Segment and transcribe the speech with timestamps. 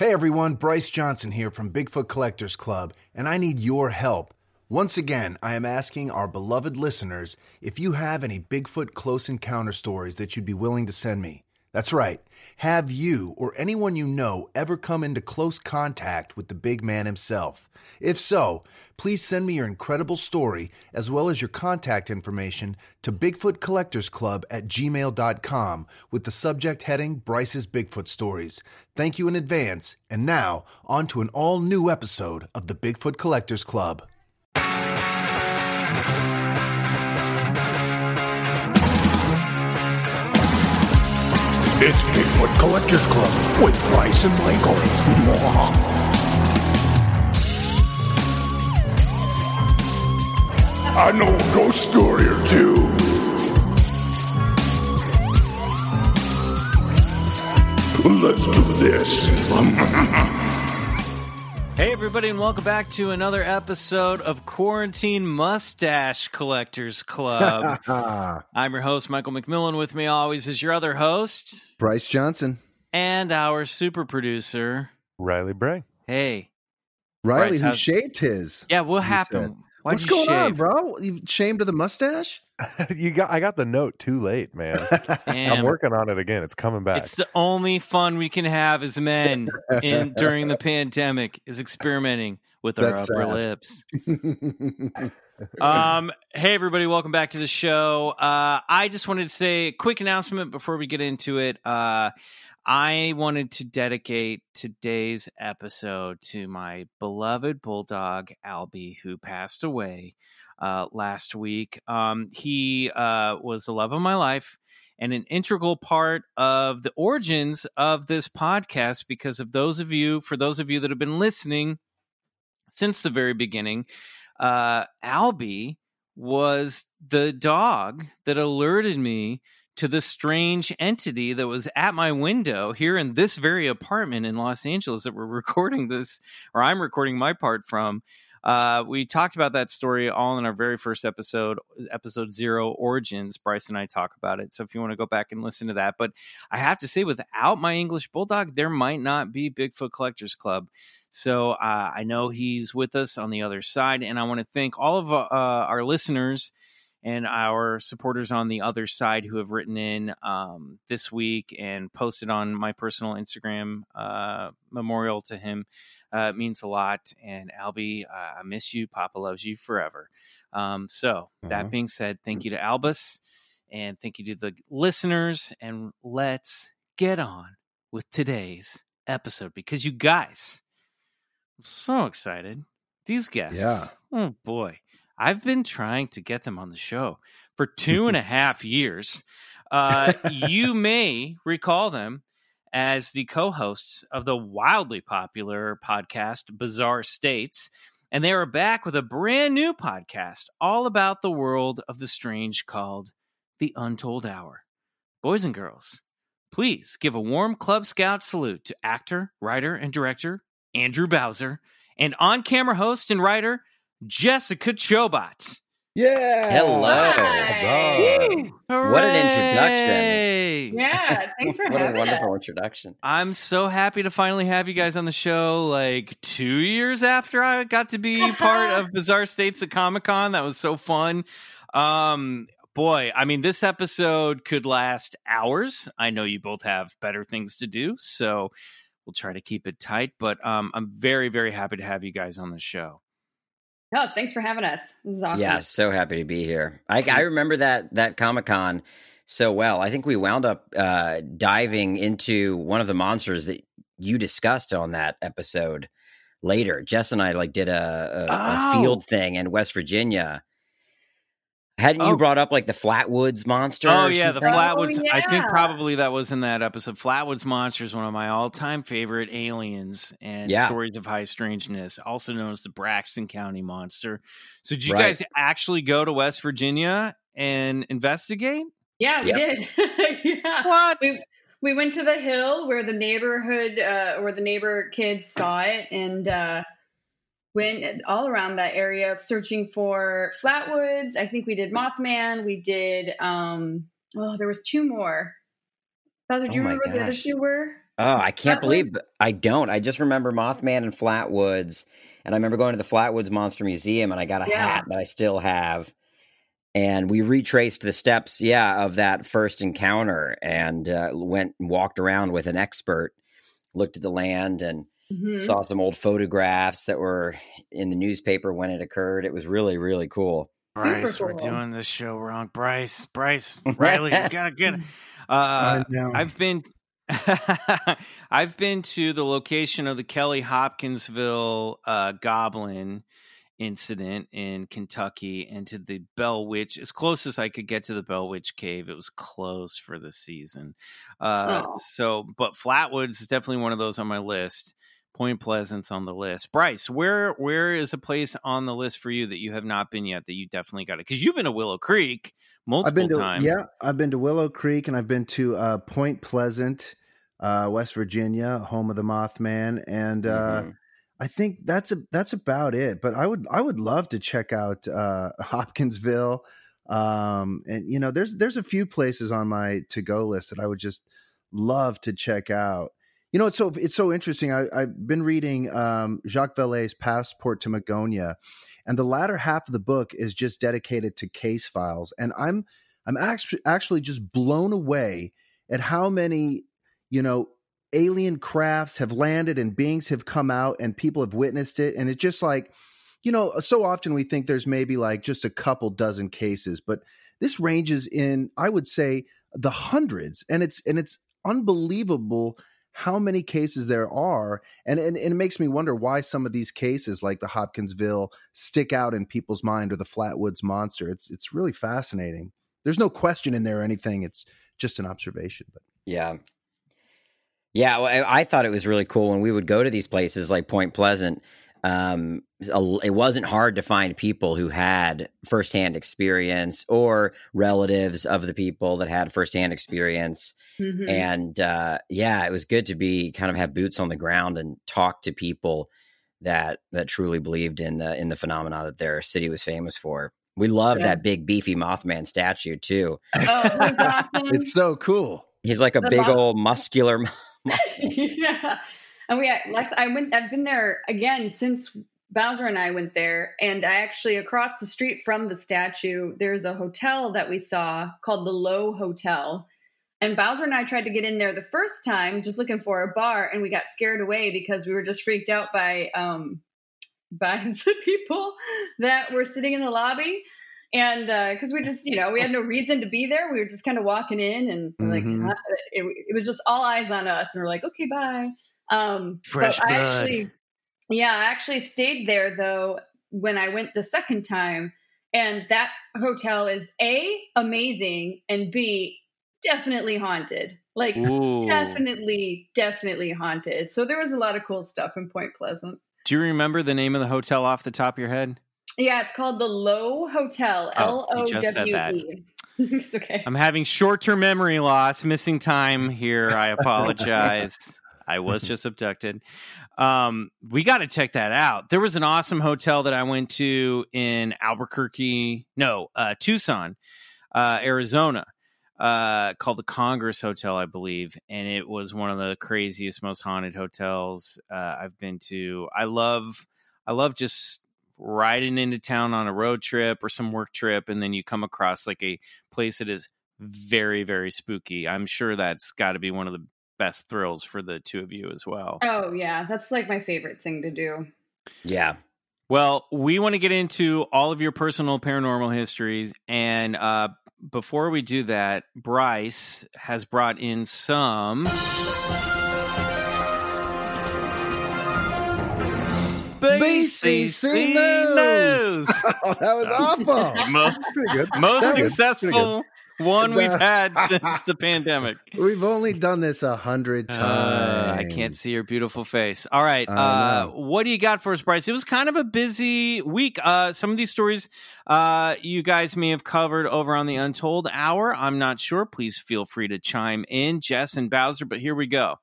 [0.00, 4.32] Hey everyone, Bryce Johnson here from Bigfoot Collectors Club, and I need your help.
[4.66, 9.72] Once again, I am asking our beloved listeners if you have any Bigfoot close encounter
[9.72, 11.42] stories that you'd be willing to send me.
[11.72, 12.22] That's right.
[12.56, 17.04] Have you or anyone you know ever come into close contact with the big man
[17.04, 17.68] himself?
[18.00, 18.64] If so,
[18.96, 24.08] please send me your incredible story as well as your contact information to Bigfoot Collectors
[24.08, 28.62] Club at gmail.com with the subject heading Bryce's Bigfoot Stories.
[28.96, 29.96] Thank you in advance.
[30.08, 34.02] And now, on to an all new episode of the Bigfoot Collectors Club.
[41.82, 45.99] It's Bigfoot Collectors Club with Bryce and Michael.
[50.96, 52.76] I know a ghost story or two.
[58.04, 59.30] Let's do this.
[61.76, 67.80] Hey, everybody, and welcome back to another episode of Quarantine Mustache Collectors Club.
[68.54, 69.78] I'm your host, Michael McMillian.
[69.78, 72.58] With me always is your other host Bryce Johnson.
[72.92, 74.90] and our super producer.
[75.16, 75.84] Riley Bray.
[76.06, 76.50] Hey,
[77.24, 78.66] Riley, Bryce, who how's- shaved his.
[78.68, 79.56] yeah, what He happened?
[79.82, 80.98] Why'd What's you going on, bro?
[80.98, 82.42] You shamed to the mustache?
[82.94, 84.78] you got I got the note too late, man.
[85.26, 86.42] I'm working on it again.
[86.42, 87.04] It's coming back.
[87.04, 89.48] It's the only fun we can have as men
[89.82, 93.32] in during the pandemic is experimenting with our That's upper sad.
[93.32, 93.84] lips.
[95.60, 98.10] Um, hey everybody, welcome back to the show.
[98.10, 101.56] Uh, I just wanted to say a quick announcement before we get into it.
[101.64, 102.10] Uh,
[102.66, 110.14] I wanted to dedicate today's episode to my beloved bulldog Albie, who passed away
[110.58, 111.80] uh, last week.
[111.88, 114.58] Um, he uh, was the love of my life
[114.98, 120.20] and an integral part of the origins of this podcast because of those of you,
[120.20, 121.78] for those of you that have been listening
[122.68, 123.86] since the very beginning,
[124.40, 125.76] uh, Albie
[126.16, 129.40] was the dog that alerted me
[129.76, 134.36] to the strange entity that was at my window here in this very apartment in
[134.36, 136.20] Los Angeles that we're recording this,
[136.54, 138.02] or I'm recording my part from.
[138.42, 141.58] Uh, we talked about that story all in our very first episode,
[141.90, 143.36] episode zero, Origins.
[143.36, 144.54] Bryce and I talk about it.
[144.54, 146.12] So if you want to go back and listen to that, but
[146.50, 150.68] I have to say, without my English bulldog, there might not be Bigfoot Collectors Club.
[151.10, 154.46] So uh, I know he's with us on the other side, and I want to
[154.46, 156.52] thank all of uh, our listeners
[157.02, 161.92] and our supporters on the other side who have written in um, this week and
[161.92, 165.64] posted on my personal Instagram uh, memorial to him.
[166.12, 167.12] Uh, means a lot.
[167.24, 168.88] And Albie, uh, I miss you.
[168.88, 170.10] Papa loves you forever.
[170.52, 171.70] Um, so that Mhm.
[171.70, 173.20] being said, thank you to Albus
[173.70, 175.52] and thank you to the listeners.
[175.60, 177.56] And let's get on
[177.92, 180.60] with today's episode because you guys,
[181.58, 182.64] I'm so excited.
[183.06, 183.58] These guests.
[183.60, 183.84] Yeah.
[184.12, 184.80] Oh boy.
[185.22, 187.18] I've been trying to get them on the show
[187.54, 189.22] for two and a half years.
[189.70, 192.22] Uh, you may recall them
[192.72, 197.68] as the co hosts of the wildly popular podcast Bizarre States.
[198.10, 202.08] And they are back with a brand new podcast all about the world of the
[202.08, 203.10] strange called
[203.58, 204.62] The Untold Hour.
[205.22, 206.00] Boys and girls,
[206.50, 210.42] please give a warm Club Scout salute to actor, writer, and director
[210.74, 211.60] Andrew Bowser
[211.98, 213.62] and on camera host and writer
[214.06, 215.58] Jessica Chobot.
[215.94, 216.50] Yeah.
[216.50, 216.80] Hello.
[218.68, 220.78] What an introduction.
[220.78, 222.36] Yeah, thanks for What a wonderful us.
[222.36, 222.94] introduction.
[223.02, 225.66] I'm so happy to finally have you guys on the show.
[225.68, 230.32] Like two years after I got to be part of Bizarre States at Comic Con,
[230.32, 231.24] that was so fun.
[231.74, 235.88] Um, boy, I mean, this episode could last hours.
[235.98, 238.50] I know you both have better things to do, so
[239.04, 240.12] we'll try to keep it tight.
[240.20, 243.00] But um, I'm very, very happy to have you guys on the show.
[243.94, 244.80] Oh, thanks for having us.
[245.04, 245.40] This is awesome.
[245.40, 246.80] Yeah, so happy to be here.
[246.88, 248.82] I, I remember that that Comic Con
[249.26, 249.80] so well.
[249.80, 253.64] I think we wound up uh, diving into one of the monsters that
[253.98, 255.88] you discussed on that episode
[256.42, 256.82] later.
[256.82, 258.80] Jess and I like did a, a, a Oh.
[258.80, 260.42] field thing in West Virginia.
[261.80, 262.16] Hadn't you Oh.
[262.16, 263.88] brought up like the Flatwoods monster?
[263.88, 264.52] Oh yeah, the something?
[264.58, 265.00] Flatwoods.
[265.12, 266.96] I think probably that was in that episode.
[266.96, 270.66] Flatwoods Monster is one of my all-time favorite aliens and Yeah.
[270.66, 274.20] stories of high strangeness, also known as the Braxton County Monster.
[274.62, 275.06] So, did you Right.
[275.16, 278.66] guys actually go to West Virginia and investigate?
[278.98, 279.36] Yeah, we Yep.
[279.36, 279.68] did.
[280.24, 280.66] yeah.
[280.68, 280.98] What?
[281.00, 281.22] We,
[281.62, 285.86] we went to the hill where the neighborhood, uh, where the neighbor kids saw it,
[285.90, 286.62] and uh,
[287.54, 291.16] went all around that area searching for flatwoods.
[291.16, 292.44] I think we did Mothman.
[292.44, 293.12] We did.
[293.20, 295.34] um Oh, there was two more.
[296.28, 297.22] Do Oh you my remember what the other gosh.
[297.22, 297.66] two were?
[297.98, 298.62] Oh, I can't Flatwoods?
[298.62, 299.70] believe I don't.
[299.70, 301.84] I just remember Mothman and Flatwoods,
[302.24, 304.58] and I remember going to the Flatwoods Monster Museum, and I got a Yeah.
[304.66, 305.92] hat that I still have.
[306.74, 311.98] And we retraced the steps, yeah, of that first encounter, and uh, went and walked
[311.98, 313.12] around with an expert,
[313.74, 315.40] looked at the land, and Mhm.
[315.42, 317.36] saw some old photographs that were
[317.72, 319.24] in the newspaper when it occurred.
[319.24, 320.50] It was really, really cool.
[320.78, 322.48] Super Bryce, we're doing this show wrong.
[322.52, 324.74] Bryce, Bryce, Riley, you gotta get.
[324.74, 324.80] it.
[325.28, 326.10] Uh, I know.
[326.12, 326.64] I've been
[328.30, 333.04] I've been to the location of the Kelly Hopkinsville uh, Goblin
[333.58, 337.94] incident in Kentucky and to the Bell Witch as close as I could get to
[337.94, 338.88] the Bell Witch cave.
[338.88, 340.74] It was closed for the season.
[341.20, 341.74] Uh, Oh.
[341.90, 344.72] so but Flatwoods is definitely one of those on my list.
[345.12, 346.52] Point Pleasant's on the list.
[346.52, 349.90] Bryce, where where is a place on the list for you that you have not
[349.90, 351.06] been yet that you definitely got it?
[351.06, 352.32] Because you've been to Willow Creek
[352.66, 353.44] multiple I've been to times.
[353.44, 356.94] yeah, I've been to Willow Creek and I've been to uh, Point Pleasant,
[357.38, 360.74] uh, West Virginia, home of the Mothman, and uh, Mhm.
[361.22, 363.02] I think that's a, that's about it.
[363.02, 366.44] But I would I would love to check out uh, Hopkinsville,
[366.88, 370.58] um, and you know there's there's a few places on my to go list that
[370.58, 371.02] I would just
[371.52, 372.92] love to check out.
[373.32, 374.52] You know, it's so it's so interesting.
[374.52, 378.34] I, I've been reading um, Jacques Vallée's Passport to Magonia,
[378.86, 382.64] and the latter half of the book is just dedicated to case files, and I'm
[383.06, 385.32] I'm actually actually just blown away
[385.70, 386.64] at how many
[387.08, 387.50] you know
[387.92, 392.08] alien crafts have landed and beings have come out and people have witnessed it and
[392.08, 392.72] it's just like
[393.24, 397.00] you know so often we think there's maybe like just a couple dozen cases but
[397.40, 402.56] this ranges in i would say the hundreds and it's and it's unbelievable
[402.92, 406.52] how many cases there are and, and and it makes me wonder why some of
[406.52, 411.30] these cases like the hopkinsville stick out in people's mind or the flatwoods monster it's
[411.30, 412.50] it's really fascinating
[412.84, 414.44] there's no question in there or anything it's
[414.78, 416.36] just an observation but Yeah.
[417.72, 420.08] Yeah, well, I, I thought it was really cool when we would go to these
[420.08, 421.40] places like Point Pleasant.
[421.82, 428.46] Um, a- it wasn't hard to find people who had firsthand experience or relatives of
[428.46, 430.54] the people that had firsthand experience.
[430.78, 431.08] Mhm.
[431.08, 434.58] And uh, yeah, it was good to be kind of have boots on the ground
[434.58, 435.88] and talk to people
[436.42, 440.32] that that truly believed in the in the phenomena that their city was famous for.
[440.56, 441.06] We love Yeah.
[441.06, 443.18] that big beefy Mothman statue too.
[443.36, 443.42] Oh,
[444.34, 444.54] awesome.
[444.54, 447.18] it's so cool He's like a The big Moth- old muscular.
[447.98, 448.78] yeah.
[449.30, 451.96] And we, Lex, I went, I've been there again since
[452.32, 453.54] Bowser and I went there.
[453.60, 458.10] And I actually, across the street from the statue, there's a hotel that we saw
[458.22, 459.68] called the Lowe Hotel.
[460.20, 463.04] And Bowser and I tried to get in there the first time, just looking for
[463.04, 466.60] a bar, and we got scared away because we were just freaked out by, um,
[467.30, 468.54] by the people
[468.98, 470.42] that were sitting in the lobby.
[470.92, 473.52] And because we just, you know, we had no reason to be there.
[473.52, 475.22] We were just kind of walking in and we're like.
[475.92, 477.50] It, it was just all eyes on us.
[477.54, 478.48] And we're like, okay, bye.
[478.90, 480.50] Um, Fresh but I actually,
[481.08, 484.92] yeah, I actually stayed there though when I went the second time.
[485.32, 489.16] And that hotel is A, amazing, and B,
[489.62, 490.76] definitely haunted.
[490.96, 491.62] Like, Ooh.
[491.62, 493.92] definitely, definitely haunted.
[493.92, 496.00] So there was a lot of cool stuff in Point Pleasant.
[496.24, 498.58] Do you remember the name of the hotel off the top of your head?
[498.98, 500.92] Yeah, it's called the Lowe Hotel.
[500.96, 501.96] Oh, L O W.
[501.96, 502.44] E.
[502.82, 503.42] It's okay.
[503.46, 506.50] I'm having short term memory loss, missing time here.
[506.50, 507.78] I apologize.
[508.30, 509.42] I was just abducted.
[509.98, 511.90] Um, we got to check that out.
[511.90, 516.96] There was an awesome hotel that I went to in Albuquerque, no, uh, Tucson,
[517.54, 518.46] uh, Arizona,
[518.98, 521.36] uh, called the Congress Hotel, I believe.
[521.48, 525.88] And it was one of the craziest, most haunted hotels uh, I've been to.
[525.94, 526.66] I love,
[527.06, 527.80] I love just
[528.18, 531.64] riding into town on a road trip or some work trip, and then you come
[531.64, 532.38] across like a
[532.70, 535.08] place that is very, very spooky.
[535.08, 536.64] I'm sure that's got to be one of the
[537.00, 538.98] best thrills for the two of you as well.
[539.02, 539.64] Oh, yeah.
[539.66, 541.26] That's like my favorite thing to do.
[541.82, 542.16] Yeah.
[542.68, 546.34] Well, we want to get into all of your personal paranormal histories.
[546.46, 547.30] And uh,
[547.72, 551.64] before we do that, Bryce has brought in some.
[556.60, 559.08] BCC news.
[559.42, 560.66] Oh, that was awful.
[560.70, 560.98] most
[561.56, 562.84] most That pretty successful
[563.20, 565.36] one we've Uh, had since the pandemic.
[565.58, 568.18] We've only done this a hundred Uh, times.
[568.20, 569.66] I can't see your beautiful face.
[569.70, 570.08] All right.
[570.08, 571.86] I Uh, what do you got for us, Bryce?
[571.88, 573.58] It was kind of a busy week.
[573.62, 574.68] Uh, some of these stories
[575.06, 578.34] uh, you guys may have covered over on the Untold Hour.
[578.36, 579.04] I'm not sure.
[579.06, 581.64] Please feel free to chime in, Jess and Bowser.
[581.64, 582.36] But here we go.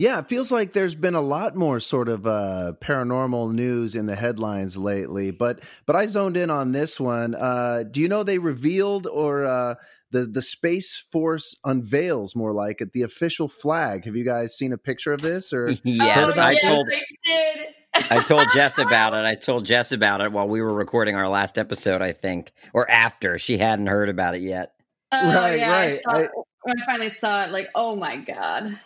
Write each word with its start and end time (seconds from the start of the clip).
Yeah, 0.00 0.18
it 0.18 0.28
feels 0.28 0.50
like 0.50 0.72
there's 0.72 0.96
been 0.96 1.14
a 1.14 1.20
lot 1.20 1.54
more 1.54 1.78
sort 1.78 2.08
of 2.08 2.26
uh, 2.26 2.72
paranormal 2.82 3.54
news 3.54 3.94
in 3.94 4.06
the 4.06 4.16
headlines 4.16 4.76
lately, 4.76 5.30
but 5.30 5.60
but 5.86 5.94
I 5.94 6.06
zoned 6.06 6.36
in 6.36 6.50
on 6.50 6.72
this 6.72 6.98
one. 6.98 7.36
Uh, 7.36 7.84
do 7.88 8.00
you 8.00 8.08
know 8.08 8.24
they 8.24 8.38
revealed 8.40 9.06
or 9.06 9.46
uh, 9.46 9.76
the 10.14 10.26
the 10.26 10.42
Space 10.42 10.96
Force 11.12 11.54
unveils 11.64 12.34
more 12.36 12.52
like 12.52 12.80
it 12.80 12.92
the 12.92 13.02
official 13.02 13.48
flag? 13.48 14.04
Have 14.04 14.16
you 14.16 14.24
guys 14.24 14.56
seen 14.56 14.72
a 14.72 14.78
picture 14.78 15.12
of 15.12 15.20
this 15.20 15.52
or? 15.52 15.72
Yes, 15.84 16.34
oh, 16.36 16.40
I 16.40 16.52
yes, 16.52 16.64
told 16.64 16.88
I 16.90 17.00
did. 17.24 17.58
I 18.10 18.20
told 18.20 18.48
Jess 18.54 18.78
about 18.78 19.14
it. 19.14 19.24
I 19.24 19.34
told 19.34 19.64
Jess 19.66 19.92
about 19.92 20.20
it 20.20 20.32
while 20.32 20.48
we 20.48 20.60
were 20.62 20.72
recording 20.72 21.14
our 21.16 21.28
last 21.28 21.58
episode, 21.58 22.02
I 22.02 22.12
think, 22.12 22.52
or 22.72 22.90
after. 22.90 23.38
She 23.38 23.58
hadn't 23.58 23.86
heard 23.86 24.08
about 24.08 24.34
it 24.34 24.42
yet. 24.42 24.72
Oh, 25.12 25.32
Right, 25.34 25.58
yeah, 25.58 25.70
right. 25.70 25.92
I 25.92 25.98
saw, 25.98 26.10
I- 26.24 26.28
when 26.62 26.80
I 26.80 26.86
finally 26.86 27.14
saw 27.18 27.44
it, 27.44 27.50
like, 27.50 27.68
oh 27.74 27.94
my 27.96 28.16
god. 28.16 28.80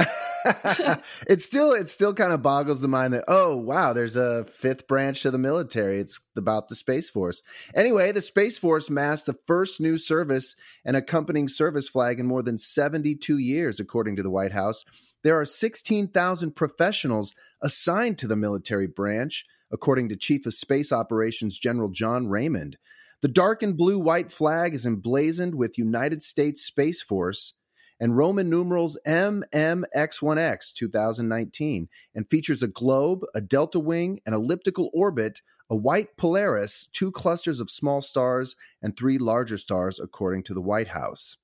it 1.28 1.42
still 1.42 1.72
it 1.72 1.88
still 1.88 2.14
kind 2.14 2.32
of 2.32 2.42
boggles 2.42 2.80
the 2.80 2.88
mind 2.88 3.12
that 3.12 3.24
oh 3.28 3.56
wow 3.56 3.92
there's 3.92 4.16
a 4.16 4.44
fifth 4.44 4.88
branch 4.88 5.22
to 5.22 5.30
the 5.30 5.38
military. 5.38 6.00
It's 6.00 6.20
about 6.36 6.68
the 6.68 6.74
space 6.74 7.10
force. 7.10 7.42
Anyway 7.74 8.12
the 8.12 8.20
space 8.20 8.58
force 8.58 8.88
massed 8.88 9.26
the 9.26 9.36
first 9.46 9.80
new 9.80 9.98
service 9.98 10.56
and 10.84 10.96
accompanying 10.96 11.48
service 11.48 11.88
flag 11.88 12.20
in 12.20 12.26
more 12.26 12.42
than 12.42 12.58
72 12.58 13.38
years 13.38 13.80
according 13.80 14.16
to 14.16 14.22
the 14.22 14.30
white 14.30 14.52
house. 14.52 14.84
There 15.22 15.38
are 15.38 15.44
16,000 15.44 16.56
professionals 16.56 17.34
assigned 17.62 18.16
to 18.18 18.26
the 18.26 18.36
military 18.36 18.86
branch 18.86 19.44
according 19.72 20.08
to 20.08 20.16
chief 20.16 20.46
of 20.46 20.54
space 20.54 20.90
operations 20.90 21.58
general 21.58 21.90
john 21.90 22.28
raymond. 22.28 22.78
The 23.22 23.28
dark 23.28 23.62
and 23.62 23.76
blue 23.76 23.98
white 23.98 24.32
flag 24.32 24.74
is 24.74 24.86
emblazoned 24.86 25.54
with 25.54 25.76
united 25.76 26.22
states 26.22 26.62
space 26.62 27.02
force 27.02 27.54
and 28.00 28.16
Roman 28.16 28.48
numerals 28.48 28.98
MMX1X 29.06 30.72
2019 30.72 31.88
and 32.14 32.30
features 32.30 32.62
a 32.62 32.68
globe, 32.68 33.24
a 33.34 33.40
delta 33.40 33.78
wing, 33.78 34.20
an 34.24 34.32
elliptical 34.32 34.90
orbit, 34.94 35.42
a 35.68 35.76
white 35.76 36.16
Polaris, 36.16 36.88
two 36.92 37.12
clusters 37.12 37.60
of 37.60 37.70
small 37.70 38.00
stars, 38.00 38.56
and 38.82 38.96
three 38.96 39.18
larger 39.18 39.58
stars, 39.58 40.00
according 40.00 40.42
to 40.44 40.54
the 40.54 40.62
White 40.62 40.88
House. 40.88 41.36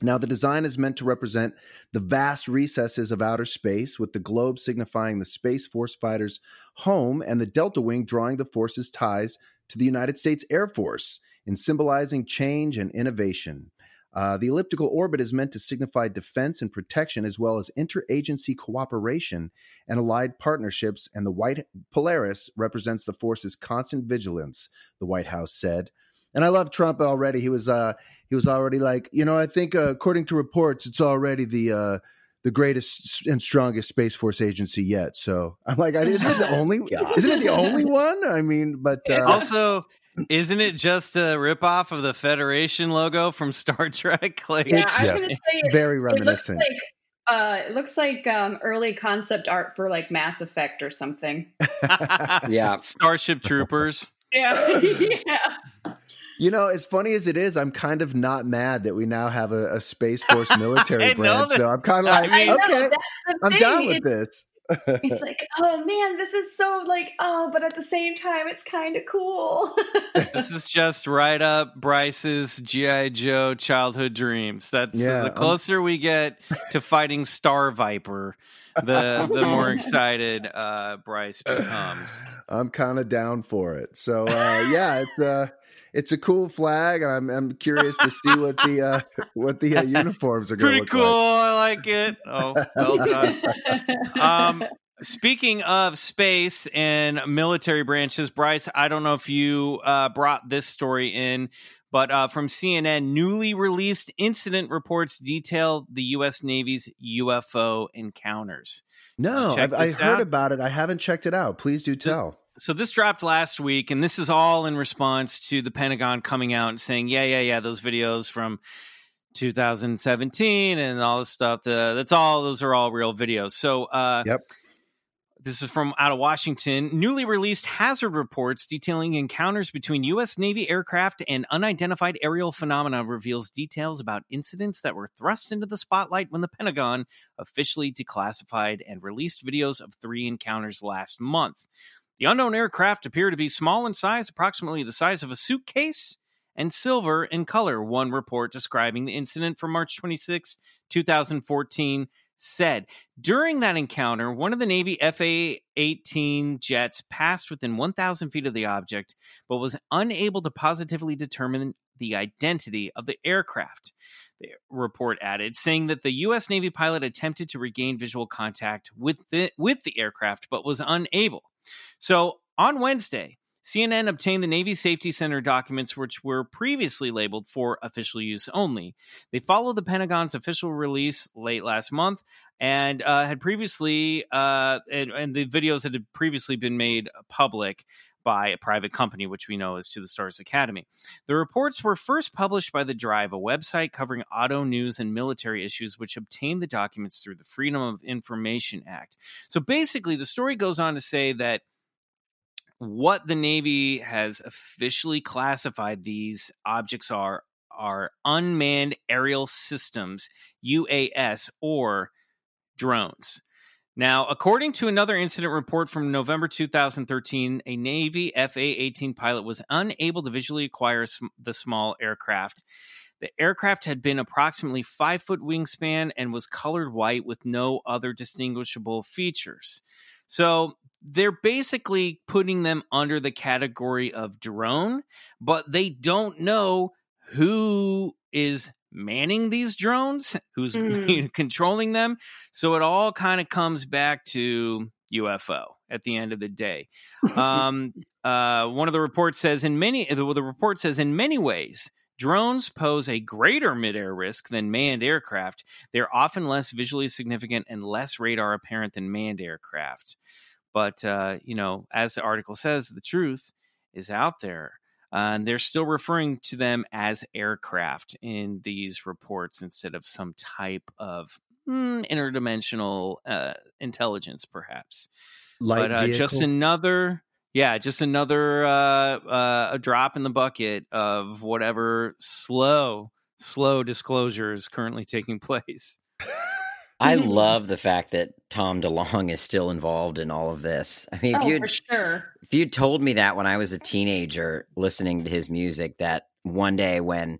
Now, 0.00 0.18
the 0.18 0.26
design 0.26 0.64
is 0.64 0.78
meant 0.78 0.96
to 0.96 1.04
represent 1.04 1.54
the 1.92 2.00
vast 2.00 2.48
recesses 2.48 3.12
of 3.12 3.22
outer 3.22 3.44
space, 3.44 4.00
with 4.00 4.12
the 4.12 4.18
globe 4.18 4.58
signifying 4.58 5.20
the 5.20 5.24
Space 5.24 5.66
Force 5.66 5.94
fighters' 5.94 6.40
home 6.78 7.22
and 7.24 7.40
the 7.40 7.46
delta 7.46 7.80
wing 7.80 8.04
drawing 8.04 8.36
the 8.36 8.44
force's 8.44 8.90
ties 8.90 9.38
to 9.68 9.78
the 9.78 9.84
United 9.84 10.18
States 10.18 10.44
Air 10.50 10.66
Force 10.66 11.20
in 11.46 11.54
symbolizing 11.54 12.24
change 12.24 12.78
and 12.78 12.90
innovation. 12.90 13.70
Uh, 14.14 14.36
the 14.36 14.48
elliptical 14.48 14.88
orbit 14.88 15.20
is 15.20 15.32
meant 15.32 15.52
to 15.52 15.58
signify 15.58 16.08
defense 16.08 16.60
and 16.60 16.72
protection, 16.72 17.24
as 17.24 17.38
well 17.38 17.58
as 17.58 17.70
interagency 17.78 18.56
cooperation 18.56 19.50
and 19.88 19.98
allied 19.98 20.38
partnerships. 20.38 21.08
And 21.14 21.24
the 21.24 21.30
white 21.30 21.66
Polaris 21.92 22.50
represents 22.56 23.04
the 23.04 23.14
force's 23.14 23.56
constant 23.56 24.04
vigilance. 24.04 24.68
The 25.00 25.06
White 25.06 25.28
House 25.28 25.52
said. 25.52 25.90
And 26.34 26.44
I 26.44 26.48
love 26.48 26.70
Trump 26.70 27.00
already. 27.00 27.40
He 27.40 27.48
was 27.48 27.68
uh, 27.68 27.92
he 28.28 28.34
was 28.34 28.46
already 28.46 28.78
like, 28.78 29.08
you 29.12 29.24
know, 29.24 29.36
I 29.36 29.46
think 29.46 29.74
uh, 29.74 29.90
according 29.90 30.26
to 30.26 30.36
reports, 30.36 30.86
it's 30.86 31.00
already 31.00 31.44
the 31.44 31.72
uh, 31.72 31.98
the 32.42 32.50
greatest 32.50 33.26
and 33.26 33.40
strongest 33.40 33.88
space 33.88 34.14
force 34.14 34.40
agency 34.40 34.82
yet. 34.82 35.16
So 35.16 35.56
I'm 35.66 35.76
like, 35.76 35.94
isn't 35.94 36.30
it 36.30 36.38
the 36.38 36.50
only? 36.50 36.80
Isn't 37.16 37.30
it 37.30 37.40
the 37.42 37.50
only 37.50 37.84
one? 37.84 38.28
I 38.30 38.42
mean, 38.42 38.76
but 38.80 39.00
uh, 39.10 39.24
also, 39.24 39.84
isn't 40.28 40.60
it 40.60 40.72
just 40.76 41.16
a 41.16 41.36
ripoff 41.36 41.90
of 41.90 42.02
the 42.02 42.14
Federation 42.14 42.90
logo 42.90 43.30
from 43.30 43.52
Star 43.52 43.88
Trek? 43.92 44.42
Like, 44.48 44.66
Yeah, 44.66 44.78
It's- 44.80 44.96
I 44.96 45.02
was 45.02 45.10
yes. 45.12 45.20
gonna 45.20 45.34
say 45.34 45.38
it, 45.64 45.72
very 45.72 45.98
it 45.98 46.00
looks 46.02 46.12
reminiscent. 46.48 46.58
like 46.58 46.78
uh, 47.28 47.60
it 47.68 47.74
looks 47.74 47.96
like 47.96 48.26
um, 48.26 48.58
early 48.62 48.94
concept 48.94 49.46
art 49.48 49.74
for 49.76 49.88
like 49.88 50.10
Mass 50.10 50.40
Effect 50.40 50.82
or 50.82 50.90
something. 50.90 51.46
Yeah. 52.48 52.76
Starship 52.78 53.42
Troopers. 53.42 54.10
Yeah, 54.34 54.78
yeah. 54.80 55.94
You 56.38 56.50
know, 56.50 56.66
as 56.68 56.86
funny 56.86 57.12
as 57.12 57.26
it 57.26 57.36
is, 57.36 57.54
I'm 57.56 57.70
kind 57.70 58.00
of 58.00 58.14
not 58.14 58.46
mad 58.46 58.84
that 58.84 58.94
we 58.94 59.04
now 59.04 59.28
have 59.28 59.52
a, 59.52 59.74
a 59.74 59.80
Space 59.80 60.24
Force 60.24 60.48
military 60.58 61.04
I 61.04 61.08
know 61.08 61.14
branch. 61.14 61.48
that- 61.50 61.58
So 61.58 61.68
I'm 61.68 61.82
kind 61.82 62.06
of 62.08 62.12
like, 62.14 62.30
I 62.30 62.54
okay, 62.54 62.88
that's 62.88 63.38
I'm 63.42 63.50
thing. 63.52 63.60
down 63.60 63.86
with 63.86 63.96
it's, 63.98 64.04
this. 64.04 64.44
It's 64.86 65.22
like, 65.22 65.46
oh 65.58 65.84
man, 65.84 66.16
this 66.16 66.34
is 66.34 66.56
so 66.56 66.84
like, 66.86 67.12
oh, 67.18 67.50
but 67.52 67.62
at 67.64 67.74
the 67.74 67.82
same 67.82 68.16
time, 68.16 68.48
it's 68.48 68.62
kind 68.62 68.96
of 68.96 69.02
cool. 69.10 69.74
This 70.34 70.50
is 70.50 70.70
just 70.70 71.06
right 71.06 71.40
up 71.40 71.74
Bryce's 71.74 72.56
GI 72.58 73.10
Joe 73.10 73.54
childhood 73.54 74.14
dreams. 74.14 74.68
That's 74.70 74.96
Yeah, 74.96 75.22
the 75.22 75.28
um, 75.30 75.34
closer 75.34 75.80
we 75.80 75.98
get 75.98 76.38
to 76.70 76.80
fighting 76.80 77.24
Star 77.24 77.70
Viper, 77.70 78.36
the 78.76 79.28
the 79.32 79.46
more 79.46 79.70
excited 79.72 80.46
uh, 80.52 80.98
Bryce 81.04 81.42
becomes. 81.42 82.10
I'm 82.48 82.68
kind 82.70 82.98
of 82.98 83.08
down 83.08 83.42
for 83.42 83.74
it. 83.74 83.96
So 83.96 84.26
uh, 84.26 84.66
yeah, 84.70 85.02
it's 85.02 85.18
uh, 85.18 85.48
it's 85.92 86.12
a 86.12 86.18
cool 86.18 86.48
flag, 86.48 87.02
and 87.02 87.10
I'm 87.10 87.30
I'm 87.30 87.52
curious 87.52 87.96
to 87.98 88.10
see 88.10 88.36
what 88.36 88.56
the 88.58 88.82
uh, 88.82 89.00
what 89.34 89.60
the 89.60 89.76
uh, 89.78 89.82
uniforms 89.82 90.50
are 90.50 90.56
going 90.56 90.74
to 90.74 90.78
Pretty 90.78 90.80
look 90.80 90.90
cool. 90.90 91.02
like. 91.02 91.42
I 91.42 91.56
like 91.58 91.86
it. 91.86 92.16
Oh, 92.26 92.54
well 92.76 92.96
done. 92.96 93.42
um, 94.20 94.64
speaking 95.02 95.62
of 95.62 95.98
space 95.98 96.66
and 96.74 97.20
military 97.26 97.82
branches, 97.82 98.30
Bryce, 98.30 98.68
I 98.74 98.88
don't 98.88 99.02
know 99.02 99.14
if 99.14 99.28
you 99.28 99.80
uh, 99.84 100.08
brought 100.10 100.48
this 100.48 100.66
story 100.66 101.08
in, 101.08 101.50
but 101.90 102.10
uh, 102.10 102.28
from 102.28 102.48
CNN, 102.48 103.12
newly 103.12 103.54
released 103.54 104.10
incident 104.16 104.70
reports 104.70 105.18
detail 105.18 105.86
the 105.92 106.02
U.S. 106.02 106.42
Navy's 106.42 106.88
UFO 107.20 107.88
encounters. 107.94 108.82
No, 109.18 109.54
Check 109.56 109.72
I've, 109.72 109.80
I 109.80 109.90
heard 109.90 110.14
out. 110.14 110.20
about 110.22 110.52
it. 110.52 110.60
I 110.60 110.68
haven't 110.70 110.98
checked 110.98 111.26
it 111.26 111.34
out. 111.34 111.58
Please 111.58 111.82
do 111.82 111.94
tell. 111.94 112.38
So 112.58 112.72
this 112.72 112.90
dropped 112.90 113.22
last 113.22 113.60
week, 113.60 113.90
and 113.90 114.02
this 114.02 114.18
is 114.18 114.28
all 114.28 114.66
in 114.66 114.76
response 114.76 115.40
to 115.48 115.62
the 115.62 115.70
Pentagon 115.70 116.20
coming 116.20 116.52
out 116.52 116.68
and 116.68 116.80
saying, 116.80 117.08
"Yeah, 117.08 117.24
yeah, 117.24 117.40
yeah, 117.40 117.60
those 117.60 117.80
videos 117.80 118.30
from 118.30 118.60
2017 119.34 120.78
and 120.78 121.00
all 121.00 121.20
this 121.20 121.30
stuff. 121.30 121.62
The, 121.62 121.94
that's 121.96 122.12
all; 122.12 122.42
those 122.42 122.62
are 122.62 122.74
all 122.74 122.92
real 122.92 123.14
videos." 123.14 123.52
So, 123.52 123.84
uh, 123.84 124.22
Yep. 124.26 124.40
This 125.44 125.60
is 125.60 125.72
from 125.72 125.92
out 125.98 126.12
of 126.12 126.18
Washington. 126.18 126.90
Newly 126.92 127.24
released 127.24 127.66
hazard 127.66 128.10
reports 128.10 128.64
detailing 128.64 129.14
encounters 129.14 129.72
between 129.72 130.04
U.S. 130.04 130.38
Navy 130.38 130.70
aircraft 130.70 131.24
and 131.26 131.46
unidentified 131.50 132.16
aerial 132.22 132.52
phenomena 132.52 133.04
reveals 133.04 133.50
details 133.50 133.98
about 133.98 134.22
incidents 134.30 134.82
that 134.82 134.94
were 134.94 135.08
thrust 135.08 135.50
into 135.50 135.66
the 135.66 135.76
spotlight 135.76 136.30
when 136.30 136.42
the 136.42 136.48
Pentagon 136.48 137.06
officially 137.38 137.92
declassified 137.92 138.82
and 138.88 139.02
released 139.02 139.44
videos 139.44 139.80
of 139.80 139.94
three 140.00 140.28
encounters 140.28 140.80
last 140.80 141.20
month. 141.20 141.66
The 142.22 142.30
unknown 142.30 142.54
aircraft 142.54 143.04
appear 143.04 143.30
to 143.30 143.36
be 143.36 143.48
small 143.48 143.84
in 143.84 143.94
size, 143.94 144.28
approximately 144.28 144.84
the 144.84 144.92
size 144.92 145.24
of 145.24 145.32
a 145.32 145.36
suitcase, 145.36 146.18
and 146.54 146.72
silver 146.72 147.24
in 147.24 147.44
color. 147.44 147.82
One 147.82 148.12
report 148.12 148.52
describing 148.52 149.06
the 149.06 149.16
incident 149.16 149.58
from 149.58 149.72
March 149.72 149.96
26, 149.96 150.56
2014, 150.88 152.06
said 152.36 152.86
during 153.20 153.58
that 153.58 153.76
encounter, 153.76 154.30
one 154.30 154.52
of 154.52 154.60
the 154.60 154.66
Navy 154.66 155.00
FA 155.02 155.56
18 155.76 156.60
jets 156.60 157.02
passed 157.10 157.50
within 157.50 157.76
1,000 157.76 158.30
feet 158.30 158.46
of 158.46 158.54
the 158.54 158.66
object, 158.66 159.16
but 159.48 159.56
was 159.56 159.74
unable 159.90 160.42
to 160.42 160.50
positively 160.52 161.16
determine 161.16 161.74
the 161.98 162.14
identity 162.14 162.92
of 162.94 163.06
the 163.06 163.18
aircraft. 163.24 163.92
The 164.40 164.50
report 164.70 165.18
added, 165.20 165.56
saying 165.56 165.88
that 165.88 166.02
the 166.02 166.12
U.S. 166.12 166.48
Navy 166.48 166.70
pilot 166.70 167.02
attempted 167.02 167.48
to 167.48 167.58
regain 167.58 167.98
visual 167.98 168.28
contact 168.28 168.92
with 168.96 169.18
the, 169.32 169.50
with 169.58 169.82
the 169.82 169.98
aircraft, 169.98 170.46
but 170.50 170.64
was 170.64 170.80
unable. 170.84 171.42
So 171.98 172.40
on 172.58 172.80
Wednesday, 172.80 173.38
CNN 173.64 174.08
obtained 174.08 174.42
the 174.42 174.48
Navy 174.48 174.74
Safety 174.74 175.12
Center 175.12 175.40
documents, 175.40 175.96
which 175.96 176.24
were 176.24 176.44
previously 176.44 177.10
labeled 177.10 177.48
for 177.48 177.78
official 177.82 178.20
use 178.20 178.48
only. 178.52 178.94
They 179.30 179.38
followed 179.38 179.76
the 179.76 179.82
Pentagon's 179.82 180.34
official 180.34 180.72
release 180.72 181.28
late 181.36 181.64
last 181.64 181.92
month 181.92 182.22
and 182.58 183.02
uh, 183.02 183.24
had 183.24 183.40
previously, 183.40 184.24
uh, 184.32 184.80
and, 184.90 185.10
and 185.10 185.34
the 185.34 185.46
videos 185.46 185.82
that 185.82 185.92
had 185.92 186.06
previously 186.12 186.56
been 186.56 186.76
made 186.76 187.08
public. 187.28 187.84
By 188.24 188.48
a 188.48 188.58
private 188.58 188.92
company, 188.92 189.26
which 189.26 189.48
we 189.48 189.56
know 189.56 189.76
is 189.76 189.88
To 189.90 190.00
the 190.00 190.08
Stars 190.08 190.38
Academy. 190.38 190.86
The 191.26 191.36
reports 191.36 191.82
were 191.82 191.96
first 191.96 192.32
published 192.32 192.72
by 192.72 192.84
The 192.84 192.94
Drive, 192.94 193.32
a 193.32 193.38
website 193.38 193.92
covering 193.92 194.22
auto 194.32 194.64
news 194.64 194.98
and 194.98 195.14
military 195.14 195.64
issues, 195.64 195.98
which 195.98 196.16
obtained 196.16 196.62
the 196.62 196.66
documents 196.66 197.18
through 197.18 197.36
the 197.36 197.44
Freedom 197.44 197.80
of 197.80 198.02
Information 198.04 198.82
Act. 198.86 199.16
So 199.48 199.60
basically, 199.60 200.16
the 200.16 200.26
story 200.26 200.56
goes 200.56 200.78
on 200.78 200.94
to 200.94 201.00
say 201.00 201.32
that 201.34 201.62
what 202.78 203.26
the 203.26 203.36
Navy 203.36 203.98
has 203.98 204.40
officially 204.44 205.20
classified 205.20 206.02
these 206.02 206.50
objects 206.66 207.10
are 207.10 207.44
are 207.70 208.10
unmanned 208.24 208.96
aerial 209.08 209.46
systems, 209.46 210.28
UAS, 210.64 211.48
or 211.60 212.10
drones. 212.76 213.42
Now, 213.94 214.26
according 214.26 214.72
to 214.74 214.88
another 214.88 215.16
incident 215.16 215.52
report 215.52 215.90
from 215.90 216.10
November 216.10 216.48
2013, 216.48 217.62
a 217.66 217.76
Navy 217.76 218.32
FA 218.34 218.60
18 218.60 219.12
pilot 219.12 219.42
was 219.42 219.60
unable 219.68 220.22
to 220.22 220.30
visually 220.30 220.64
acquire 220.64 221.06
the 221.38 221.52
small 221.52 221.94
aircraft. 222.00 222.62
The 223.20 223.28
aircraft 223.38 223.84
had 223.84 224.00
been 224.00 224.18
approximately 224.18 224.82
five 224.82 225.22
foot 225.22 225.40
wingspan 225.40 226.10
and 226.16 226.32
was 226.32 226.46
colored 226.46 226.92
white 226.92 227.26
with 227.26 227.44
no 227.44 227.82
other 227.84 228.14
distinguishable 228.14 229.02
features. 229.02 229.82
So 230.26 230.78
they're 231.02 231.38
basically 231.42 232.22
putting 232.26 232.62
them 232.62 232.82
under 232.90 233.20
the 233.20 233.30
category 233.30 234.12
of 234.12 234.40
drone, 234.40 235.02
but 235.38 235.70
they 235.70 235.90
don't 235.90 236.40
know 236.40 236.92
who 237.28 238.16
is 238.32 238.72
manning 238.92 239.50
these 239.50 239.76
drones, 239.76 240.36
who's 240.54 240.74
mm. 240.74 241.32
controlling 241.32 241.92
them. 241.92 242.16
So 242.52 242.74
it 242.74 242.82
all 242.82 243.12
kind 243.12 243.40
of 243.40 243.48
comes 243.48 243.84
back 243.84 244.24
to 244.26 244.90
UFO 245.12 245.64
at 245.90 246.02
the 246.04 246.16
end 246.16 246.32
of 246.32 246.40
the 246.40 246.48
day. 246.48 246.88
Um, 247.36 247.92
uh, 248.24 248.66
one 248.68 248.88
of 248.88 248.92
the 248.92 249.00
reports 249.00 249.38
says 249.38 249.64
in 249.64 249.78
many 249.78 250.04
the, 250.04 250.32
the 250.32 250.42
report 250.42 250.78
says 250.78 250.98
in 251.00 251.16
many 251.16 251.38
ways 251.38 251.90
drones 252.18 252.68
pose 252.68 253.08
a 253.08 253.18
greater 253.18 253.74
midair 253.74 254.14
risk 254.14 254.48
than 254.48 254.70
manned 254.70 255.02
aircraft. 255.02 255.64
They're 255.92 256.14
often 256.14 256.46
less 256.46 256.70
visually 256.70 257.08
significant 257.08 257.66
and 257.68 257.82
less 257.82 258.20
radar 258.20 258.52
apparent 258.52 258.94
than 258.94 259.10
manned 259.10 259.40
aircraft. 259.40 260.16
But 260.72 261.04
uh, 261.04 261.38
you 261.44 261.54
know, 261.54 261.86
as 261.92 262.14
the 262.14 262.22
article 262.22 262.54
says, 262.54 262.88
the 262.88 263.00
truth 263.00 263.50
is 263.92 264.10
out 264.10 264.40
there. 264.40 264.72
Uh, 265.12 265.34
and 265.34 265.46
they're 265.46 265.58
still 265.58 265.84
referring 265.84 266.38
to 266.38 266.56
them 266.56 266.84
as 266.90 267.24
aircraft 267.34 268.16
in 268.22 268.60
these 268.64 269.04
reports 269.04 269.60
instead 269.60 269.94
of 269.94 270.06
some 270.06 270.34
type 270.38 270.90
of 270.98 271.38
mm, 271.68 272.06
interdimensional 272.08 273.16
uh, 273.26 273.52
intelligence, 273.78 274.46
perhaps. 274.46 275.08
Light 275.60 275.90
but 275.90 275.92
uh, 275.92 276.06
just 276.06 276.40
another, 276.40 277.22
yeah, 277.52 277.76
just 277.78 278.00
another 278.00 278.64
uh, 278.64 278.70
uh, 278.70 279.70
a 279.72 279.78
drop 279.78 280.16
in 280.16 280.22
the 280.22 280.30
bucket 280.30 280.86
of 280.90 281.42
whatever 281.42 282.16
slow, 282.18 283.12
slow 283.38 283.82
disclosure 283.82 284.52
is 284.52 284.68
currently 284.68 285.04
taking 285.04 285.38
place. 285.40 285.98
I 287.02 287.14
love 287.14 287.66
the 287.66 287.76
fact 287.76 288.12
that 288.12 288.30
Tom 288.48 288.80
DeLonge 288.80 289.30
is 289.30 289.40
still 289.40 289.70
involved 289.70 290.18
in 290.18 290.30
all 290.30 290.50
of 290.50 290.62
this. 290.62 291.08
I 291.12 291.18
mean, 291.22 291.36
if 291.36 291.42
oh, 291.42 291.48
you 291.48 291.58
for 291.58 291.68
sure. 291.68 292.24
if 292.42 292.52
you 292.54 292.66
told 292.66 293.02
me 293.02 293.14
that 293.14 293.36
when 293.36 293.46
I 293.46 293.56
was 293.56 293.72
a 293.72 293.78
teenager 293.78 294.66
listening 294.76 295.24
to 295.24 295.30
his 295.30 295.48
music, 295.50 295.98
that 295.98 296.28
one 296.42 296.76
day 296.76 297.00
when 297.00 297.38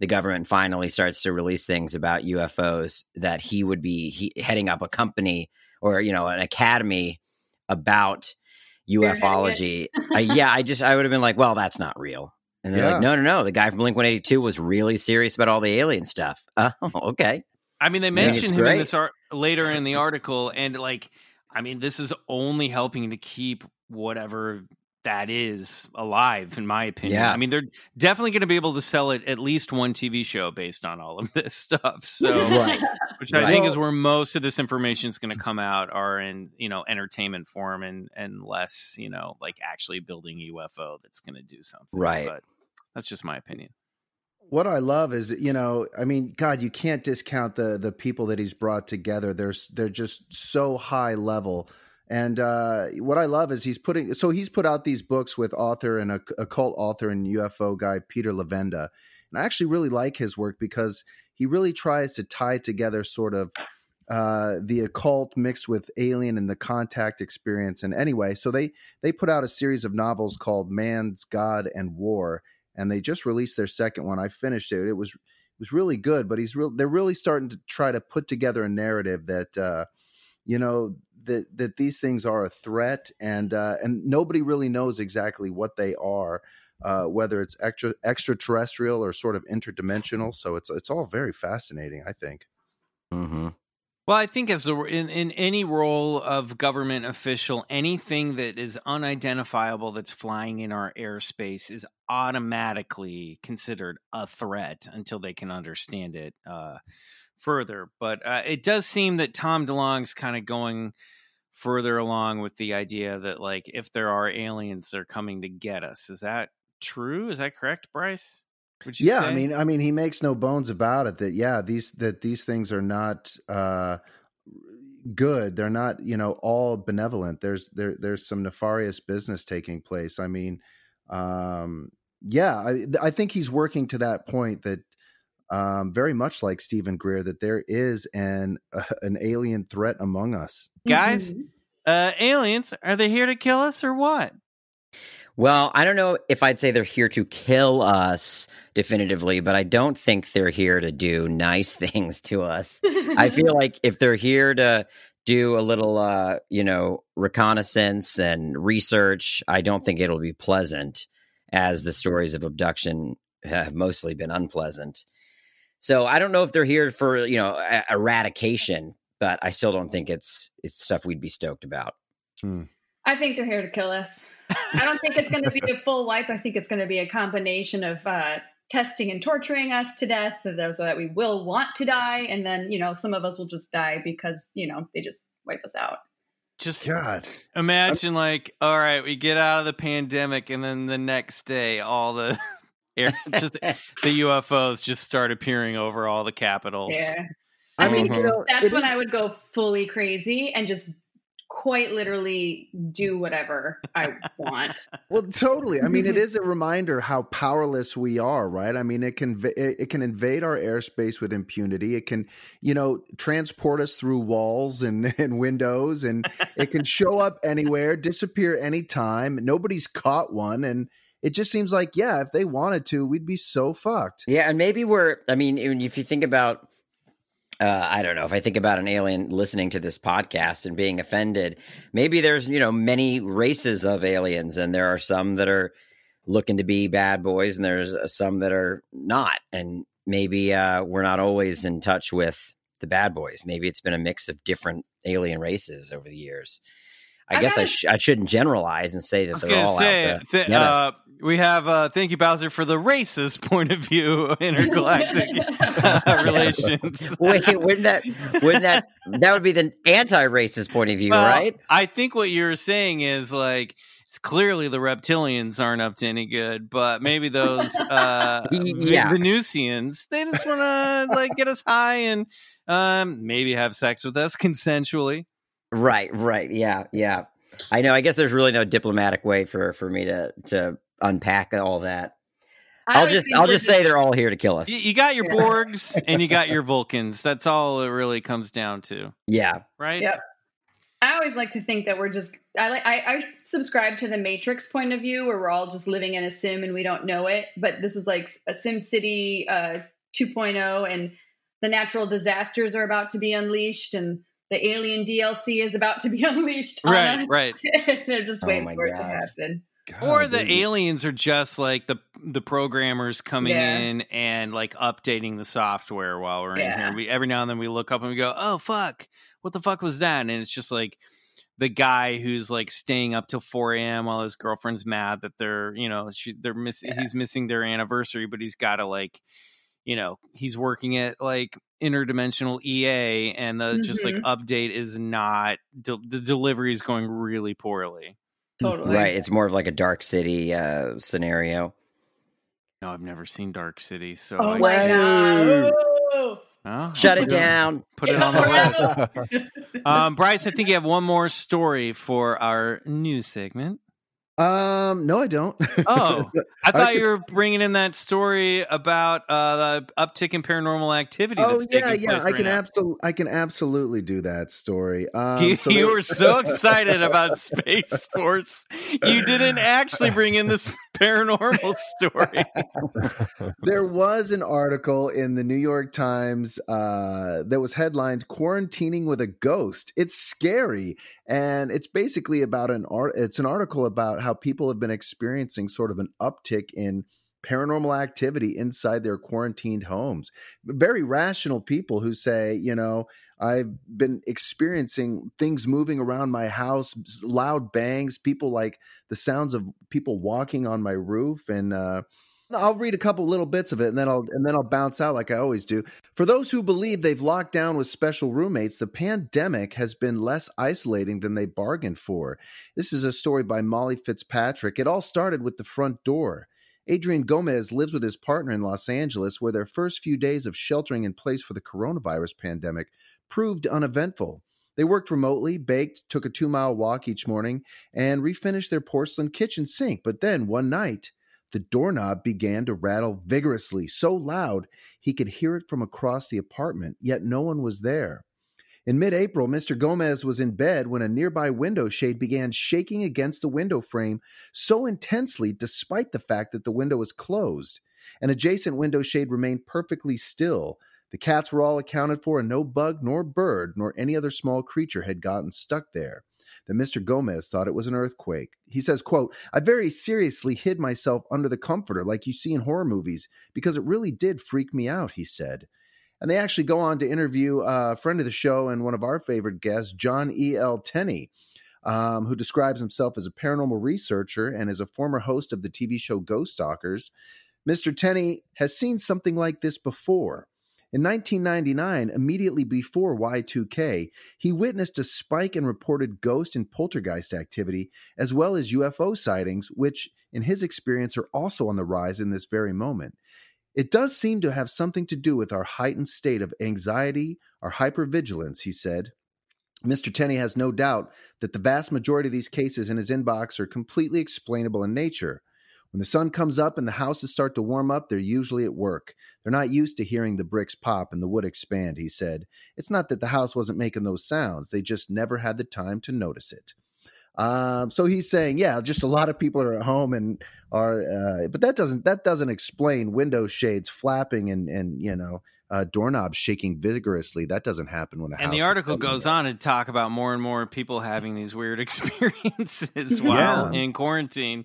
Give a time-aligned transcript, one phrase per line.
[0.00, 4.68] the government finally starts to release things about UFOs, that he would be he, heading
[4.68, 7.20] up a company or you know an academy
[7.68, 8.34] about
[8.90, 9.88] ufology.
[10.14, 12.32] uh, yeah, I just I would have been like, well, that's not real.
[12.62, 12.92] And they're yeah.
[12.92, 13.44] like, no, no, no.
[13.44, 16.42] The guy from Blink One Eighty Two was really serious about all the alien stuff.
[16.56, 17.42] Oh, okay.
[17.84, 18.72] I mean, they mention him great.
[18.72, 21.10] in this art later in the article, and like,
[21.50, 24.62] I mean, this is only helping to keep whatever
[25.04, 27.20] that is alive, in my opinion.
[27.20, 27.30] Yeah.
[27.30, 30.24] I mean, they're definitely going to be able to sell it at least one TV
[30.24, 32.06] show based on all of this stuff.
[32.06, 32.80] So, right.
[33.20, 33.48] which I right.
[33.48, 36.70] think is where most of this information is going to come out, are in you
[36.70, 41.42] know entertainment form and and less you know like actually building UFO that's going to
[41.42, 42.00] do something.
[42.00, 42.26] Right.
[42.26, 42.44] But
[42.94, 43.68] that's just my opinion
[44.50, 48.26] what I love is, you know, I mean, God, you can't discount the the people
[48.26, 49.34] that he's brought together.
[49.34, 51.68] They're they're just so high level.
[52.08, 55.54] And uh, what I love is he's putting so he's put out these books with
[55.54, 58.88] author and a occult author and UFO guy Peter Levenda,
[59.32, 61.02] and I actually really like his work because
[61.34, 63.50] he really tries to tie together sort of
[64.10, 67.82] uh, the occult mixed with alien and the contact experience.
[67.82, 71.96] And anyway, so they they put out a series of novels called Man's God and
[71.96, 72.42] War,
[72.76, 74.18] and they just released their second one.
[74.18, 74.88] I finished it.
[74.88, 76.70] It was it was really good, but he's real.
[76.70, 79.84] They're really starting to try to put together a narrative that uh,
[80.44, 84.98] you know that that these things are a threat, and uh, and nobody really knows
[84.98, 86.42] exactly what they are.
[86.82, 92.02] Uh, whether it's extra extraterrestrial or sort of interdimensional, so it's it's all very fascinating.
[92.06, 92.46] I think.
[93.12, 93.48] Mm-hmm.
[94.06, 98.78] Well, I think as a, in in any role of government official, anything that is
[98.84, 106.16] unidentifiable that's flying in our airspace is automatically considered a threat until they can understand
[106.16, 106.76] it uh,
[107.38, 107.88] further.
[107.98, 110.92] But uh, it does seem that Tom DeLonge's kind of going
[111.54, 115.82] further along with the idea that, like, if there are aliens, they're coming to get
[115.82, 116.10] us.
[116.10, 117.30] Is that true?
[117.30, 118.42] Is that correct, Bryce?
[118.98, 119.26] Yeah, say?
[119.26, 122.44] I mean, I mean, he makes no bones about it that yeah, these that these
[122.44, 123.98] things are not uh,
[125.14, 125.56] good.
[125.56, 127.40] They're not, you know, all benevolent.
[127.40, 130.18] There's there there's some nefarious business taking place.
[130.18, 130.60] I mean,
[131.10, 131.90] um,
[132.22, 134.80] yeah, I I think he's working to that point that
[135.50, 140.34] um, very much like Steven Greer that there is an uh, an alien threat among
[140.34, 141.32] us, guys.
[141.32, 141.42] Mm-hmm.
[141.86, 144.32] Uh, aliens are they here to kill us or what?
[145.36, 149.64] Well, I don't know if I'd say they're here to kill us definitively, but I
[149.64, 152.80] don't think they're here to do nice things to us.
[152.84, 154.86] I feel like if they're here to
[155.26, 161.06] do a little, uh, you know, reconnaissance and research, I don't think it'll be pleasant,
[161.52, 165.04] as the stories of abduction have mostly been unpleasant.
[165.78, 169.92] So I don't know if they're here for you know eradication, but I still don't
[169.92, 171.94] think it's it's stuff we'd be stoked about.
[172.40, 172.62] Hmm.
[173.04, 174.24] I think they're here to kill us.
[174.50, 176.28] I don't think it's going to be a full wipe.
[176.30, 178.38] I think it's going to be a combination of uh,
[178.70, 182.70] testing and torturing us to death, so that we will want to die, and then
[182.70, 185.74] you know some of us will just die because you know they just wipe us
[185.74, 185.98] out.
[186.58, 187.26] Just God.
[187.56, 191.80] imagine, like, all right, we get out of the pandemic, and then the next day,
[191.80, 192.38] all the
[192.96, 196.92] air, just the UFOs just start appearing over all the capitals.
[196.94, 197.26] Yeah.
[197.76, 198.16] I mean, Mhm.
[198.18, 200.88] you know, That's it when is- I would go fully crazy and just
[201.54, 204.76] quite literally do whatever I want.
[205.10, 205.80] Well, totally.
[205.80, 208.74] I mean, it is a reminder how powerless we are, right?
[208.74, 211.94] I mean, it can it it can invade our airspace with impunity.
[211.94, 212.26] It can,
[212.60, 217.96] you know, transport us through walls and, and windows, and it can show up anywhere,
[217.96, 219.38] disappear anytime.
[219.42, 220.88] Nobody's caught one, and
[221.22, 224.24] it just seems like, yeah, if they wanted to, we'd be so fucked.
[224.26, 225.18] Yeah, and maybe we're.
[225.28, 226.68] I mean, if you think about,
[227.60, 230.76] uh, I don't know, if I think about an alien listening to this podcast and
[230.76, 231.56] being offended,
[231.92, 235.72] maybe there's you know many races of aliens, and there are some that are
[236.26, 240.82] looking to be bad boys, and there's uh, some that are not, and maybe uh,
[240.82, 243.42] we're not always in touch with the bad boys.
[243.44, 246.60] Maybe it's been a mix of different alien races over the years.
[247.30, 250.28] I, I guess I, sh- I shouldn't generalize and say that they're all say, out
[250.30, 255.28] th- uh, we have uh, thank you, Bowser, for the racist point of view intergalactic
[255.82, 257.16] uh, relations.
[257.18, 258.04] Wait, wouldn't that
[258.42, 261.56] wouldn't that that would be the anti-racist point of view, Well, right?
[261.68, 263.74] I think what you're saying is like
[264.06, 269.08] it's clearly the reptilians aren't up to any good, but maybe those uh Yeah.
[269.10, 272.26] Venusians, they just want to like get us high and
[272.68, 275.24] um maybe have sex with us consensually.
[275.74, 277.24] Right, right, yeah, yeah.
[277.70, 277.92] I know.
[277.92, 282.16] I guess there's really no diplomatic way for for me to to unpack all that.
[282.86, 284.68] I I'll just I'll we're just say they're all here to kill us.
[284.68, 285.34] You, you got your Yeah.
[285.34, 287.22] Borgs and you got your Vulcans.
[287.22, 290.02] That's all it really comes down to, Yeah, right?
[290.02, 290.20] Yep.
[291.02, 294.16] I always like to think that we're just I like I, I subscribe to the
[294.16, 297.04] Matrix point of view where we're all just living in a sim and we don't
[297.04, 297.46] know it.
[297.56, 299.80] But this is like a Sim City uh
[300.18, 301.12] 2.0 and
[301.62, 306.08] the natural disasters are about to be unleashed and the alien DLC is about to
[306.10, 307.26] be unleashed on Right, us.
[307.28, 307.54] right.
[308.06, 309.10] They're just Oh waiting my for it to gosh.
[309.12, 309.62] happen.
[310.02, 310.50] or the dude.
[310.50, 313.78] aliens are just like the the programmers coming Yeah.
[313.78, 316.92] in and like updating the software while we're in here.
[316.94, 319.06] We every now and then we look up and we go, "Oh fuck,
[319.42, 320.96] what the fuck was that?" And it's just like
[321.58, 324.06] the guy who's like staying up till 4 a.m.
[324.06, 328.26] while his girlfriend's mad that they're you know she, they're miss he's missing their anniversary,
[328.26, 329.20] but he's got to like
[329.84, 334.22] you know he's working at like interdimensional EA and the just like Mhm.
[334.22, 338.16] update is not de- the delivery is going really poorly.
[338.60, 338.94] Totally.
[338.94, 339.14] right.
[339.16, 341.74] It's more of like a dark city uh, scenario.
[342.80, 345.72] No, I've never seen Dark City, so Oh I, my god.
[346.66, 347.84] Oh, Shut I'll it put down.
[347.96, 349.42] Put it on the list.
[349.86, 353.80] Um, Bryce, I think you have one more story for our news segment.
[354.36, 355.54] Um, no, I don't.
[355.86, 356.28] Oh,
[356.64, 360.98] I thought could- you were bringing in that story about uh, the uptick in paranormal
[360.98, 361.40] activity.
[361.44, 362.14] Oh yeah, yeah.
[362.14, 365.06] I right can absolutely, I can absolutely do that story.
[365.14, 370.48] Um, You, so you were so excited about Space Force, you didn't actually bring in
[370.48, 372.44] this paranormal story.
[373.62, 379.20] there was an article in the New York Times uh, that was headlined "Quarantining with
[379.20, 380.96] a Ghost." It's scary,
[381.28, 383.12] and it's basically about an art.
[383.16, 387.04] It's an article about how people have been experiencing sort of an uptick in
[387.44, 390.32] paranormal activity inside their quarantined homes.
[390.64, 393.04] Very rational people who say, you know,
[393.38, 398.78] I've been experiencing things moving around my house, loud bangs, people like
[399.10, 402.02] the sounds of people walking on my roof and uh
[402.52, 405.00] I'll read a couple little bits of it and then I'll and then I'll bounce
[405.00, 405.82] out like I always do.
[406.14, 410.50] For those who believe they've locked down with special roommates, the pandemic has been less
[410.58, 412.38] isolating than they bargained for.
[412.76, 414.78] This is a story by Molly Fitzpatrick.
[414.78, 416.48] It all started with the front door.
[416.86, 420.54] Adrian Gomez lives with his partner in Los Angeles, where their first few days of
[420.54, 422.88] sheltering in place for the coronavirus pandemic
[423.30, 424.42] proved uneventful.
[424.76, 427.62] They worked remotely, baked, took a two mile walk each morning,
[427.94, 430.02] and refinished their porcelain kitchen sink.
[430.04, 431.12] But then one night,
[431.54, 434.66] the doorknob began to rattle vigorously, so loud
[435.00, 438.24] he could hear it from across the apartment, yet no one was there.
[438.84, 439.78] In mid April, Mr.
[439.78, 444.20] Gomez was in bed when a nearby window shade began shaking against the window frame
[444.52, 447.80] so intensely, despite the fact that the window was closed.
[448.20, 450.78] An adjacent window shade remained perfectly still.
[451.12, 454.64] The cats were all accounted for, and no bug, nor bird, nor any other small
[454.64, 456.24] creature had gotten stuck there.
[456.66, 457.04] Then Mr.
[457.04, 458.54] Gomez thought it was an earthquake.
[458.68, 462.62] He says, quote, I very seriously hid myself under the comforter like you see in
[462.62, 465.66] horror movies because it really did freak me out, he said.
[466.20, 469.02] And they actually go on to interview a friend of the show and one of
[469.02, 470.56] our favorite guests, John E.
[470.56, 470.78] L.
[470.78, 471.30] Tenney,
[471.82, 475.68] um, who describes himself as a paranormal researcher and is a former host of the
[475.68, 477.10] TV show Ghost Stalkers.
[477.68, 477.94] Mr.
[477.94, 480.46] Tenney has seen something like this before.
[480.94, 487.90] In 1999, immediately before Y2K, he witnessed a spike in reported ghost and poltergeist activity,
[488.16, 492.30] as well as UFO sightings, which, in his experience, are also on the rise in
[492.30, 493.18] this very moment.
[493.74, 497.72] It does seem to have something to do with our heightened state of anxiety, our
[497.72, 499.10] hypervigilance, he said.
[499.84, 500.14] Mr.
[500.14, 503.66] Tenney has no doubt that the vast majority of these cases in his inbox are
[503.66, 505.42] completely explainable in nature.
[505.94, 508.74] When the sun comes up and the houses start to warm up, they're usually at
[508.74, 509.14] work.
[509.44, 512.48] They're not used to hearing the bricks pop and the wood expand, he said.
[512.76, 516.00] It's not that the house wasn't making those sounds, they just never had the time
[516.00, 516.72] to notice it.
[517.36, 521.00] Um, so he's saying, yeah, just a lot of people are at home and are,
[521.02, 525.84] uh, but that doesn't that doesn't explain window shades flapping and and you know uh,
[525.84, 527.46] doorknobs shaking vigorously.
[527.46, 530.32] That doesn't happen when a house And the article goes on to talk about more
[530.32, 531.78] and more people having these weird
[532.48, 533.80] experiences while Yeah.
[533.80, 534.64] in quarantine.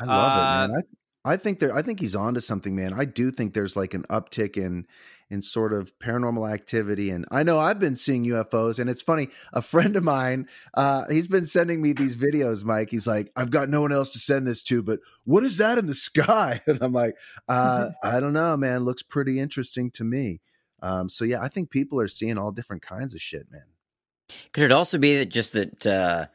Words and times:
I 0.00 0.04
love 0.04 0.32
Uh, 0.32 0.64
it, 0.64 0.76
man. 0.76 0.82
I, 1.24 1.32
I 1.32 1.36
think 1.36 1.58
there. 1.58 1.74
I 1.74 1.82
think 1.82 2.00
he's 2.00 2.14
onto 2.14 2.40
something, 2.40 2.74
man. 2.76 2.92
I 2.92 3.04
do 3.04 3.30
think 3.30 3.54
there's 3.54 3.76
like 3.76 3.94
an 3.94 4.04
uptick 4.04 4.56
in 4.56 4.86
in 5.28 5.42
sort 5.42 5.72
of 5.72 5.92
paranormal 5.98 6.48
activity, 6.52 7.10
and 7.10 7.26
I 7.32 7.42
know 7.42 7.58
I've 7.58 7.80
been 7.80 7.96
seeing 7.96 8.24
UFOs, 8.26 8.78
and 8.78 8.88
it's 8.88 9.02
funny. 9.02 9.28
A 9.52 9.60
friend 9.60 9.96
of 9.96 10.04
mine, 10.04 10.46
uh, 10.74 11.04
he's 11.10 11.26
been 11.26 11.44
sending 11.46 11.82
me 11.82 11.92
these 11.92 12.14
videos, 12.14 12.62
Mike. 12.62 12.90
He's 12.90 13.08
like, 13.08 13.32
I've 13.34 13.50
got 13.50 13.68
no 13.68 13.80
one 13.80 13.90
else 13.90 14.10
to 14.10 14.20
send 14.20 14.46
this 14.46 14.62
to, 14.64 14.84
but 14.84 15.00
what 15.24 15.42
is 15.42 15.56
that 15.56 15.78
in 15.78 15.86
the 15.86 15.94
sky? 16.10 16.60
And 16.68 16.78
I'm 16.80 16.92
like, 16.92 17.16
uh, 17.48 17.88
I 18.04 18.20
don't 18.20 18.34
know, 18.34 18.56
man. 18.56 18.84
Looks 18.84 19.02
pretty 19.02 19.40
interesting 19.40 19.90
to 19.92 20.04
me. 20.04 20.40
Um, 20.80 21.08
so 21.08 21.24
yeah, 21.24 21.42
I 21.42 21.48
think 21.48 21.70
people 21.70 22.00
are 22.00 22.06
seeing 22.06 22.38
all 22.38 22.52
different 22.52 22.82
kinds 22.82 23.12
of 23.12 23.20
shit, 23.20 23.50
man. 23.50 23.64
Could 24.52 24.62
it 24.64 24.72
also 24.72 24.96
be 24.98 25.18
that 25.18 25.26
just 25.30 25.54
that 25.54 25.86
uh, 25.86 26.26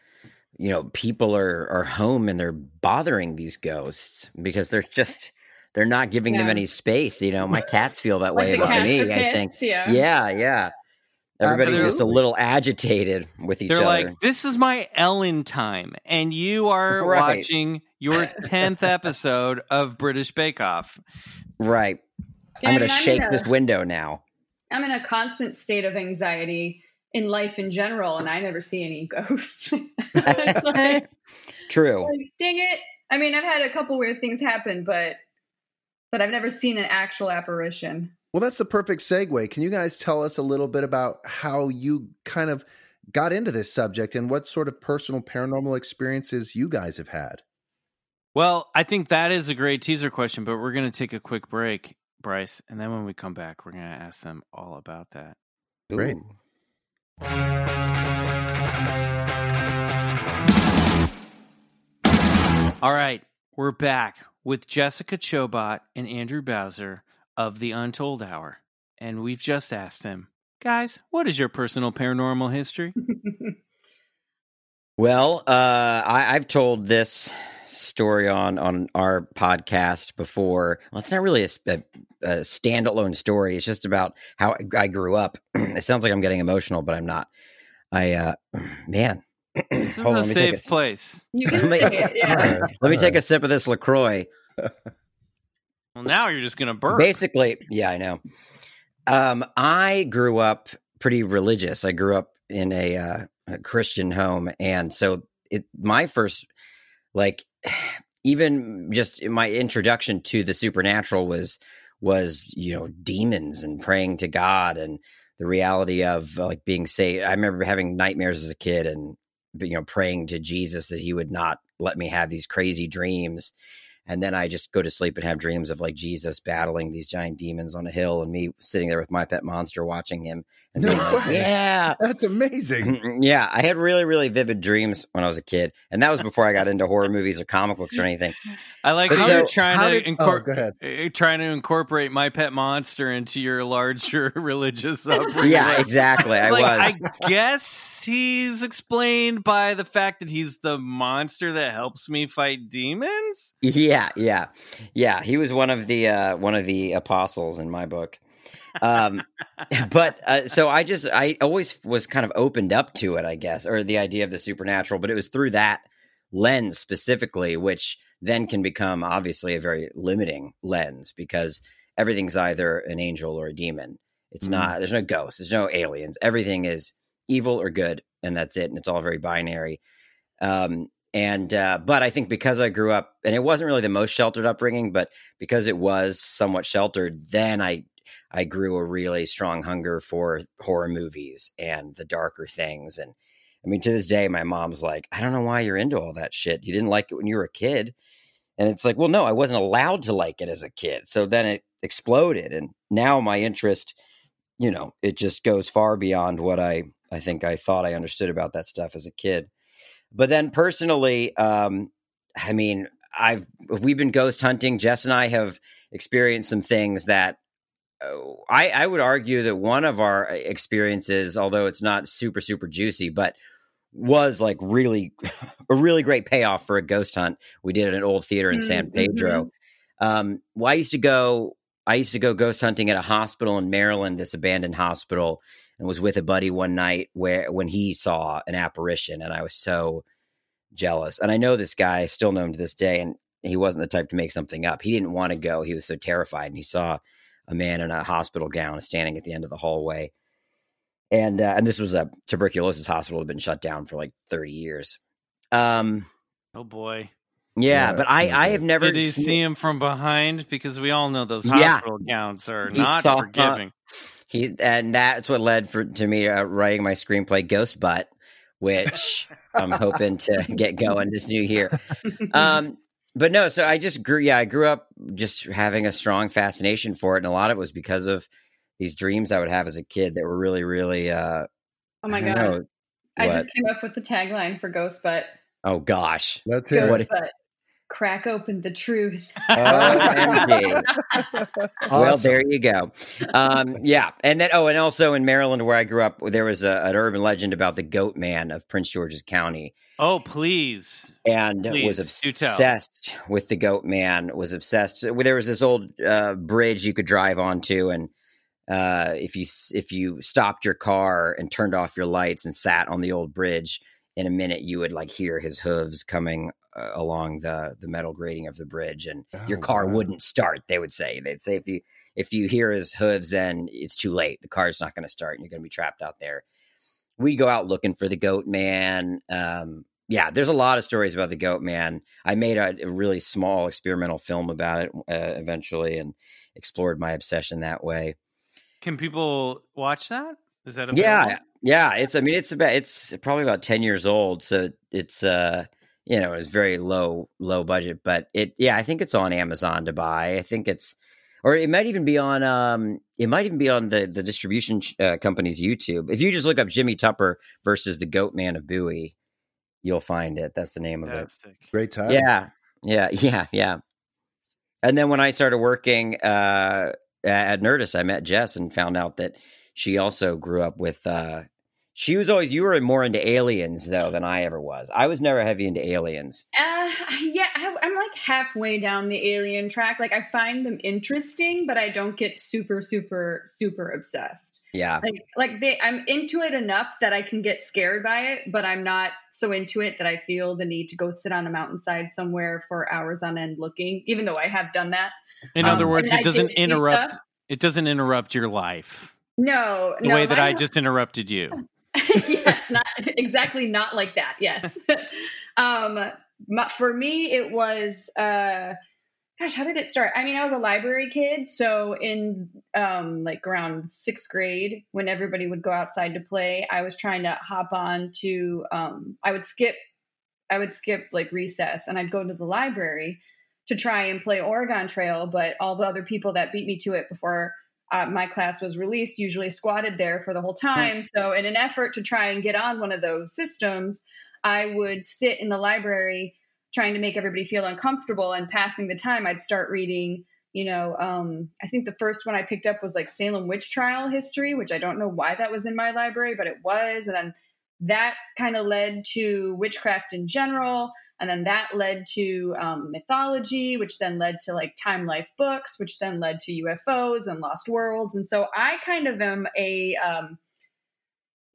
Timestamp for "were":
197.36-197.44, 280.24-280.38, 372.64-372.80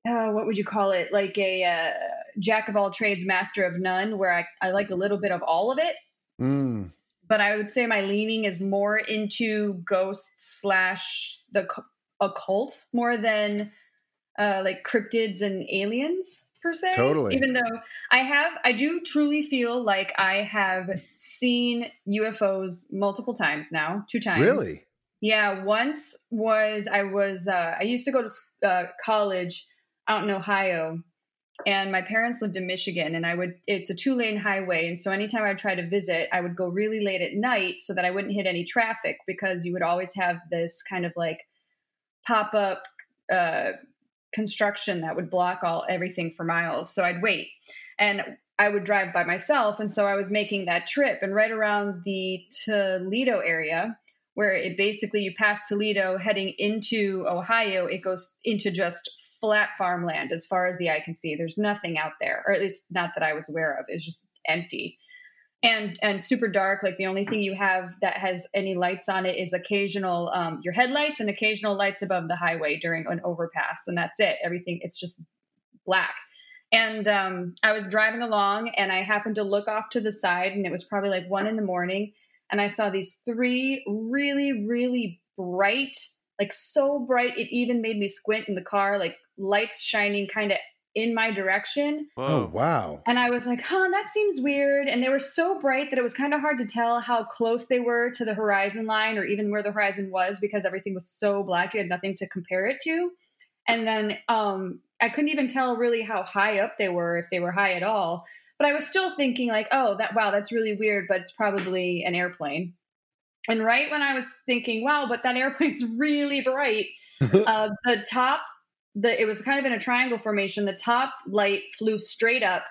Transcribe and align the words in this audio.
uh, 0.09 0.31
what 0.31 0.47
would 0.47 0.57
you 0.57 0.65
call 0.65 0.93
it? 0.93 1.13
Like 1.13 1.37
a 1.37 1.65
uh, 1.65 1.91
jack 2.39 2.69
of 2.69 2.77
all 2.77 2.93
trades 2.93 3.27
master 3.27 3.65
of 3.65 3.81
none 3.81 4.19
where 4.19 4.33
I, 4.33 4.47
I 4.63 4.71
like 4.71 4.91
a 4.91 4.95
little 4.95 5.19
bit 5.19 5.33
of 5.33 5.43
all 5.43 5.73
of 5.73 5.79
it. 5.79 5.97
Mm. 6.41 6.93
but 7.27 7.41
i 7.41 7.57
would 7.57 7.73
say 7.73 7.87
my 7.87 8.03
leaning 8.03 8.45
is 8.45 8.61
more 8.61 8.99
into 8.99 9.81
ghosts 9.89 10.31
slash 10.61 11.41
the 11.53 11.67
occult 12.21 12.85
more 12.93 13.17
than 13.17 13.73
uh, 14.39 14.61
like 14.63 14.87
cryptids 14.87 15.41
and 15.41 15.67
aliens 15.71 16.46
per 16.63 16.73
se 16.73 16.91
Totally. 16.95 17.35
even 17.35 17.53
though 17.53 17.81
i 18.11 18.19
have 18.19 18.53
i 18.65 18.73
do 18.73 19.01
truly 19.01 19.43
feel 19.43 19.83
like 19.83 20.13
i 20.19 20.37
have 20.43 20.89
seen 21.17 21.91
ufos 22.09 22.85
multiple 22.91 23.35
times 23.35 23.69
now 23.71 24.05
two 24.09 24.21
times 24.21 24.43
Really? 24.43 24.83
yeah, 25.21 25.65
once 25.65 26.15
was 26.31 26.87
I 26.93 27.03
was 27.05 27.49
uh, 27.49 27.75
I 27.81 27.85
used 27.85 28.05
to 28.05 28.13
go 28.13 28.23
to 28.23 28.69
uh, 28.69 28.85
college 29.05 29.67
out 30.09 30.23
in 30.25 30.31
Ohio, 30.31 31.03
and 31.67 31.91
my 31.91 32.03
parents 32.03 32.43
lived 32.43 32.57
in 32.57 32.67
Michigan, 32.67 33.15
and 33.15 33.25
I 33.25 33.35
would 33.35 33.55
it's 33.67 33.89
a 33.91 33.95
two 33.95 34.15
lane 34.15 34.37
highway, 34.37 34.89
and 34.89 35.01
so 35.01 35.11
anytime 35.11 35.43
I 35.43 35.49
would 35.49 35.59
try 35.59 35.75
to 35.75 35.89
visit, 35.89 36.29
I 36.33 36.43
would 36.43 36.55
go 36.55 36.69
really 36.69 37.03
late 37.03 37.23
at 37.23 37.33
night 37.33 37.77
so 37.83 37.95
that 37.95 38.05
I 38.05 38.11
wouldn't 38.11 38.35
hit 38.35 38.47
any 38.47 38.65
traffic 38.65 39.19
because 39.27 39.65
you 39.65 39.73
would 39.73 39.83
always 39.83 40.11
have 40.17 40.37
this 40.51 40.83
kind 40.83 41.07
of 41.07 41.13
like 41.17 41.41
pop 42.27 42.53
up 42.55 42.83
uh, 43.33 43.73
construction 44.37 45.01
that 45.01 45.17
would 45.17 45.31
block 45.31 45.65
all 45.65 45.85
everything 45.89 46.33
for 46.37 46.45
miles. 46.45 46.95
So 46.95 47.03
I'd 47.03 47.23
wait, 47.23 47.49
and 47.99 48.23
I 48.59 48.69
would 48.69 48.85
drive 48.85 49.13
by 49.13 49.25
myself, 49.25 49.81
and 49.81 49.93
so 49.93 50.07
I 50.07 50.15
was 50.15 50.31
making 50.31 50.67
that 50.67 50.87
trip, 50.87 51.19
and 51.23 51.35
right 51.35 51.51
around 51.51 52.03
the 52.05 52.45
Toledo 52.65 53.41
area 53.41 53.99
where 54.35 54.53
it 54.53 54.77
basically 54.77 55.21
you 55.23 55.33
pass 55.39 55.61
Toledo 55.67 56.19
heading 56.19 56.53
into 56.59 57.25
Ohio, 57.27 57.87
it 57.87 58.05
goes 58.05 58.31
into 58.45 58.71
just 58.71 59.11
flat 59.41 59.71
farmland 59.79 60.31
as 60.31 60.45
far 60.45 60.67
as 60.67 60.77
the 60.79 60.91
eye 60.91 61.01
can 61.03 61.17
see. 61.17 61.35
There's 61.35 61.57
nothing 61.57 61.97
out 61.97 62.13
there, 62.21 62.45
or 62.47 62.53
at 62.53 62.61
least 62.61 62.85
not 62.91 63.13
that 63.17 63.25
I 63.25 63.33
was 63.33 63.49
aware 63.49 63.75
of. 63.79 63.87
It's 63.89 64.05
just 64.05 64.23
empty 64.47 64.99
and 65.63 65.99
and 66.03 66.25
super 66.25 66.49
dark. 66.49 66.83
Like 66.83 66.97
the 66.97 67.07
only 67.07 67.25
thing 67.25 67.41
you 67.41 67.55
have 67.57 67.91
that 68.03 68.17
has 68.19 68.47
any 68.55 68.75
lights 68.75 69.09
on 69.09 69.27
it 69.27 69.37
is 69.37 69.53
occasional 69.53 70.31
um, 70.35 70.61
your 70.63 70.73
headlights 70.73 71.21
and 71.21 71.31
occasional 71.31 71.77
lights 71.77 72.03
above 72.03 72.29
the 72.29 72.37
highway 72.37 72.79
during 72.79 73.07
an 73.07 73.21
overpass, 73.25 73.83
and 73.87 73.97
that's 73.97 74.21
it. 74.21 74.37
Everything 74.45 74.81
it's 74.83 74.99
just 74.99 75.21
black. 75.85 76.15
And 76.73 77.07
um, 77.07 77.55
I 77.63 77.73
was 77.73 77.89
driving 77.89 78.23
along, 78.23 78.71
and 78.71 78.91
I 78.91 79.03
happened 79.03 79.37
to 79.37 79.45
look 79.45 79.69
off 79.69 79.91
to 79.93 80.01
the 80.01 80.13
side, 80.13 80.53
and 80.53 80.67
it 80.67 80.73
was 80.73 80.85
probably 80.85 81.11
like 81.11 81.29
one 81.31 81.47
in 81.47 81.57
the 81.57 81.63
morning, 81.63 82.13
and 82.51 82.61
I 82.61 82.71
saw 82.71 82.91
these 82.91 83.19
three 83.25 83.85
really, 83.87 84.67
really 84.67 85.21
bright, 85.37 85.97
like 86.41 86.53
so 86.53 86.99
bright, 86.99 87.39
it 87.39 87.49
even 87.55 87.81
made 87.81 87.99
me 87.99 88.09
squint 88.09 88.49
in 88.49 88.55
the 88.55 88.63
car, 88.63 88.99
like 88.99 89.17
lights 89.39 89.81
shining 89.81 90.27
kind 90.27 90.53
of 90.53 90.59
in 90.97 91.15
my 91.15 91.31
direction. 91.31 92.09
Oh 92.17 92.47
wow! 92.47 93.03
And 93.07 93.19
I 93.19 93.31
was 93.31 93.47
like, 93.47 93.63
huh, 93.63 93.89
that 93.91 94.09
seems 94.11 94.41
weird. 94.41 94.89
And 94.89 95.03
they 95.03 95.11
were 95.11 95.21
so 95.21 95.61
bright 95.61 95.91
that 95.91 95.99
it 95.99 96.03
was 96.03 96.15
kind 96.15 96.35
of 96.35 96.41
hard 96.41 96.59
to 96.59 96.67
tell 96.67 97.01
how 97.01 97.23
close 97.23 97.67
they 97.67 97.79
were 97.79 98.11
to 98.13 98.25
the 98.25 98.35
horizon 98.35 98.87
line 98.87 99.19
or 99.19 99.25
even 99.25 99.51
where 99.51 99.63
the 99.63 99.71
horizon 99.71 100.11
was 100.11 100.41
because 100.41 100.65
everything 100.65 100.95
was 100.95 101.07
so 101.07 101.43
black. 101.45 101.75
You 101.75 101.81
had 101.81 101.89
nothing 101.89 102.17
to 102.17 102.27
compare 102.27 102.67
it 102.67 102.81
to. 102.85 103.11
And 103.69 103.87
then 103.87 104.17
um, 104.29 104.81
I 105.01 105.11
couldn't 105.11 105.31
even 105.31 105.49
tell 105.49 105.77
really 105.77 106.03
how 106.03 106.23
high 106.23 106.61
up 106.61 106.79
they 106.79 106.89
were, 106.89 107.19
if 107.19 107.27
they 107.31 107.41
were 107.41 107.53
high 107.53 107.75
at 107.75 107.83
all. 107.83 108.25
But 108.59 108.67
I 108.67 108.73
was 108.73 108.87
still 108.87 109.15
thinking, 109.17 109.49
like, 109.49 109.69
oh, 109.71 109.99
that 109.99 110.15
wow, 110.15 110.31
that's 110.31 110.51
really 110.51 110.75
weird, 110.75 111.07
but 111.09 111.21
it's 111.21 111.33
probably 111.33 112.05
an 112.05 112.15
airplane. 112.15 112.73
And 113.49 113.63
right 113.63 113.91
when 113.91 114.01
I 114.01 114.15
was 114.15 114.25
thinking, 114.47 114.83
wow, 114.83 115.07
but 115.09 115.23
that 115.25 115.37
airplane's 115.37 115.85
really 115.97 116.41
bright, 116.41 116.87
uh, 117.21 117.69
the 117.85 118.05
top, 118.11 118.41
the 118.97 119.21
it 119.21 119.27
was 119.27 119.43
kind 119.43 119.59
of 119.61 119.65
in 119.67 119.73
a 119.73 119.79
triangle 119.79 120.19
formation. 120.19 120.65
The 120.65 120.73
top 120.75 121.13
light 121.29 121.61
flew 121.79 121.99
straight 121.99 122.43
up, 122.43 122.65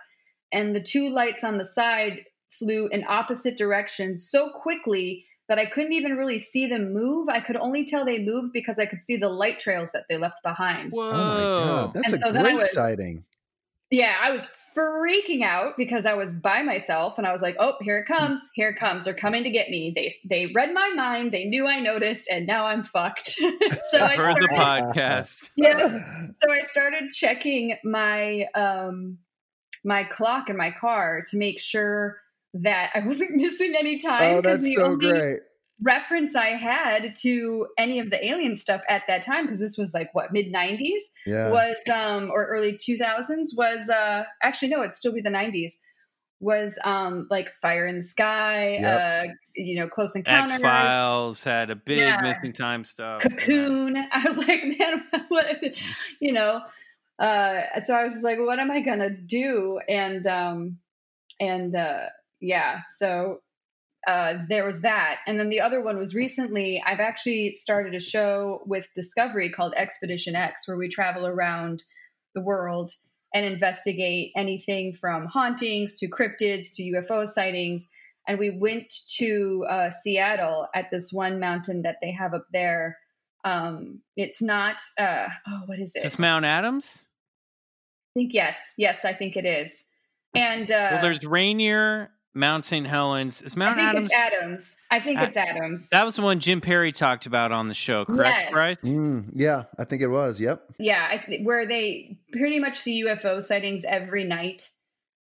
and 0.51 0.76
the 0.76 0.82
two 0.82 1.09
lights 1.09 1.43
on 1.43 1.57
the 1.57 1.65
side 1.65 2.26
flew 2.49 2.88
in 2.88 3.05
opposite 3.07 3.57
directions 3.57 4.30
so 4.30 4.49
quickly 4.49 5.26
that 5.47 5.59
I 5.59 5.65
couldn't 5.67 5.93
even 5.93 6.17
really 6.17 6.39
see 6.39 6.65
them 6.65 6.91
move. 6.91 7.30
I 7.30 7.39
could 7.39 7.55
only 7.57 7.86
tell 7.86 8.03
they 8.03 8.19
moved 8.19 8.51
because 8.51 8.80
I 8.80 8.88
could 8.88 9.03
see 9.03 9.15
the 9.15 9.30
light 9.30 9.59
trails 9.59 9.91
that 9.91 10.05
they 10.09 10.17
left 10.17 10.41
behind. 10.43 10.91
Whoa. 10.91 11.11
Oh 11.11 11.11
my 11.11 11.41
god, 11.41 11.93
that's 11.93 12.11
And 12.13 12.23
a 12.23 12.34
so 12.34 12.41
great 12.41 12.55
was- 12.57 12.73
sighting. 12.73 13.23
Yeah, 13.91 14.15
I 14.19 14.32
was 14.32 14.49
freaking 14.76 15.43
out 15.43 15.78
because 15.78 16.05
I 16.05 16.13
was 16.13 16.34
by 16.34 16.61
myself 16.61 17.17
and 17.17 17.26
I 17.26 17.32
was 17.32 17.41
like, 17.41 17.55
"Oh, 17.59 17.73
here 17.82 17.97
it 17.99 18.05
comes. 18.05 18.39
Here 18.53 18.69
it 18.69 18.78
comes. 18.78 19.05
They're 19.05 19.13
coming 19.13 19.43
to 19.43 19.49
get 19.49 19.69
me." 19.69 19.93
They 19.95 20.13
they 20.26 20.47
read 20.53 20.73
my 20.73 20.89
mind. 20.95 21.32
They 21.32 21.45
knew 21.45 21.67
I 21.67 21.80
noticed 21.80 22.28
and 22.32 22.45
now 22.45 22.65
I'm 22.65 22.84
fucked. 22.84 23.30
so 23.91 23.99
I 23.99 24.15
Heard 24.15 24.36
the 24.38 24.49
podcast. 24.55 25.49
yeah. 25.55 25.99
So 26.41 26.51
I 26.51 26.61
started 26.69 27.11
checking 27.11 27.78
my 27.84 28.45
um 28.55 29.19
my 29.84 30.03
clock 30.03 30.49
in 30.49 30.57
my 30.57 30.71
car 30.71 31.23
to 31.30 31.38
make 31.38 31.59
sure 31.59 32.17
that 32.53 32.91
I 32.93 32.99
wasn't 32.99 33.32
missing 33.36 33.76
any 33.78 33.99
time 33.99 34.36
Oh, 34.36 34.41
that's 34.41 34.63
the 34.63 34.76
so 34.76 34.84
only 34.86 35.09
great. 35.09 35.39
Reference 35.82 36.36
I 36.36 36.49
had 36.51 37.15
to 37.17 37.67
any 37.78 37.99
of 37.99 38.09
the 38.09 38.26
alien 38.26 38.55
stuff 38.55 38.82
at 38.88 39.03
that 39.07 39.23
time 39.23 39.45
because 39.45 39.59
this 39.59 39.78
was 39.78 39.93
like 39.93 40.13
what 40.15 40.32
mid 40.32 40.53
90s 40.53 41.01
Yeah. 41.26 41.49
was 41.49 41.76
um 41.91 42.32
or 42.32 42.45
early 42.45 42.73
2000s 42.78 43.49
was 43.55 43.89
uh 43.89 44.23
actually 44.41 44.69
no 44.69 44.82
it'd 44.82 44.95
still 44.95 45.11
be 45.11 45.21
the 45.21 45.30
90s 45.30 45.73
was 46.39 46.78
um 46.86 47.28
like 47.30 47.49
fire 47.61 47.88
in 47.88 47.97
the 47.97 48.03
sky 48.03 48.78
uh 48.78 49.26
you 49.55 49.78
know 49.80 49.88
close 49.88 50.15
encounters. 50.15 50.53
X 50.53 50.61
Files 50.61 51.43
had 51.43 51.69
a 51.69 51.76
big 51.76 51.99
Yeah. 51.99 52.21
missing 52.21 52.53
time 52.53 52.84
stuff. 52.86 53.21
cocoon. 53.21 53.97
I 54.11 54.23
was 54.23 54.38
like 54.38 54.63
man 54.80 55.03
what? 55.28 55.61
You 56.21 56.32
know 56.34 56.61
uh 57.19 57.61
so 57.86 57.93
i 57.93 58.03
was 58.03 58.11
just 58.13 58.26
like 58.26 58.38
what 58.39 58.59
am 58.59 58.71
i 58.71 58.80
gonna 58.82 59.09
do? 59.09 59.80
And 59.89 60.26
um 60.28 60.78
and 61.39 61.76
uh 61.76 62.07
yeah 62.39 62.82
so 62.97 63.41
uh, 64.07 64.35
there 64.47 64.65
was 64.65 64.81
that. 64.81 65.17
And 65.25 65.39
then 65.39 65.49
the 65.49 65.61
other 65.61 65.81
one 65.81 65.97
was 65.97 66.13
recently, 66.13 66.81
I've 66.85 66.99
actually 66.99 67.53
started 67.53 67.95
a 67.95 67.99
show 67.99 68.61
with 68.65 68.87
Discovery 68.95 69.51
called 69.51 69.73
Expedition 69.75 70.35
X, 70.35 70.67
where 70.67 70.77
we 70.77 70.89
travel 70.89 71.25
around 71.25 71.83
the 72.35 72.41
world 72.41 72.93
and 73.33 73.45
investigate 73.45 74.31
anything 74.35 74.93
from 74.93 75.25
hauntings 75.25 75.93
to 75.95 76.07
cryptids 76.07 76.67
to 76.75 76.83
UFO 76.83 77.27
sightings. 77.27 77.87
And 78.27 78.39
we 78.39 78.57
went 78.57 78.93
to 79.17 79.65
uh, 79.69 79.89
Seattle 79.89 80.67
at 80.73 80.89
this 80.91 81.11
one 81.11 81.39
mountain 81.39 81.81
that 81.83 81.97
they 82.01 82.11
have 82.11 82.33
up 82.33 82.45
there. 82.53 82.97
Um, 83.43 84.01
it's 84.15 84.41
not, 84.41 84.77
uh, 84.97 85.27
oh, 85.47 85.61
what 85.65 85.79
is 85.79 85.91
it? 85.95 86.03
It's 86.03 86.17
Mount 86.17 86.45
Adams? 86.45 87.05
I 88.15 88.21
think 88.21 88.33
yes, 88.33 88.59
yes, 88.77 89.03
I 89.03 89.13
think 89.13 89.35
it 89.35 89.45
is. 89.45 89.83
And 90.33 90.71
uh, 90.71 90.89
well, 90.93 91.01
there's 91.01 91.25
Rainier, 91.25 92.11
Mount 92.36 92.65
St. 92.65 92.86
Helens. 92.86 93.41
Is 93.41 93.55
I 93.55 93.59
Mount 93.59 93.77
think 93.77 93.89
Adams? 93.89 94.05
it's 94.11 94.13
Adams. 94.13 94.77
I 94.91 94.99
think 94.99 95.21
it's 95.21 95.38
Adams. 95.38 95.89
That 95.89 96.03
was 96.05 96.15
the 96.17 96.21
one 96.21 96.39
Jim 96.39 96.59
Perry 96.61 96.91
talked 96.91 97.25
about 97.25 97.51
on 97.51 97.67
the 97.69 97.73
show, 97.73 98.03
correct, 98.05 98.38
Yes. 98.43 98.51
Bryce? 98.51 98.81
Mm, 98.81 99.31
yeah, 99.33 99.63
I 99.79 99.86
think 99.86 100.01
it 100.01 100.07
was. 100.09 100.39
Yep. 100.39 100.73
Yeah, 100.77 101.07
I 101.09 101.17
th- 101.17 101.41
where 101.45 101.65
they 101.65 102.17
pretty 102.33 102.59
much 102.59 102.77
see 102.77 103.03
UFO 103.05 103.41
sightings 103.41 103.83
every 103.88 104.25
night, 104.25 104.69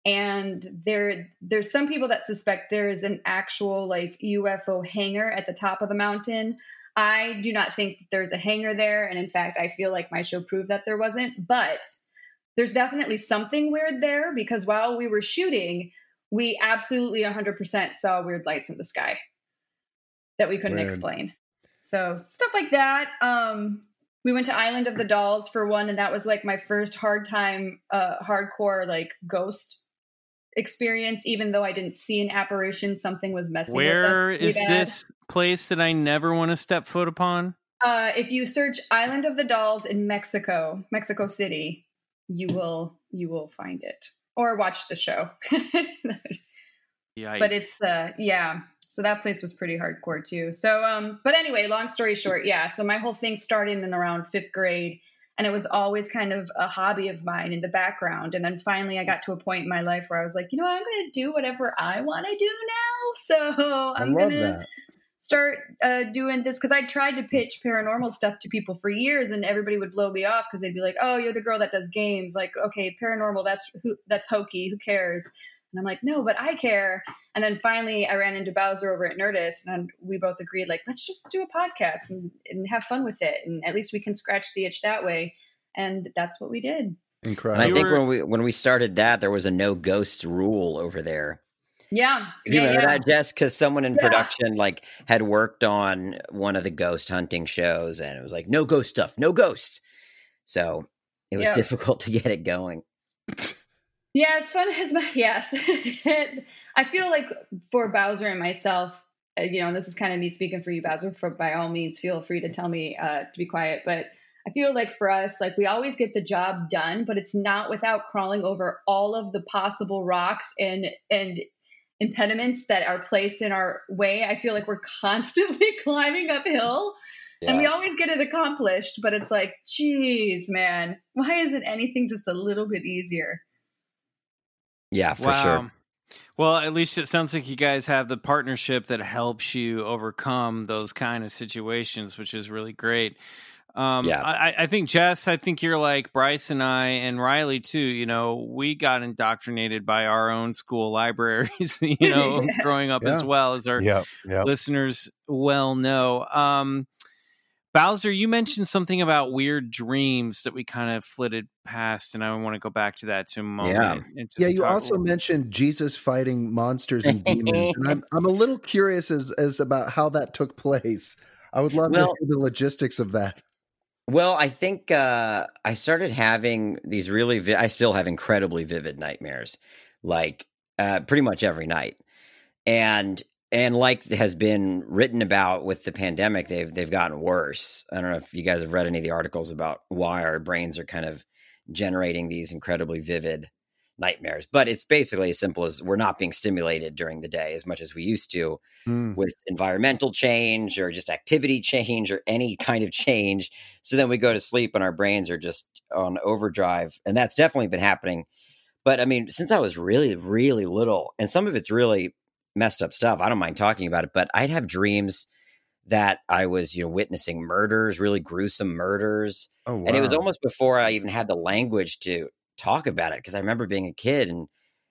and 0.05 0.65
there 0.85 1.31
there's 1.41 1.71
some 1.71 1.87
people 1.87 2.09
that 2.09 2.25
suspect 2.25 2.69
there 2.69 2.89
is 2.89 3.03
an 3.03 3.21
actual 3.25 3.87
like 3.87 4.19
UFO 4.23 4.85
hangar 4.85 5.31
at 5.31 5.47
the 5.47 5.53
top 5.53 5.81
of 5.81 5.89
the 5.89 5.95
mountain. 5.95 6.57
I 6.97 7.39
do 7.41 7.51
not 7.51 7.75
think 7.75 7.97
there's 8.11 8.31
a 8.31 8.37
hangar 8.37 8.73
there, 8.75 9.05
and 9.05 9.17
in 9.17 9.29
fact, 9.29 9.57
I 9.59 9.73
feel 9.77 9.91
like 9.91 10.11
my 10.11 10.21
show 10.21 10.41
proved 10.41 10.67
that 10.69 10.83
there 10.85 10.97
wasn't. 10.97 11.47
But 11.47 11.79
there's 12.57 12.71
definitely 12.73 13.17
something 13.17 13.71
weird 13.71 14.01
there 14.01 14.33
because 14.33 14.65
while 14.65 14.97
we 14.97 15.07
were 15.07 15.21
shooting, 15.21 15.91
we 16.35 16.59
absolutely 16.61 17.21
100% 17.21 17.91
saw 17.97 18.21
weird 18.21 18.43
lights 18.45 18.69
in 18.69 18.77
the 18.77 18.83
sky 18.83 19.17
that 20.37 20.49
we 20.49 20.57
couldn't 20.57 20.75
Weird. 20.75 20.89
explain. 20.89 21.33
So 21.89 22.17
stuff 22.17 22.51
like 22.53 22.71
that. 22.71 23.11
Um, 23.21 23.83
we 24.25 24.33
went 24.33 24.45
to 24.47 24.55
Island 24.55 24.87
of 24.87 24.97
the 24.97 25.05
Dolls 25.05 25.47
for 25.47 25.65
one, 25.65 25.87
and 25.87 25.97
that 25.97 26.11
was 26.11 26.25
like 26.25 26.43
my 26.43 26.57
first 26.57 26.95
hard 26.95 27.25
time, 27.25 27.79
uh, 27.89 28.15
hardcore 28.21 28.85
like 28.85 29.13
ghost 29.25 29.79
experience. 30.57 31.25
Even 31.25 31.53
though 31.53 31.63
I 31.63 31.71
didn't 31.71 31.95
see 31.95 32.19
an 32.21 32.31
apparition, 32.31 32.99
something 32.99 33.31
was 33.31 33.49
messing. 33.49 33.73
Where 33.73 34.29
with 34.29 34.41
us 34.41 34.47
is 34.47 34.55
this 34.55 35.05
place 35.29 35.67
that 35.67 35.79
I 35.79 35.93
never 35.93 36.33
want 36.33 36.51
to 36.51 36.57
step 36.57 36.85
foot 36.85 37.07
upon? 37.07 37.55
Uh, 37.79 38.11
if 38.15 38.29
you 38.29 38.45
search 38.45 38.79
Island 38.91 39.23
of 39.23 39.37
the 39.37 39.43
Dolls 39.45 39.85
in 39.85 40.05
Mexico, 40.05 40.83
Mexico 40.91 41.27
City, 41.27 41.85
you 42.27 42.47
will 42.47 42.99
you 43.11 43.29
will 43.29 43.51
find 43.55 43.83
it 43.83 44.09
or 44.35 44.55
watch 44.55 44.87
the 44.87 44.95
show. 44.95 45.29
Yeah, 47.15 47.39
but 47.39 47.51
it's 47.51 47.81
uh 47.81 48.11
yeah 48.17 48.61
so 48.89 49.01
that 49.01 49.21
place 49.21 49.41
was 49.41 49.53
pretty 49.53 49.77
hardcore 49.77 50.25
too 50.25 50.53
so 50.53 50.83
um 50.83 51.19
but 51.23 51.33
anyway 51.33 51.67
long 51.67 51.87
story 51.87 52.15
short 52.15 52.45
yeah 52.45 52.69
so 52.69 52.83
my 52.83 52.97
whole 52.97 53.13
thing 53.13 53.35
started 53.35 53.83
in 53.83 53.93
around 53.93 54.25
fifth 54.31 54.51
grade 54.53 54.99
and 55.37 55.45
it 55.45 55.49
was 55.49 55.65
always 55.65 56.07
kind 56.07 56.31
of 56.31 56.49
a 56.55 56.67
hobby 56.67 57.09
of 57.09 57.23
mine 57.23 57.51
in 57.51 57.59
the 57.59 57.67
background 57.67 58.35
and 58.35 58.43
then 58.43 58.57
finally 58.59 58.97
i 58.97 59.03
got 59.03 59.21
to 59.23 59.33
a 59.33 59.37
point 59.37 59.63
in 59.63 59.69
my 59.69 59.81
life 59.81 60.05
where 60.07 60.19
i 60.19 60.23
was 60.23 60.33
like 60.33 60.47
you 60.51 60.57
know 60.57 60.63
what? 60.63 60.73
i'm 60.73 60.79
gonna 60.79 61.11
do 61.13 61.33
whatever 61.33 61.73
i 61.77 61.99
want 62.01 62.25
to 62.25 62.37
do 62.37 62.49
now 62.67 63.13
so 63.15 63.93
i'm 63.95 64.17
gonna 64.17 64.39
that. 64.39 64.67
Start 65.25 65.57
uh, 65.83 66.03
doing 66.13 66.43
this 66.43 66.59
because 66.59 66.71
I 66.71 66.85
tried 66.85 67.15
to 67.15 67.23
pitch 67.23 67.59
paranormal 67.65 68.11
stuff 68.11 68.35
to 68.41 68.49
people 68.49 68.77
for 68.79 68.89
years, 68.91 69.31
and 69.31 69.43
everybody 69.43 69.79
would 69.79 69.91
blow 69.91 70.11
me 70.11 70.23
off 70.23 70.45
because 70.45 70.61
they'd 70.61 70.73
be 70.73 70.81
like, 70.81 70.95
"Oh, 71.01 71.17
you're 71.17 71.33
the 71.33 71.41
girl 71.41 71.57
that 71.59 71.71
does 71.71 71.87
games." 71.87 72.33
Like, 72.35 72.53
okay, 72.63 72.95
paranormal, 73.01 73.43
that's 73.43 73.69
who, 73.81 73.95
that's 74.07 74.27
hokey. 74.27 74.69
Who 74.69 74.77
cares? 74.77 75.25
And 75.73 75.79
I'm 75.79 75.85
like, 75.85 76.03
no, 76.03 76.23
but 76.23 76.39
I 76.39 76.55
care. 76.55 77.03
And 77.33 77.43
then 77.43 77.59
finally, 77.59 78.07
I 78.07 78.15
ran 78.15 78.35
into 78.35 78.53
Bowser 78.53 78.93
over 78.93 79.05
at 79.05 79.17
Nerdist, 79.17 79.65
and 79.65 79.89
we 79.99 80.17
both 80.17 80.37
agreed, 80.39 80.69
like, 80.69 80.81
let's 80.87 81.05
just 81.05 81.25
do 81.29 81.41
a 81.41 81.47
podcast 81.47 82.09
and, 82.09 82.31
and 82.49 82.65
have 82.69 82.85
fun 82.85 83.03
with 83.03 83.21
it, 83.21 83.35
and 83.45 83.61
at 83.65 83.75
least 83.75 83.91
we 83.91 83.99
can 83.99 84.15
scratch 84.15 84.47
the 84.55 84.65
itch 84.65 84.81
that 84.83 85.03
way. 85.03 85.33
And 85.75 86.09
that's 86.15 86.39
what 86.39 86.49
we 86.49 86.61
did. 86.61 86.95
And 87.25 87.61
I 87.61 87.71
think 87.71 87.87
were- 87.87 87.99
when 87.99 88.07
we 88.07 88.21
when 88.21 88.43
we 88.43 88.51
started 88.51 88.95
that, 88.97 89.19
there 89.19 89.31
was 89.31 89.45
a 89.45 89.51
no 89.51 89.73
ghosts 89.75 90.23
rule 90.23 90.77
over 90.77 91.01
there. 91.01 91.41
Yeah, 91.91 92.27
You 92.45 92.53
yeah, 92.53 92.59
remember 92.67 92.81
yeah. 92.81 92.87
that, 92.97 93.05
Jess? 93.07 93.31
Because 93.31 93.55
someone 93.55 93.85
in 93.85 93.93
Yeah. 93.95 94.01
production 94.01 94.55
like 94.55 94.83
had 95.05 95.21
worked 95.21 95.63
on 95.63 96.19
one 96.29 96.55
of 96.55 96.63
the 96.63 96.69
ghost 96.69 97.09
hunting 97.09 97.45
shows, 97.45 97.99
and 97.99 98.17
it 98.17 98.23
was 98.23 98.31
like 98.31 98.47
no 98.47 98.65
ghost 98.65 98.89
stuff, 98.89 99.17
no 99.17 99.31
ghosts. 99.33 99.81
So 100.45 100.87
it 101.31 101.37
was 101.37 101.49
difficult 101.51 101.99
to 102.01 102.11
get 102.11 102.25
it 102.27 102.43
going. 102.43 102.83
Yeah, 104.13 104.39
as 104.41 104.45
fun 104.49 104.69
as 104.73 104.93
my 104.93 105.09
yes, 105.13 105.53
I 105.53 106.83
feel 106.91 107.09
like 107.09 107.25
for 107.71 107.89
Bowser 107.89 108.27
and 108.27 108.39
myself, 108.39 108.93
uh, 109.39 109.43
you 109.43 109.61
know, 109.61 109.67
and 109.67 109.75
this 109.75 109.87
is 109.87 109.95
kind 109.95 110.13
of 110.13 110.19
me 110.19 110.29
speaking 110.29 110.63
for 110.63 110.71
you, 110.71 110.81
Bowser. 110.81 111.13
For 111.19 111.29
by 111.29 111.53
all 111.53 111.69
means, 111.69 111.99
feel 111.99 112.21
free 112.21 112.39
to 112.41 112.51
tell 112.51 112.69
me 112.69 112.97
uh, 112.97 113.23
to 113.23 113.37
be 113.37 113.45
quiet. 113.45 113.81
But 113.85 114.05
I 114.47 114.51
feel 114.51 114.73
like 114.73 114.95
for 114.97 115.09
us, 115.09 115.41
like 115.41 115.57
we 115.57 115.65
always 115.65 115.97
get 115.97 116.13
the 116.13 116.23
job 116.23 116.69
done, 116.69 117.03
but 117.05 117.17
it's 117.17 117.33
not 117.33 117.69
without 117.69 118.05
crawling 118.11 118.43
over 118.43 118.79
all 118.87 119.15
of 119.15 119.31
the 119.31 119.41
possible 119.41 120.05
rocks 120.05 120.47
and 120.59 120.85
and 121.09 121.39
impediments 121.99 122.65
that 122.69 122.83
are 122.87 123.05
placed 123.07 123.41
in 123.41 123.51
our 123.51 123.81
way, 123.89 124.23
I 124.23 124.39
feel 124.41 124.53
like 124.53 124.67
we're 124.67 124.81
constantly 125.01 125.67
climbing 125.83 126.29
uphill. 126.29 126.95
And 127.47 127.59
we 127.59 127.67
always 127.67 127.93
get 127.95 128.09
it 128.09 128.19
accomplished, 128.19 128.99
but 129.03 129.13
it's 129.13 129.29
like, 129.29 129.53
geez, 129.67 130.45
man, 130.47 130.97
why 131.13 131.41
isn't 131.41 131.61
anything 131.63 132.07
just 132.09 132.27
a 132.27 132.33
little 132.33 132.67
bit 132.67 132.83
easier? 132.83 133.39
Yeah, 134.89 135.13
for 135.13 135.31
sure. 135.31 135.71
Well, 136.37 136.57
at 136.57 136.73
least 136.73 136.97
it 136.97 137.07
sounds 137.07 137.33
like 137.33 137.47
you 137.47 137.55
guys 137.55 137.87
have 137.87 138.07
the 138.07 138.17
partnership 138.17 138.87
that 138.87 138.99
helps 138.99 139.55
you 139.55 139.85
overcome 139.85 140.65
those 140.65 140.91
kind 140.91 141.23
of 141.23 141.31
situations, 141.31 142.17
which 142.17 142.33
is 142.33 142.49
really 142.49 142.73
great. 142.73 143.17
Um, 143.75 144.05
Yeah. 144.05 144.21
I, 144.21 144.53
I 144.59 144.67
think 144.67 144.87
Jess, 144.89 145.27
I 145.27 145.37
think 145.37 145.61
you're 145.61 145.77
like 145.77 146.13
Bryce 146.13 146.49
and 146.49 146.63
I 146.63 146.87
and 146.87 147.21
Riley 147.21 147.59
too. 147.59 147.77
You 147.79 148.05
know, 148.05 148.47
we 148.49 148.73
got 148.75 149.03
indoctrinated 149.03 149.85
by 149.85 150.05
our 150.05 150.29
own 150.29 150.53
school 150.53 150.91
libraries. 150.93 151.77
You 151.81 151.97
know, 152.09 152.41
Yeah. 152.49 152.63
growing 152.63 152.89
up 152.91 153.03
as 153.03 153.23
well 153.23 153.53
as 153.53 153.67
our 153.67 153.81
Yep. 153.81 154.05
Yep. 154.27 154.45
listeners 154.45 155.09
well 155.27 155.75
know. 155.75 156.25
Um, 156.25 156.87
Bowser, 157.73 158.09
you 158.09 158.29
mentioned 158.29 158.69
something 158.69 159.01
about 159.01 159.33
weird 159.33 159.69
dreams 159.69 160.43
that 160.43 160.53
we 160.53 160.63
kind 160.63 160.95
of 160.95 161.03
flitted 161.03 161.49
past, 161.65 162.15
and 162.15 162.23
I 162.23 162.33
want 162.37 162.53
to 162.53 162.59
go 162.59 162.69
back 162.69 162.95
to 162.97 163.07
that 163.07 163.27
to 163.31 163.41
a 163.41 163.43
moment. 163.43 164.05
Yeah. 164.15 164.23
Yeah, 164.37 164.47
you 164.47 164.61
talk- 164.61 164.71
also 164.71 164.97
mentioned 164.97 165.51
Jesus 165.51 165.97
fighting 165.97 166.53
monsters 166.53 167.03
and 167.03 167.21
demons, 167.25 167.73
and 167.75 167.85
I'm 167.89 168.03
I'm 168.13 168.23
a 168.25 168.29
little 168.29 168.57
curious 168.57 169.11
as 169.11 169.29
as 169.33 169.59
about 169.59 169.91
how 169.91 170.07
that 170.11 170.33
took 170.33 170.55
place. 170.55 171.17
I 171.51 171.59
would 171.59 171.73
love 171.73 171.91
Well- 171.91 172.13
to 172.13 172.25
hear 172.25 172.29
the 172.29 172.39
logistics 172.39 172.97
of 172.97 173.11
that. 173.11 173.41
Well, 174.07 174.35
I 174.35 174.49
think 174.49 174.91
uh, 174.91 175.47
I 175.63 175.73
started 175.73 176.11
having 176.11 176.77
these 176.83 177.09
really. 177.09 177.39
Vi- 177.39 177.55
I 177.55 177.67
still 177.67 177.93
have 177.93 178.07
incredibly 178.07 178.63
vivid 178.63 178.99
nightmares, 178.99 179.57
like 180.03 180.45
uh, 180.77 180.99
pretty 181.01 181.21
much 181.21 181.43
every 181.43 181.65
night, 181.65 181.97
and 182.67 183.21
and 183.51 183.75
like 183.75 184.05
has 184.05 184.35
been 184.35 184.83
written 184.87 185.21
about 185.23 185.65
with 185.65 185.83
the 185.85 185.91
pandemic, 185.91 186.47
they've 186.47 186.73
they've 186.73 186.91
gotten 186.91 187.19
worse. 187.19 187.85
I 187.91 188.01
don't 188.01 188.11
know 188.11 188.17
if 188.17 188.33
you 188.33 188.43
guys 188.43 188.61
have 188.61 188.73
read 188.73 188.87
any 188.87 188.99
of 188.99 189.03
the 189.03 189.11
articles 189.11 189.51
about 189.51 189.81
why 189.89 190.23
our 190.23 190.39
brains 190.39 190.79
are 190.79 190.85
kind 190.85 191.05
of 191.05 191.25
generating 191.71 192.29
these 192.29 192.51
incredibly 192.51 192.99
vivid 192.99 193.49
nightmares, 193.97 194.47
but 194.51 194.67
it's 194.67 194.83
basically 194.83 195.29
as 195.29 195.39
simple 195.39 195.63
as 195.63 195.81
we're 195.81 195.95
not 195.95 196.17
being 196.17 196.31
stimulated 196.31 196.95
during 196.95 197.21
the 197.21 197.27
day 197.27 197.53
as 197.53 197.65
much 197.65 197.81
as 197.81 197.95
we 197.95 198.03
used 198.03 198.31
to 198.31 198.59
Hmm. 198.85 199.13
with 199.15 199.33
environmental 199.47 200.11
change 200.11 200.79
or 200.79 200.91
just 200.91 201.09
activity 201.09 201.59
change 201.59 202.11
or 202.11 202.21
any 202.27 202.55
kind 202.57 202.83
of 202.83 202.91
change. 202.91 203.51
So 203.81 203.97
then 203.97 204.09
we 204.09 204.17
go 204.17 204.33
to 204.33 204.39
sleep 204.39 204.75
and 204.75 204.83
our 204.83 204.91
brains 204.91 205.31
are 205.31 205.37
just 205.37 205.67
on 205.95 206.17
overdrive. 206.23 206.99
And 207.05 207.17
that's 207.17 207.35
definitely 207.35 207.67
been 207.67 207.79
happening. 207.79 208.25
But 208.83 208.99
I 208.99 209.05
mean, 209.05 209.29
since 209.29 209.49
I 209.51 209.59
was 209.59 209.77
really, 209.77 210.15
really 210.15 210.65
little, 210.67 211.13
and 211.17 211.29
some 211.29 211.47
of 211.47 211.55
it's 211.55 211.71
really 211.71 212.13
messed 212.55 212.81
up 212.83 212.93
stuff, 212.93 213.19
I 213.21 213.29
don't 213.29 213.39
mind 213.39 213.57
talking 213.57 213.87
about 213.87 214.03
it, 214.03 214.11
but 214.13 214.29
I'd 214.33 214.51
have 214.51 214.67
dreams 214.67 215.25
that 215.87 216.19
I 216.29 216.45
was, 216.47 216.75
you 216.75 216.83
know, 216.83 216.89
witnessing 216.89 217.41
murders, 217.41 217.99
really 217.99 218.19
gruesome 218.19 218.69
murders. 218.73 219.49
Oh, 219.67 219.75
wow. 219.75 219.85
And 219.87 219.95
it 219.95 220.01
was 220.01 220.13
almost 220.13 220.39
before 220.41 220.79
I 220.79 220.91
even 220.91 221.09
had 221.09 221.27
the 221.27 221.35
language 221.35 221.99
to 222.01 222.29
talk 222.65 222.87
about 222.87 223.13
it 223.13 223.19
because 223.19 223.35
I 223.35 223.39
remember 223.39 223.67
being 223.67 223.87
a 223.87 223.93
kid 223.93 224.29
and 224.29 224.47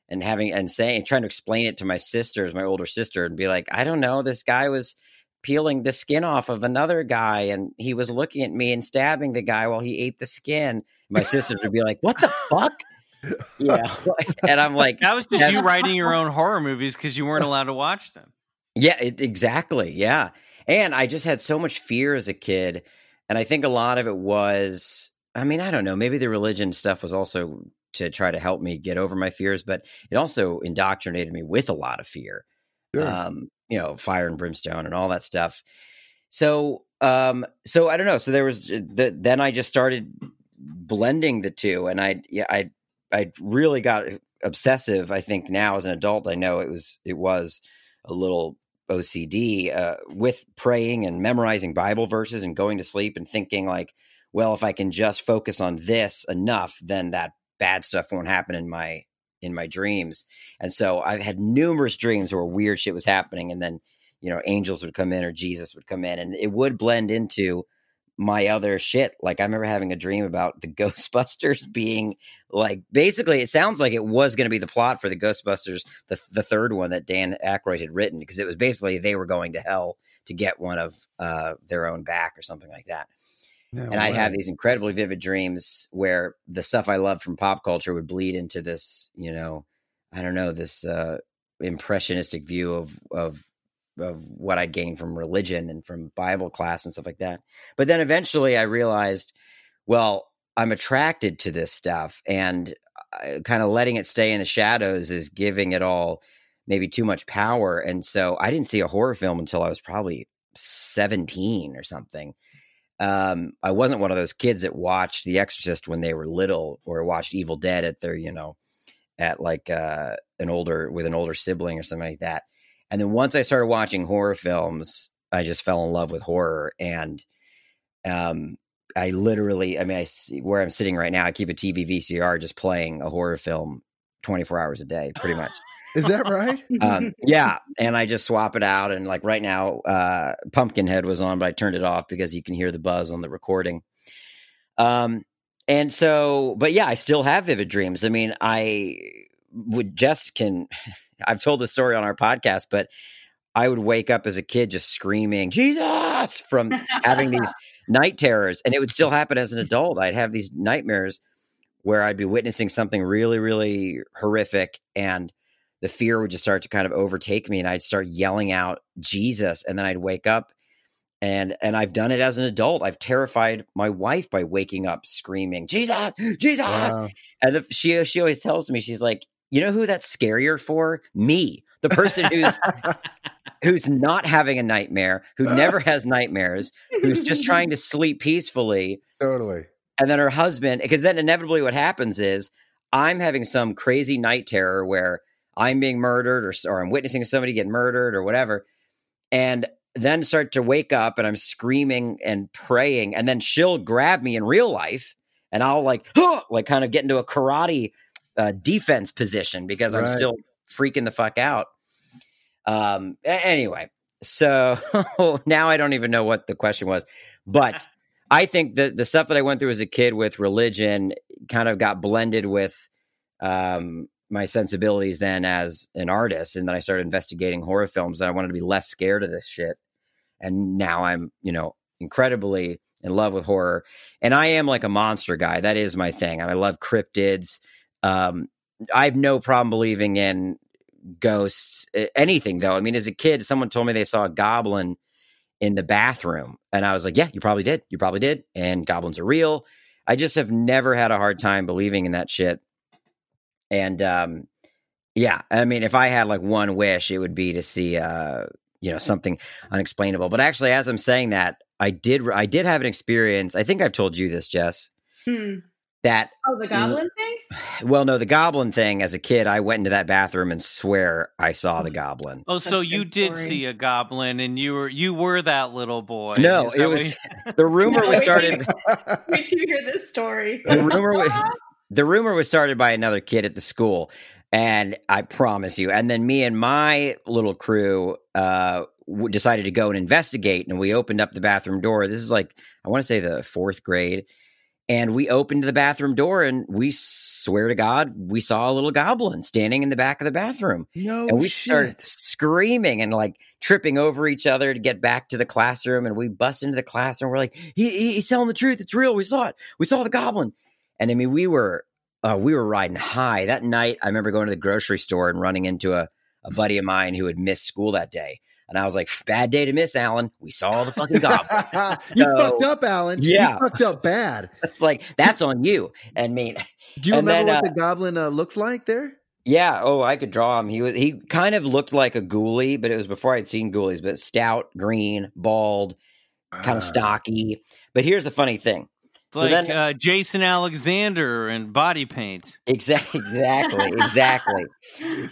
and 0.08 0.22
having 0.22 0.52
and 0.52 0.70
saying 0.70 1.04
trying 1.04 1.22
to 1.22 1.26
explain 1.26 1.66
it 1.66 1.78
to 1.78 1.84
my 1.84 1.96
sisters, 1.96 2.54
my 2.54 2.62
older 2.62 2.86
sister, 2.86 3.24
and 3.24 3.36
be 3.36 3.48
like, 3.48 3.66
I 3.70 3.84
don't 3.84 4.00
know, 4.00 4.22
this 4.22 4.42
guy 4.42 4.68
was 4.68 4.96
peeling 5.42 5.82
the 5.82 5.92
skin 5.92 6.24
off 6.24 6.48
of 6.48 6.64
another 6.64 7.02
guy 7.02 7.42
and 7.42 7.70
he 7.76 7.94
was 7.94 8.10
looking 8.10 8.42
at 8.42 8.50
me 8.50 8.72
and 8.72 8.82
stabbing 8.82 9.32
the 9.32 9.42
guy 9.42 9.66
while 9.66 9.80
he 9.80 9.98
ate 9.98 10.18
the 10.18 10.26
skin. 10.26 10.82
My 11.10 11.22
sisters 11.22 11.60
would 11.62 11.72
be 11.72 11.82
like, 11.82 11.98
What 12.00 12.18
the 12.20 12.32
fuck? 12.50 12.72
Yeah. 13.58 13.94
and 14.48 14.60
I'm 14.60 14.74
like, 14.74 15.00
That 15.00 15.14
was 15.14 15.26
just 15.26 15.52
you 15.52 15.60
writing 15.60 15.94
your 15.94 16.14
own 16.20 16.32
horror 16.32 16.60
movies 16.60 16.96
because 16.96 17.16
you 17.16 17.26
weren't 17.26 17.44
allowed 17.44 17.64
to 17.64 17.74
watch 17.74 18.12
them. 18.14 18.32
Yeah, 18.74 18.96
it, 19.00 19.20
exactly. 19.20 19.92
Yeah. 19.92 20.30
And 20.66 20.94
I 20.94 21.06
just 21.06 21.26
had 21.26 21.40
so 21.40 21.58
much 21.58 21.78
fear 21.78 22.14
as 22.14 22.26
a 22.28 22.34
kid. 22.34 22.82
And 23.28 23.38
I 23.38 23.44
think 23.44 23.64
a 23.64 23.68
lot 23.68 23.98
of 23.98 24.06
it 24.06 24.16
was, 24.16 25.10
I 25.34 25.44
mean, 25.44 25.60
I 25.60 25.70
don't 25.70 25.84
know, 25.84 25.96
maybe 25.96 26.18
the 26.18 26.28
religion 26.28 26.72
stuff 26.72 27.02
was 27.02 27.12
also 27.12 27.64
to 27.94 28.10
try 28.10 28.30
to 28.30 28.38
help 28.38 28.60
me 28.60 28.78
get 28.78 28.98
over 28.98 29.16
my 29.16 29.30
fears, 29.30 29.62
but 29.62 29.84
it 30.10 30.16
also 30.16 30.60
indoctrinated 30.60 31.32
me 31.32 31.42
with 31.42 31.68
a 31.68 31.74
lot 31.74 32.00
of 32.00 32.06
fear. 32.06 32.44
Sure. 32.94 33.06
Um, 33.06 33.48
you 33.68 33.78
know, 33.78 33.96
fire 33.96 34.26
and 34.26 34.38
brimstone 34.38 34.86
and 34.86 34.94
all 34.94 35.08
that 35.08 35.22
stuff. 35.22 35.62
So, 36.30 36.84
um, 37.00 37.44
so 37.66 37.88
I 37.88 37.96
don't 37.96 38.06
know. 38.06 38.18
So 38.18 38.30
there 38.30 38.44
was 38.44 38.66
the, 38.66 39.14
then 39.16 39.40
I 39.40 39.50
just 39.50 39.68
started 39.68 40.12
blending 40.58 41.40
the 41.40 41.50
two 41.50 41.86
and 41.86 42.00
I, 42.00 42.22
yeah, 42.28 42.46
I, 42.48 42.70
I 43.12 43.32
really 43.40 43.80
got 43.80 44.04
obsessive. 44.42 45.10
I 45.10 45.20
think 45.20 45.48
now 45.48 45.76
as 45.76 45.84
an 45.84 45.92
adult, 45.92 46.28
I 46.28 46.34
know 46.34 46.60
it 46.60 46.68
was, 46.68 46.98
it 47.04 47.16
was 47.16 47.60
a 48.04 48.12
little 48.12 48.56
OCD 48.88 49.74
uh, 49.74 49.96
with 50.08 50.44
praying 50.56 51.06
and 51.06 51.22
memorizing 51.22 51.74
Bible 51.74 52.06
verses 52.06 52.44
and 52.44 52.56
going 52.56 52.78
to 52.78 52.84
sleep 52.84 53.16
and 53.16 53.26
thinking 53.26 53.66
like, 53.66 53.94
well, 54.34 54.52
if 54.52 54.64
I 54.64 54.72
can 54.72 54.90
just 54.90 55.24
focus 55.24 55.60
on 55.60 55.76
this 55.76 56.26
enough, 56.28 56.76
then 56.82 57.12
that 57.12 57.34
bad 57.60 57.84
stuff 57.84 58.06
won't 58.10 58.26
happen 58.26 58.56
in 58.56 58.68
my 58.68 59.04
in 59.40 59.54
my 59.54 59.68
dreams. 59.68 60.26
And 60.58 60.72
so 60.72 61.00
I've 61.00 61.20
had 61.20 61.38
numerous 61.38 61.96
dreams 61.96 62.32
where 62.32 62.44
weird 62.44 62.80
shit 62.80 62.94
was 62.94 63.04
happening, 63.04 63.52
and 63.52 63.62
then 63.62 63.78
you 64.20 64.30
know 64.30 64.42
angels 64.44 64.82
would 64.82 64.92
come 64.92 65.12
in 65.12 65.22
or 65.22 65.30
Jesus 65.30 65.76
would 65.76 65.86
come 65.86 66.04
in, 66.04 66.18
and 66.18 66.34
it 66.34 66.50
would 66.50 66.76
blend 66.76 67.12
into 67.12 67.62
my 68.16 68.48
other 68.48 68.76
shit. 68.76 69.14
Like 69.22 69.38
I 69.38 69.44
remember 69.44 69.66
having 69.66 69.92
a 69.92 69.96
dream 69.96 70.24
about 70.24 70.60
the 70.60 70.68
Ghostbusters 70.82 71.72
being 71.72 72.16
like 72.50 72.82
basically 72.90 73.40
it 73.40 73.50
sounds 73.50 73.78
like 73.78 73.92
it 73.92 74.04
was 74.04 74.34
going 74.34 74.46
to 74.46 74.50
be 74.50 74.58
the 74.58 74.66
plot 74.66 75.00
for 75.00 75.08
the 75.08 75.18
Ghostbusters, 75.18 75.82
the 76.08 76.20
the 76.32 76.42
third 76.42 76.72
one 76.72 76.90
that 76.90 77.06
Dan 77.06 77.36
Aykroyd 77.46 77.78
had 77.78 77.94
written, 77.94 78.18
because 78.18 78.40
it 78.40 78.48
was 78.48 78.56
basically 78.56 78.98
they 78.98 79.14
were 79.14 79.26
going 79.26 79.52
to 79.52 79.60
hell 79.60 79.96
to 80.26 80.34
get 80.34 80.58
one 80.58 80.80
of 80.80 80.92
uh, 81.20 81.54
their 81.68 81.86
own 81.86 82.02
back 82.02 82.32
or 82.36 82.42
something 82.42 82.68
like 82.68 82.86
that. 82.86 83.06
No 83.74 83.82
and 83.90 83.96
I'd 83.96 84.14
have 84.14 84.32
these 84.32 84.46
incredibly 84.46 84.92
vivid 84.92 85.18
dreams 85.18 85.88
where 85.90 86.36
the 86.46 86.62
stuff 86.62 86.88
I 86.88 86.96
loved 86.96 87.22
from 87.22 87.36
pop 87.36 87.64
culture 87.64 87.92
would 87.92 88.06
bleed 88.06 88.36
into 88.36 88.62
this, 88.62 89.10
you 89.16 89.32
know, 89.32 89.66
I 90.12 90.22
don't 90.22 90.34
know, 90.34 90.52
this 90.52 90.84
uh, 90.84 91.18
impressionistic 91.60 92.44
view 92.46 92.72
of 92.74 92.96
of 93.10 93.42
of 93.98 94.30
what 94.30 94.58
I'd 94.58 94.72
gained 94.72 95.00
from 95.00 95.18
religion 95.18 95.70
and 95.70 95.84
from 95.84 96.12
Bible 96.14 96.50
class 96.50 96.84
and 96.84 96.92
stuff 96.92 97.06
like 97.06 97.18
that. 97.18 97.40
But 97.76 97.88
then 97.88 98.00
eventually 98.00 98.56
I 98.56 98.62
realized, 98.62 99.32
well, 99.86 100.28
I'm 100.56 100.70
attracted 100.70 101.40
to 101.40 101.50
this 101.50 101.72
stuff, 101.72 102.22
and 102.28 102.74
uh, 103.12 103.40
kind 103.44 103.62
of 103.62 103.70
letting 103.70 103.96
it 103.96 104.06
stay 104.06 104.32
in 104.32 104.38
the 104.38 104.44
shadows 104.44 105.10
is 105.10 105.30
giving 105.30 105.72
it 105.72 105.82
all 105.82 106.22
maybe 106.68 106.86
too 106.86 107.04
much 107.04 107.26
power. 107.26 107.80
And 107.80 108.04
so 108.04 108.36
I 108.40 108.52
didn't 108.52 108.68
see 108.68 108.80
a 108.80 108.88
horror 108.88 109.16
film 109.16 109.40
until 109.40 109.64
I 109.64 109.68
was 109.68 109.80
probably 109.80 110.28
17 110.54 111.76
or 111.76 111.82
something 111.82 112.34
um 113.00 113.52
i 113.62 113.72
wasn't 113.72 114.00
one 114.00 114.10
of 114.12 114.16
those 114.16 114.32
kids 114.32 114.62
that 114.62 114.76
watched 114.76 115.24
the 115.24 115.38
exorcist 115.38 115.88
when 115.88 116.00
they 116.00 116.14
were 116.14 116.28
little 116.28 116.80
or 116.84 117.04
watched 117.04 117.34
evil 117.34 117.56
dead 117.56 117.84
at 117.84 118.00
their 118.00 118.14
you 118.14 118.30
know 118.30 118.56
at 119.18 119.40
like 119.40 119.70
uh 119.70 120.14
an 120.38 120.50
older 120.50 120.90
with 120.90 121.06
an 121.06 121.14
older 121.14 121.34
sibling 121.34 121.78
or 121.78 121.82
something 121.82 122.08
like 122.08 122.20
that. 122.20 122.44
And 122.90 123.00
then 123.00 123.10
once 123.10 123.34
i 123.34 123.42
started 123.42 123.66
watching 123.66 124.04
horror 124.06 124.34
films 124.34 125.10
i 125.32 125.42
just 125.42 125.62
fell 125.62 125.84
in 125.84 125.92
love 125.92 126.10
with 126.10 126.22
horror. 126.22 126.72
And 126.78 127.22
um 128.04 128.56
i 128.96 129.10
literally 129.10 129.78
i 129.78 129.84
mean 129.84 129.96
i 129.96 130.04
see 130.04 130.40
where 130.40 130.60
i'm 130.60 130.70
sitting 130.70 130.94
right 130.94 131.12
now 131.12 131.24
i 131.24 131.32
keep 131.32 131.48
a 131.48 131.54
tv 131.54 131.88
vcr 131.88 132.40
just 132.40 132.56
playing 132.56 133.02
a 133.02 133.10
horror 133.10 133.36
film 133.36 133.82
24 134.22 134.60
hours 134.60 134.80
a 134.80 134.84
day 134.84 135.10
pretty 135.16 135.34
much 135.34 135.52
Is 135.94 136.06
that 136.06 136.28
right? 136.28 136.62
um, 136.80 137.12
yeah, 137.24 137.58
and 137.78 137.96
I 137.96 138.06
just 138.06 138.26
swap 138.26 138.56
it 138.56 138.62
out. 138.62 138.92
And 138.92 139.06
like 139.06 139.22
right 139.24 139.42
now, 139.42 139.78
uh, 139.80 140.34
Pumpkinhead 140.52 141.06
was 141.06 141.20
on, 141.20 141.38
but 141.38 141.46
I 141.46 141.52
turned 141.52 141.76
it 141.76 141.84
off 141.84 142.08
because 142.08 142.34
you 142.34 142.42
can 142.42 142.54
hear 142.54 142.72
the 142.72 142.78
buzz 142.78 143.12
on 143.12 143.20
the 143.20 143.30
recording. 143.30 143.82
Um, 144.76 145.22
and 145.68 145.92
so, 145.92 146.56
but 146.58 146.72
yeah, 146.72 146.86
I 146.86 146.94
still 146.94 147.22
have 147.22 147.46
vivid 147.46 147.68
dreams. 147.68 148.04
I 148.04 148.08
mean, 148.08 148.34
I 148.40 148.98
would 149.52 149.96
just 149.96 150.34
can. 150.34 150.68
I've 151.26 151.40
told 151.40 151.60
the 151.60 151.68
story 151.68 151.94
on 151.94 152.02
our 152.02 152.16
podcast, 152.16 152.66
but 152.70 152.88
I 153.54 153.68
would 153.68 153.78
wake 153.78 154.10
up 154.10 154.26
as 154.26 154.36
a 154.36 154.42
kid 154.42 154.72
just 154.72 154.90
screaming 154.90 155.50
Jesus 155.50 156.40
from 156.40 156.72
having 157.04 157.30
these 157.30 157.54
night 157.88 158.18
terrors, 158.18 158.60
and 158.64 158.74
it 158.74 158.80
would 158.80 158.90
still 158.90 159.10
happen 159.10 159.38
as 159.38 159.52
an 159.52 159.60
adult. 159.60 159.98
I'd 159.98 160.14
have 160.14 160.32
these 160.32 160.50
nightmares 160.52 161.20
where 161.82 162.02
I'd 162.02 162.16
be 162.16 162.24
witnessing 162.24 162.68
something 162.68 163.02
really, 163.02 163.38
really 163.38 164.00
horrific, 164.16 164.80
and 164.96 165.32
the 165.84 165.88
fear 165.90 166.18
would 166.18 166.30
just 166.30 166.42
start 166.42 166.62
to 166.62 166.68
kind 166.70 166.86
of 166.86 166.92
overtake 166.92 167.50
me 167.50 167.58
and 167.58 167.68
I'd 167.68 167.82
start 167.82 168.06
yelling 168.06 168.50
out 168.50 168.78
Jesus 169.00 169.62
and 169.64 169.78
then 169.78 169.84
I'd 169.84 169.98
wake 169.98 170.26
up 170.26 170.50
and 171.20 171.54
and 171.60 171.76
I've 171.76 171.92
done 171.92 172.10
it 172.10 172.20
as 172.20 172.38
an 172.38 172.44
adult. 172.44 172.82
I've 172.82 172.98
terrified 172.98 173.66
my 173.74 173.90
wife 173.90 174.30
by 174.30 174.44
waking 174.44 174.86
up 174.86 175.04
screaming 175.04 175.66
Jesus, 175.66 176.12
Jesus. 176.38 176.64
Wow. 176.64 177.10
And 177.42 177.56
the, 177.56 177.66
she 177.68 178.02
she 178.04 178.18
always 178.18 178.38
tells 178.38 178.70
me 178.70 178.80
she's 178.80 179.02
like, 179.02 179.26
"You 179.50 179.60
know 179.60 179.72
who 179.72 179.84
that's 179.84 180.10
scarier 180.10 180.58
for? 180.58 181.02
Me. 181.14 181.64
The 181.82 181.90
person 181.90 182.24
who's 182.32 182.58
who's 183.62 183.86
not 183.86 184.24
having 184.24 184.58
a 184.58 184.62
nightmare, 184.62 185.24
who 185.36 185.44
never 185.44 185.80
has 185.80 186.06
nightmares, 186.06 186.72
who's 187.02 187.20
just 187.20 187.44
trying 187.44 187.68
to 187.70 187.76
sleep 187.76 188.20
peacefully." 188.20 189.02
Totally. 189.20 189.64
And 190.00 190.08
then 190.08 190.18
her 190.18 190.30
husband, 190.30 190.80
because 190.80 191.02
then 191.02 191.18
inevitably 191.18 191.60
what 191.60 191.74
happens 191.74 192.18
is 192.18 192.52
I'm 192.90 193.20
having 193.20 193.44
some 193.44 193.74
crazy 193.74 194.16
night 194.16 194.46
terror 194.46 194.86
where 194.86 195.20
I'm 195.56 195.80
being 195.80 195.98
murdered 195.98 196.44
or, 196.44 196.52
or 196.70 196.82
I'm 196.82 196.90
witnessing 196.90 197.24
somebody 197.24 197.52
get 197.52 197.66
murdered 197.66 198.14
or 198.14 198.22
whatever. 198.22 198.66
And 199.30 199.66
then 199.94 200.22
start 200.22 200.52
to 200.52 200.62
wake 200.62 200.92
up 200.92 201.18
and 201.18 201.26
I'm 201.26 201.36
screaming 201.36 202.18
and 202.24 202.52
praying. 202.52 203.14
And 203.14 203.28
then 203.28 203.40
she'll 203.40 203.78
grab 203.78 204.22
me 204.22 204.36
in 204.36 204.44
real 204.44 204.70
life 204.70 205.14
and 205.52 205.62
I'll 205.62 205.82
like, 205.82 206.06
like 206.50 206.66
kind 206.66 206.84
of 206.84 206.90
get 206.90 207.02
into 207.02 207.18
a 207.18 207.24
karate 207.24 207.92
uh, 208.36 208.52
defense 208.52 209.10
position 209.10 209.66
because 209.66 209.94
I'm 209.94 210.08
still 210.08 210.34
freaking 210.68 211.04
the 211.04 211.10
fuck 211.10 211.38
out. 211.38 211.66
Um, 212.66 213.16
anyway, 213.24 213.90
so 214.22 214.78
now 215.46 215.68
I 215.68 215.76
don't 215.76 215.92
even 215.92 216.10
know 216.10 216.24
what 216.24 216.46
the 216.46 216.54
question 216.54 216.88
was, 216.88 217.04
but 217.46 217.86
I 218.30 218.46
think 218.46 218.76
that 218.76 218.96
the 218.96 219.04
stuff 219.04 219.28
that 219.28 219.36
I 219.36 219.42
went 219.42 219.60
through 219.60 219.70
as 219.70 219.80
a 219.80 219.86
kid 219.86 220.14
with 220.14 220.38
religion 220.38 221.12
kind 221.48 221.68
of 221.68 221.78
got 221.78 222.00
blended 222.00 222.46
with 222.46 222.88
um, 223.40 224.08
my 224.34 224.44
sensibilities 224.44 225.20
then 225.20 225.44
as 225.44 225.88
an 225.94 226.10
artist. 226.10 226.56
And 226.56 226.68
then 226.68 226.74
I 226.74 226.80
started 226.80 227.04
investigating 227.04 227.62
horror 227.62 227.86
films 227.86 228.20
and 228.20 228.28
I 228.28 228.32
wanted 228.32 228.48
to 228.48 228.54
be 228.54 228.60
less 228.60 228.88
scared 228.88 229.22
of 229.22 229.30
this 229.30 229.48
shit. 229.48 229.76
And 230.40 230.76
now 230.76 231.04
I'm, 231.04 231.30
you 231.40 231.52
know, 231.52 231.76
incredibly 232.00 232.80
in 233.02 233.14
love 233.14 233.32
with 233.32 233.44
horror. 233.44 233.84
And 234.20 234.34
I 234.34 234.46
am 234.46 234.66
like 234.66 234.82
a 234.82 234.88
monster 234.88 235.36
guy. 235.36 235.60
That 235.60 235.76
is 235.76 235.96
my 235.96 236.10
thing. 236.10 236.42
I 236.42 236.54
love 236.54 236.80
cryptids. 236.80 237.60
Um, 238.02 238.46
I 238.92 239.04
have 239.04 239.14
no 239.14 239.38
problem 239.38 239.70
believing 239.70 240.16
in 240.16 240.56
ghosts, 241.20 241.86
anything 242.16 242.58
though. 242.58 242.74
I 242.74 242.80
mean, 242.80 242.96
as 242.96 243.06
a 243.06 243.12
kid, 243.12 243.46
someone 243.46 243.70
told 243.70 243.86
me 243.86 243.92
they 243.92 244.04
saw 244.04 244.24
a 244.24 244.28
goblin 244.28 244.96
in 245.60 245.76
the 245.76 245.84
bathroom. 245.84 246.56
And 246.72 246.84
I 246.84 246.92
was 246.92 247.04
like, 247.04 247.16
yeah, 247.16 247.28
you 247.32 247.40
probably 247.40 247.62
did. 247.62 247.82
You 247.88 247.98
probably 247.98 248.20
did. 248.20 248.42
And 248.54 248.84
goblins 248.84 249.20
are 249.20 249.24
real. 249.24 249.64
I 250.08 250.16
just 250.16 250.34
have 250.34 250.50
never 250.50 250.94
had 250.96 251.12
a 251.12 251.18
hard 251.18 251.38
time 251.38 251.66
believing 251.66 252.04
in 252.04 252.12
that 252.12 252.28
shit. 252.28 252.60
And 253.80 254.00
um, 254.02 254.48
yeah, 255.14 255.42
I 255.50 255.64
mean, 255.64 255.82
if 255.82 255.94
I 255.94 256.08
had 256.08 256.26
like 256.28 256.40
one 256.42 256.74
wish, 256.76 257.10
it 257.10 257.18
would 257.18 257.34
be 257.34 257.52
to 257.54 257.62
see, 257.62 257.96
uh, 257.98 258.46
you 258.80 258.92
know, 258.92 258.98
something 258.98 259.38
unexplainable. 259.70 260.28
But 260.28 260.40
actually, 260.40 260.72
as 260.72 260.88
I'm 260.88 260.98
saying 260.98 261.30
that, 261.30 261.56
I 261.80 261.90
did, 261.90 262.22
I 262.30 262.46
did 262.46 262.66
have 262.66 262.80
an 262.80 262.86
experience. 262.86 263.56
I 263.56 263.62
think 263.64 263.82
I've 263.82 263.92
told 263.92 264.16
you 264.16 264.28
this, 264.28 264.48
Jess. 264.48 264.90
Hmm. 265.24 265.54
That 266.02 266.28
Oh, 266.46 266.58
the 266.60 266.68
goblin 266.68 267.08
thing? 267.16 267.36
well, 267.88 268.04
no, 268.04 268.18
the 268.18 268.26
goblin 268.26 268.72
thing. 268.72 269.02
As 269.02 269.14
a 269.14 269.18
kid, 269.18 269.46
I 269.46 269.60
went 269.60 269.80
into 269.80 269.90
that 269.90 270.06
bathroom 270.06 270.52
and 270.52 270.62
swear 270.62 271.30
I 271.38 271.52
saw 271.52 271.82
the 271.82 271.90
goblin. 271.90 272.44
Oh, 272.46 272.58
so 272.58 272.82
you 272.82 273.06
did 273.06 273.32
story. 273.36 273.48
see 273.48 273.64
a 273.64 273.72
goblin, 273.72 274.38
and 274.38 274.58
you 274.58 274.74
were 274.74 274.88
you 274.88 275.14
were 275.14 275.40
that 275.40 275.72
little 275.72 276.02
boy. 276.02 276.36
No, 276.38 276.68
it 276.76 276.84
was 276.86 277.14
what 277.44 277.56
the 277.56 277.64
rumor 277.64 278.00
No, 278.00 278.06
was 278.08 278.16
wait, 278.16 278.22
started. 278.22 278.66
Wait 279.28 279.46
till 279.46 279.58
you 279.60 279.64
hear 279.66 279.92
this 279.94 280.10
story. 280.10 280.60
the 280.66 280.76
rumor 280.82 281.14
was 281.16 281.30
the 281.94 282.04
rumor 282.04 282.34
was 282.34 282.48
started 282.48 282.76
by 282.78 282.90
another 282.90 283.20
kid 283.20 283.44
at 283.44 283.54
the 283.54 283.60
school 283.60 284.10
and 284.52 284.96
i 285.08 285.22
promise 285.22 285.78
you 285.78 285.90
and 285.90 286.10
then 286.10 286.26
me 286.26 286.42
and 286.44 286.58
my 286.58 287.16
little 287.26 287.54
crew 287.54 288.16
uh 288.34 288.84
decided 289.30 289.64
to 289.64 289.70
go 289.70 289.88
and 289.88 289.98
investigate 289.98 290.66
and 290.68 290.78
we 290.78 290.94
opened 290.94 291.20
up 291.20 291.32
the 291.32 291.40
bathroom 291.40 291.80
door 291.80 292.06
this 292.06 292.20
is 292.20 292.30
like 292.30 292.54
i 292.84 292.88
want 292.88 293.00
to 293.00 293.06
say 293.06 293.20
the 293.20 293.42
fourth 293.42 293.82
grade 293.82 294.24
and 294.88 295.14
we 295.14 295.28
opened 295.30 295.64
the 295.64 295.72
bathroom 295.72 296.14
door 296.14 296.42
and 296.42 296.64
we 296.68 296.90
swear 296.90 297.68
to 297.68 297.74
god 297.74 298.12
we 298.16 298.40
saw 298.40 298.70
a 298.70 298.72
little 298.72 298.90
goblin 298.90 299.42
standing 299.42 299.82
in 299.82 299.88
the 299.88 299.96
back 299.96 300.20
of 300.20 300.24
the 300.24 300.32
bathroom 300.32 300.86
no 300.94 301.28
and 301.28 301.38
we 301.38 301.48
shit. 301.48 301.70
started 301.70 302.02
screaming 302.02 303.02
and 303.02 303.12
like 303.12 303.36
tripping 303.60 303.96
over 303.98 304.28
each 304.28 304.46
other 304.46 304.74
to 304.74 304.78
get 304.80 305.00
back 305.00 305.30
to 305.30 305.38
the 305.38 305.46
classroom. 305.46 306.04
And 306.04 306.14
we 306.16 306.28
bust 306.28 306.62
into 306.62 306.76
the 306.76 306.82
classroom. 306.82 307.30
We're 307.30 307.38
like, 307.38 307.54
he, 307.54 307.88
he- 307.88 308.12
he's 308.12 308.28
telling 308.28 308.46
the 308.48 308.52
truth. 308.52 308.78
It's 308.78 308.92
real. 308.92 309.14
We 309.14 309.24
saw 309.24 309.46
it. 309.46 309.56
We 309.78 309.86
saw 309.86 310.02
the 310.02 310.10
goblin. 310.10 310.52
And 311.00 311.10
I 311.10 311.14
mean, 311.14 311.32
we 311.32 311.46
were 311.46 311.84
uh, 312.22 312.36
we 312.38 312.54
were 312.54 312.66
riding 312.66 312.96
high 312.96 313.46
that 313.46 313.62
night. 313.62 313.98
I 314.02 314.06
remember 314.06 314.30
going 314.30 314.46
to 314.46 314.50
the 314.50 314.56
grocery 314.56 314.98
store 314.98 315.28
and 315.28 315.40
running 315.40 315.64
into 315.66 315.92
a, 315.94 316.08
a 316.44 316.50
buddy 316.52 316.78
of 316.78 316.84
mine 316.84 317.14
who 317.14 317.26
had 317.26 317.38
missed 317.38 317.66
school 317.66 317.92
that 317.92 318.10
day. 318.10 318.40
And 318.66 318.78
I 318.78 318.86
was 318.86 318.94
like, 318.94 319.10
bad 319.26 319.50
day 319.50 319.66
to 319.66 319.74
miss, 319.74 319.94
Alan. 319.94 320.30
We 320.40 320.50
saw 320.50 320.84
the 320.84 320.92
fucking 320.92 321.18
goblin. 321.18 321.64
you 322.16 322.24
So- 322.24 322.36
fucked 322.38 322.62
up, 322.62 322.82
Alan. 322.82 323.18
Yeah. 323.20 323.52
You 323.52 323.58
fucked 323.58 323.82
up 323.82 324.02
bad. 324.02 324.48
it's 324.62 324.80
like, 324.80 325.02
that's 325.18 325.42
on 325.42 325.64
you. 325.64 325.92
And 326.16 326.34
me, 326.34 326.56
Do 326.98 327.10
you 327.10 327.16
remember 327.16 327.30
then, 327.44 327.46
what 327.46 327.56
uh, 327.56 327.60
the 327.74 327.78
goblin 327.78 328.16
uh, 328.16 328.28
looked 328.28 328.56
like 328.56 328.86
there? 328.86 329.12
Yeah. 329.44 329.80
Oh, 329.82 330.00
I 330.00 330.16
could 330.16 330.30
draw 330.30 330.58
him. 330.58 330.70
He 330.70 330.80
was 330.80 330.94
he 330.96 331.20
kind 331.28 331.54
of 331.54 331.66
looked 331.66 331.92
like 331.92 332.14
a 332.14 332.22
ghoulie, 332.22 332.80
but 332.80 332.90
it 332.90 332.96
was 332.96 333.06
before 333.06 333.34
I'd 333.34 333.48
seen 333.48 333.70
ghoulies. 333.70 334.02
But 334.02 334.18
stout, 334.18 334.70
green, 334.78 335.30
bald, 335.36 335.94
kind 336.50 336.66
Ah. 336.68 336.76
of 336.76 336.82
stocky. 336.82 337.62
But 337.92 338.04
here's 338.04 338.24
the 338.24 338.30
funny 338.30 338.56
thing. 338.56 338.88
So 339.34 339.40
like 339.40 339.50
then- 339.50 339.76
uh, 339.76 339.92
Jason 339.92 340.42
Alexander 340.42 341.48
and 341.48 341.72
body 341.72 342.06
paint. 342.06 342.56
Exactly, 342.68 343.18
exactly, 343.18 343.86
exactly. 343.88 344.64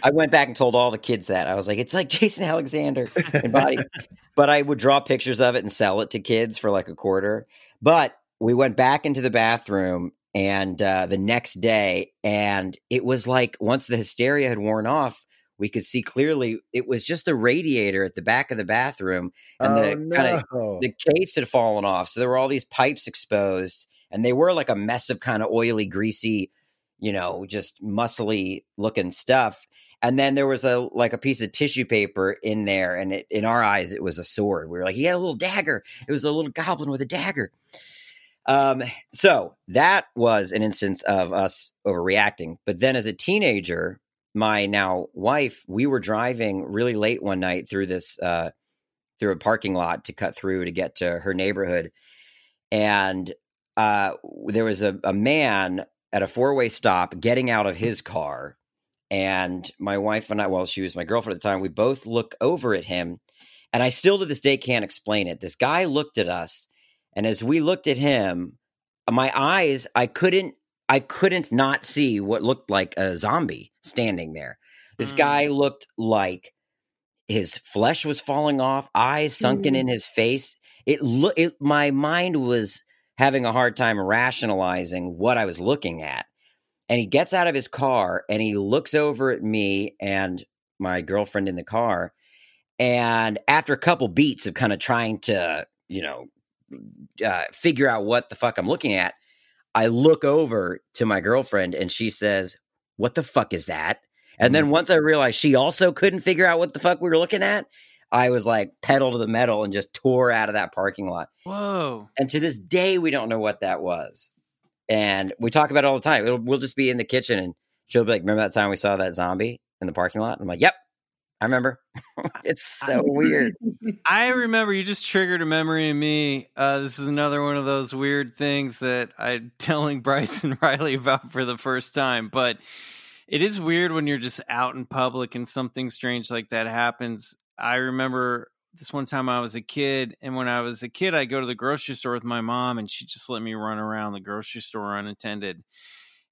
I 0.03 0.11
went 0.11 0.29
back 0.29 0.47
and 0.47 0.57
told 0.57 0.75
all 0.75 0.91
the 0.91 0.97
kids 0.97 1.27
that 1.27 1.47
I 1.47 1.55
was 1.55 1.69
like, 1.69 1.77
it's 1.77 1.93
like 1.93 2.09
Jason 2.09 2.43
Alexander 2.43 3.09
in 3.33 3.51
body. 3.51 3.77
but 4.35 4.49
I 4.49 4.61
would 4.61 4.77
draw 4.77 4.99
pictures 4.99 5.39
of 5.39 5.55
it 5.55 5.59
and 5.59 5.71
sell 5.71 6.01
it 6.01 6.11
to 6.11 6.19
kids 6.19 6.57
for 6.57 6.69
like 6.69 6.89
a 6.89 6.95
quarter. 6.95 7.47
But 7.81 8.13
we 8.41 8.53
went 8.53 8.75
back 8.75 9.05
into 9.05 9.21
the 9.21 9.29
bathroom 9.29 10.11
and 10.35 10.81
uh, 10.81 11.05
the 11.05 11.17
next 11.17 11.61
day, 11.61 12.11
and 12.25 12.77
it 12.89 13.05
was 13.05 13.25
like 13.25 13.55
once 13.61 13.87
the 13.87 13.95
hysteria 13.95 14.49
had 14.49 14.59
worn 14.59 14.85
off, 14.85 15.25
we 15.57 15.69
could 15.69 15.85
see 15.85 16.01
clearly 16.01 16.59
it 16.73 16.87
was 16.87 17.05
just 17.05 17.23
the 17.23 17.35
radiator 17.35 18.03
at 18.03 18.15
the 18.15 18.21
back 18.21 18.51
of 18.51 18.57
the 18.57 18.65
bathroom, 18.65 19.31
and 19.61 19.77
oh, 19.77 19.81
the 19.81 19.95
no. 19.95 20.15
kind 20.15 20.35
of 20.35 20.81
the 20.81 20.93
case 21.15 21.35
had 21.35 21.47
fallen 21.47 21.85
off. 21.85 22.09
So 22.09 22.19
there 22.19 22.27
were 22.27 22.37
all 22.37 22.47
these 22.47 22.65
pipes 22.65 23.07
exposed, 23.07 23.87
and 24.13 24.23
they 24.23 24.31
were 24.31 24.53
like 24.53 24.69
a 24.69 24.75
mess 24.75 25.09
of 25.09 25.19
kind 25.19 25.43
of 25.43 25.51
oily, 25.51 25.85
greasy, 25.85 26.51
you 26.99 27.11
know, 27.11 27.45
just 27.47 27.81
muscly 27.83 28.63
looking 28.77 29.11
stuff. 29.11 29.65
And 30.03 30.19
then 30.19 30.35
there 30.35 30.47
was 30.47 30.63
a 30.63 30.87
like 30.93 31.13
a 31.13 31.17
piece 31.17 31.41
of 31.41 31.51
tissue 31.51 31.85
paper 31.85 32.37
in 32.43 32.65
there, 32.65 32.95
and 32.95 33.11
it, 33.11 33.27
in 33.31 33.43
our 33.43 33.63
eyes, 33.63 33.91
it 33.91 34.03
was 34.03 34.19
a 34.19 34.23
sword. 34.23 34.69
We 34.69 34.77
were 34.77 34.85
like, 34.85 34.95
he 34.95 35.05
had 35.05 35.15
a 35.15 35.17
little 35.17 35.33
dagger. 35.33 35.83
It 36.07 36.11
was 36.11 36.23
a 36.23 36.31
little 36.31 36.51
goblin 36.51 36.91
with 36.91 37.01
a 37.01 37.05
dagger. 37.05 37.51
Um, 38.45 38.83
so 39.13 39.55
that 39.69 40.05
was 40.15 40.51
an 40.51 40.61
instance 40.61 41.01
of 41.03 41.33
us 41.33 41.71
overreacting. 41.87 42.57
But 42.65 42.79
then 42.79 42.95
as 42.95 43.05
a 43.05 43.13
teenager, 43.13 43.99
my 44.35 44.65
now 44.65 45.07
wife, 45.13 45.63
we 45.67 45.85
were 45.85 46.01
driving 46.01 46.65
really 46.65 46.95
late 46.95 47.23
one 47.23 47.39
night 47.39 47.69
through 47.69 47.87
this 47.87 48.19
uh 48.19 48.51
through 49.19 49.31
a 49.31 49.37
parking 49.37 49.73
lot 49.73 50.05
to 50.05 50.13
cut 50.13 50.35
through 50.35 50.65
to 50.65 50.71
get 50.71 50.95
to 50.97 51.19
her 51.19 51.33
neighborhood. 51.33 51.91
And 52.71 53.33
uh 53.77 54.13
there 54.47 54.65
was 54.65 54.81
a, 54.81 54.99
a 55.03 55.13
man 55.13 55.85
at 56.11 56.21
a 56.23 56.27
four-way 56.27 56.69
stop 56.69 57.19
getting 57.19 57.49
out 57.49 57.65
of 57.67 57.77
his 57.77 58.01
car. 58.01 58.57
And 59.09 59.69
my 59.79 59.97
wife 59.97 60.31
and 60.31 60.41
I, 60.41 60.47
well, 60.47 60.65
she 60.65 60.81
was 60.81 60.95
my 60.95 61.03
girlfriend 61.03 61.35
at 61.35 61.41
the 61.41 61.47
time, 61.47 61.59
we 61.59 61.67
both 61.69 62.05
look 62.05 62.33
over 62.41 62.73
at 62.73 62.85
him. 62.85 63.19
And 63.71 63.81
I 63.83 63.89
still 63.89 64.17
to 64.19 64.25
this 64.25 64.39
day 64.41 64.57
can't 64.57 64.85
explain 64.85 65.27
it. 65.27 65.39
This 65.39 65.55
guy 65.55 65.85
looked 65.85 66.17
at 66.17 66.29
us, 66.29 66.67
and 67.15 67.25
as 67.25 67.43
we 67.43 67.59
looked 67.59 67.87
at 67.87 67.97
him, 67.97 68.57
my 69.09 69.31
eyes, 69.35 69.87
I 69.95 70.07
couldn't 70.07 70.55
I 70.89 70.99
couldn't 70.99 71.51
not 71.51 71.85
see 71.85 72.19
what 72.19 72.43
looked 72.43 72.69
like 72.69 72.93
a 72.97 73.15
zombie 73.17 73.71
standing 73.83 74.33
there. 74.33 74.59
This 74.97 75.13
Mm. 75.13 75.17
guy 75.17 75.47
looked 75.47 75.87
like 75.97 76.53
his 77.27 77.57
flesh 77.57 78.05
was 78.05 78.19
falling 78.19 78.59
off, 78.61 78.89
eyes 78.93 79.35
sunken 79.37 79.73
Mm. 79.73 79.79
in 79.79 79.87
his 79.87 80.05
face. 80.05 80.57
It 80.85 81.01
look 81.01 81.33
it 81.37 81.55
my 81.59 81.89
mind 81.91 82.35
was 82.45 82.83
having 83.17 83.45
a 83.45 83.51
hard 83.51 83.75
time 83.75 83.99
rationalizing 83.99 85.17
what 85.17 85.37
I 85.37 85.45
was 85.45 85.59
looking 85.59 86.01
at. 86.01 86.25
And 86.89 86.99
he 86.99 87.05
gets 87.05 87.33
out 87.33 87.47
of 87.47 87.55
his 87.55 87.67
car 87.67 88.23
and 88.29 88.41
he 88.41 88.55
looks 88.55 88.93
over 88.93 89.31
at 89.31 89.41
me 89.41 89.95
and 90.01 90.43
my 90.79 91.01
girlfriend 91.01 91.47
in 91.47 91.55
the 91.55 91.63
car. 91.63 92.13
And 92.79 93.39
after 93.47 93.73
a 93.73 93.77
couple 93.77 94.07
beats 94.07 94.47
of 94.47 94.53
kind 94.53 94.73
of 94.73 94.79
trying 94.79 95.19
to, 95.21 95.65
you 95.87 96.01
know, 96.01 96.25
uh, 97.25 97.43
figure 97.51 97.89
out 97.89 98.05
what 98.05 98.29
the 98.29 98.35
fuck 98.35 98.57
I'm 98.57 98.67
looking 98.67 98.95
at, 98.95 99.13
I 99.75 99.87
look 99.87 100.23
over 100.23 100.81
to 100.95 101.05
my 101.05 101.21
girlfriend 101.21 101.75
and 101.75 101.91
she 101.91 102.09
says, 102.09 102.57
What 102.97 103.15
the 103.15 103.23
fuck 103.23 103.53
is 103.53 103.67
that? 103.67 103.99
And 104.39 104.53
then 104.53 104.69
once 104.69 104.89
I 104.89 104.95
realized 104.95 105.37
she 105.37 105.55
also 105.55 105.91
couldn't 105.91 106.21
figure 106.21 106.45
out 106.45 106.59
what 106.59 106.73
the 106.73 106.79
fuck 106.79 106.99
we 106.99 107.09
were 107.09 107.17
looking 107.17 107.43
at, 107.43 107.67
I 108.13 108.29
was 108.29 108.45
like 108.45 108.73
pedal 108.83 109.11
to 109.11 109.17
the 109.17 109.27
metal 109.27 109.63
and 109.63 109.73
just 109.73 109.93
tore 109.93 110.31
out 110.31 110.47
of 110.47 110.53
that 110.53 110.71
parking 110.73 111.09
lot. 111.09 111.29
Whoa. 111.45 112.09
And 112.17 112.29
to 112.29 112.39
this 112.39 112.57
day, 112.57 112.99
we 112.99 113.09
don't 113.09 113.27
know 113.27 113.39
what 113.39 113.61
that 113.61 113.81
was. 113.81 114.31
And 114.87 115.33
we 115.39 115.49
talk 115.49 115.71
about 115.71 115.83
it 115.83 115.87
all 115.87 115.95
the 115.95 116.01
time. 116.01 116.27
It'll, 116.27 116.37
we'll 116.37 116.59
just 116.59 116.75
be 116.75 116.91
in 116.91 116.97
the 116.97 117.03
kitchen 117.03 117.39
and 117.39 117.55
she'll 117.87 118.03
be 118.03 118.11
like, 118.11 118.21
Remember 118.21 118.43
that 118.43 118.53
time 118.53 118.69
we 118.69 118.75
saw 118.75 118.95
that 118.97 119.15
zombie 119.15 119.59
in 119.81 119.87
the 119.87 119.93
parking 119.93 120.21
lot? 120.21 120.39
I'm 120.39 120.47
like, 120.47 120.61
Yep, 120.61 120.75
I 121.41 121.45
remember. 121.45 121.81
it's 122.45 122.63
so 122.63 123.01
weird. 123.03 123.55
I 124.05 124.27
remember 124.27 124.73
you 124.73 124.83
just 124.83 125.05
triggered 125.07 125.41
a 125.41 125.45
memory 125.45 125.89
in 125.89 125.97
me. 125.97 126.49
Uh, 126.55 126.79
this 126.79 126.99
is 126.99 127.07
another 127.07 127.43
one 127.43 127.57
of 127.57 127.65
those 127.65 127.95
weird 127.95 128.35
things 128.35 128.79
that 128.79 129.09
I'm 129.17 129.51
telling 129.57 130.01
Bryce 130.01 130.43
and 130.43 130.57
Riley 130.61 130.93
about 130.93 131.31
for 131.31 131.45
the 131.45 131.57
first 131.57 131.95
time. 131.95 132.29
But 132.29 132.59
it 133.27 133.41
is 133.41 133.59
weird 133.59 133.91
when 133.91 134.05
you're 134.05 134.19
just 134.19 134.39
out 134.47 134.75
in 134.75 134.85
public 134.85 135.33
and 135.33 135.47
something 135.47 135.89
strange 135.89 136.29
like 136.29 136.49
that 136.49 136.67
happens. 136.67 137.33
I 137.63 137.77
remember 137.77 138.51
this 138.73 138.93
one 138.93 139.05
time 139.05 139.29
I 139.29 139.41
was 139.41 139.55
a 139.55 139.61
kid, 139.61 140.17
and 140.21 140.35
when 140.35 140.49
I 140.49 140.61
was 140.61 140.83
a 140.83 140.89
kid, 140.89 141.15
I 141.15 141.25
go 141.25 141.41
to 141.41 141.47
the 141.47 141.55
grocery 141.55 141.95
store 141.95 142.13
with 142.13 142.25
my 142.25 142.41
mom, 142.41 142.79
and 142.79 142.89
she 142.91 143.05
just 143.05 143.29
let 143.29 143.41
me 143.41 143.55
run 143.55 143.79
around 143.79 144.13
the 144.13 144.21
grocery 144.21 144.61
store 144.61 144.97
unattended. 144.97 145.63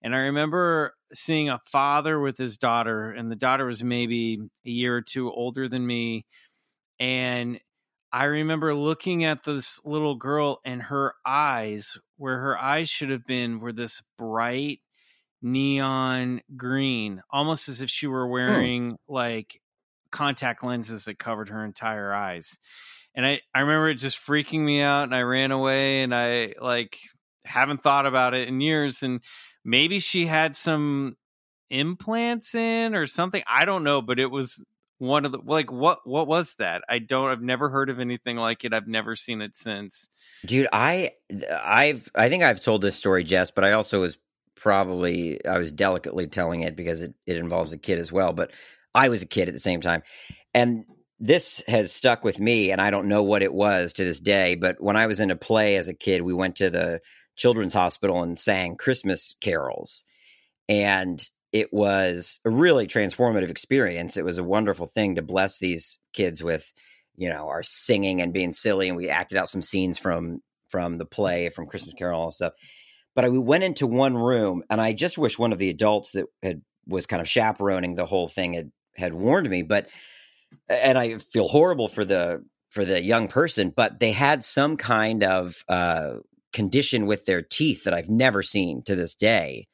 And 0.03 0.15
I 0.15 0.19
remember 0.19 0.95
seeing 1.13 1.49
a 1.49 1.59
father 1.67 2.19
with 2.19 2.37
his 2.37 2.57
daughter, 2.57 3.11
and 3.11 3.31
the 3.31 3.35
daughter 3.37 3.65
was 3.67 3.83
maybe 3.83 4.39
a 4.65 4.69
year 4.69 4.97
or 4.97 5.01
two 5.03 5.31
older 5.31 5.69
than 5.69 5.87
me. 5.87 6.25
And 6.99 7.59
I 8.11 8.25
remember 8.25 8.75
looking 8.75 9.23
at 9.23 9.43
this 9.43 9.83
little 9.85 10.15
girl, 10.15 10.59
and 10.65 10.83
her 10.83 11.15
eyes, 11.25 11.97
where 12.17 12.39
her 12.39 12.57
eyes 12.59 12.89
should 12.89 13.09
have 13.09 13.25
been, 13.25 13.59
were 13.59 13.73
this 13.73 14.01
bright 14.17 14.81
neon 15.41 16.41
green, 16.57 17.23
almost 17.31 17.69
as 17.69 17.81
if 17.81 17.89
she 17.89 18.07
were 18.07 18.27
Hmm. 18.45 18.67
wearing 18.67 18.97
like 19.07 19.60
contact 20.11 20.63
lenses 20.63 21.05
that 21.05 21.19
covered 21.19 21.49
her 21.49 21.63
entire 21.65 22.13
eyes. 22.13 22.57
And 23.15 23.25
I, 23.25 23.41
I 23.53 23.61
remember 23.61 23.89
it 23.89 23.95
just 23.95 24.17
freaking 24.17 24.61
me 24.61 24.81
out, 24.81 25.03
and 25.03 25.15
I 25.15 25.21
ran 25.21 25.51
away, 25.51 26.01
and 26.03 26.15
I 26.15 26.53
like 26.61 26.97
haven't 27.43 27.83
thought 27.83 28.05
about 28.05 28.33
it 28.33 28.47
in 28.47 28.61
years. 28.61 29.03
And 29.03 29.21
maybe 29.65 29.99
she 29.99 30.27
had 30.27 30.55
some 30.55 31.17
implants 31.69 32.55
in 32.55 32.95
or 32.95 33.07
something. 33.07 33.43
I 33.47 33.65
don't 33.65 33.83
know, 33.83 34.01
but 34.01 34.19
it 34.19 34.31
was 34.31 34.63
one 35.01 35.25
of 35.25 35.31
the 35.31 35.39
like 35.43 35.71
what 35.71 36.05
what 36.05 36.27
was 36.27 36.53
that? 36.59 36.83
I 36.87 36.99
don't 36.99 37.29
I've 37.29 37.41
never 37.41 37.69
heard 37.69 37.89
of 37.89 37.99
anything 37.99 38.37
like 38.37 38.63
it. 38.63 38.73
I've 38.73 38.87
never 38.87 39.15
seen 39.15 39.41
it 39.41 39.57
since. 39.57 40.07
Dude, 40.45 40.67
I 40.71 41.13
I've 41.51 42.07
I 42.13 42.29
think 42.29 42.43
I've 42.43 42.61
told 42.61 42.81
this 42.81 42.95
story, 42.95 43.23
Jess, 43.23 43.49
but 43.49 43.63
I 43.63 43.71
also 43.71 44.01
was 44.01 44.17
probably 44.55 45.43
I 45.45 45.57
was 45.57 45.71
delicately 45.71 46.27
telling 46.27 46.61
it 46.61 46.75
because 46.75 47.01
it, 47.01 47.15
it 47.25 47.37
involves 47.37 47.73
a 47.73 47.79
kid 47.79 47.97
as 47.97 48.11
well. 48.11 48.31
But 48.31 48.51
I 48.93 49.09
was 49.09 49.23
a 49.23 49.27
kid 49.27 49.47
at 49.47 49.53
the 49.53 49.59
same 49.59 49.81
time. 49.81 50.03
And 50.53 50.85
this 51.19 51.61
has 51.67 51.91
stuck 51.91 52.23
with 52.23 52.39
me, 52.39 52.71
and 52.71 52.81
I 52.81 52.89
don't 52.89 53.07
know 53.07 53.23
what 53.23 53.43
it 53.43 53.53
was 53.53 53.93
to 53.93 54.03
this 54.03 54.19
day. 54.19 54.55
But 54.55 54.81
when 54.81 54.97
I 54.97 55.05
was 55.05 55.19
in 55.19 55.31
a 55.31 55.35
play 55.35 55.75
as 55.75 55.87
a 55.87 55.93
kid, 55.93 56.23
we 56.23 56.33
went 56.33 56.55
to 56.57 56.69
the 56.69 56.99
children's 57.35 57.73
hospital 57.73 58.21
and 58.23 58.37
sang 58.37 58.75
Christmas 58.75 59.35
carols. 59.41 60.03
And 60.67 61.23
it 61.51 61.71
was 61.71 62.39
a 62.45 62.49
really 62.49 62.87
transformative 62.87 63.49
experience. 63.49 64.17
It 64.17 64.25
was 64.25 64.37
a 64.37 64.43
wonderful 64.43 64.85
thing 64.85 65.15
to 65.15 65.21
bless 65.21 65.59
these 65.59 65.99
kids 66.13 66.43
with, 66.43 66.71
you 67.15 67.29
know, 67.29 67.47
our 67.49 67.61
singing 67.61 68.21
and 68.21 68.33
being 68.33 68.53
silly. 68.53 68.87
And 68.87 68.97
we 68.97 69.09
acted 69.09 69.37
out 69.37 69.49
some 69.49 69.61
scenes 69.61 69.97
from 69.97 70.41
from 70.69 70.97
the 70.97 71.05
play, 71.05 71.49
from 71.49 71.67
Christmas 71.67 71.93
Carol 71.93 72.23
and 72.23 72.33
stuff. 72.33 72.53
But 73.13 73.25
I, 73.25 73.29
we 73.29 73.39
went 73.39 73.65
into 73.65 73.85
one 73.85 74.15
room, 74.15 74.63
and 74.69 74.79
I 74.79 74.93
just 74.93 75.17
wish 75.17 75.37
one 75.37 75.51
of 75.51 75.59
the 75.59 75.69
adults 75.69 76.13
that 76.13 76.27
had 76.41 76.61
was 76.87 77.05
kind 77.05 77.21
of 77.21 77.27
chaperoning 77.27 77.95
the 77.95 78.05
whole 78.05 78.27
thing 78.27 78.53
had 78.53 78.71
had 78.95 79.13
warned 79.13 79.49
me. 79.49 79.61
But 79.61 79.89
and 80.69 80.97
I 80.97 81.17
feel 81.17 81.47
horrible 81.47 81.87
for 81.87 82.05
the 82.05 82.43
for 82.69 82.85
the 82.85 83.03
young 83.03 83.27
person, 83.27 83.69
but 83.75 83.99
they 83.99 84.11
had 84.11 84.43
some 84.43 84.77
kind 84.77 85.23
of 85.23 85.63
uh, 85.67 86.15
condition 86.53 87.05
with 87.05 87.25
their 87.25 87.41
teeth 87.41 87.83
that 87.83 87.93
I've 87.93 88.09
never 88.09 88.41
seen 88.41 88.81
to 88.83 88.95
this 88.95 89.15
day, 89.15 89.67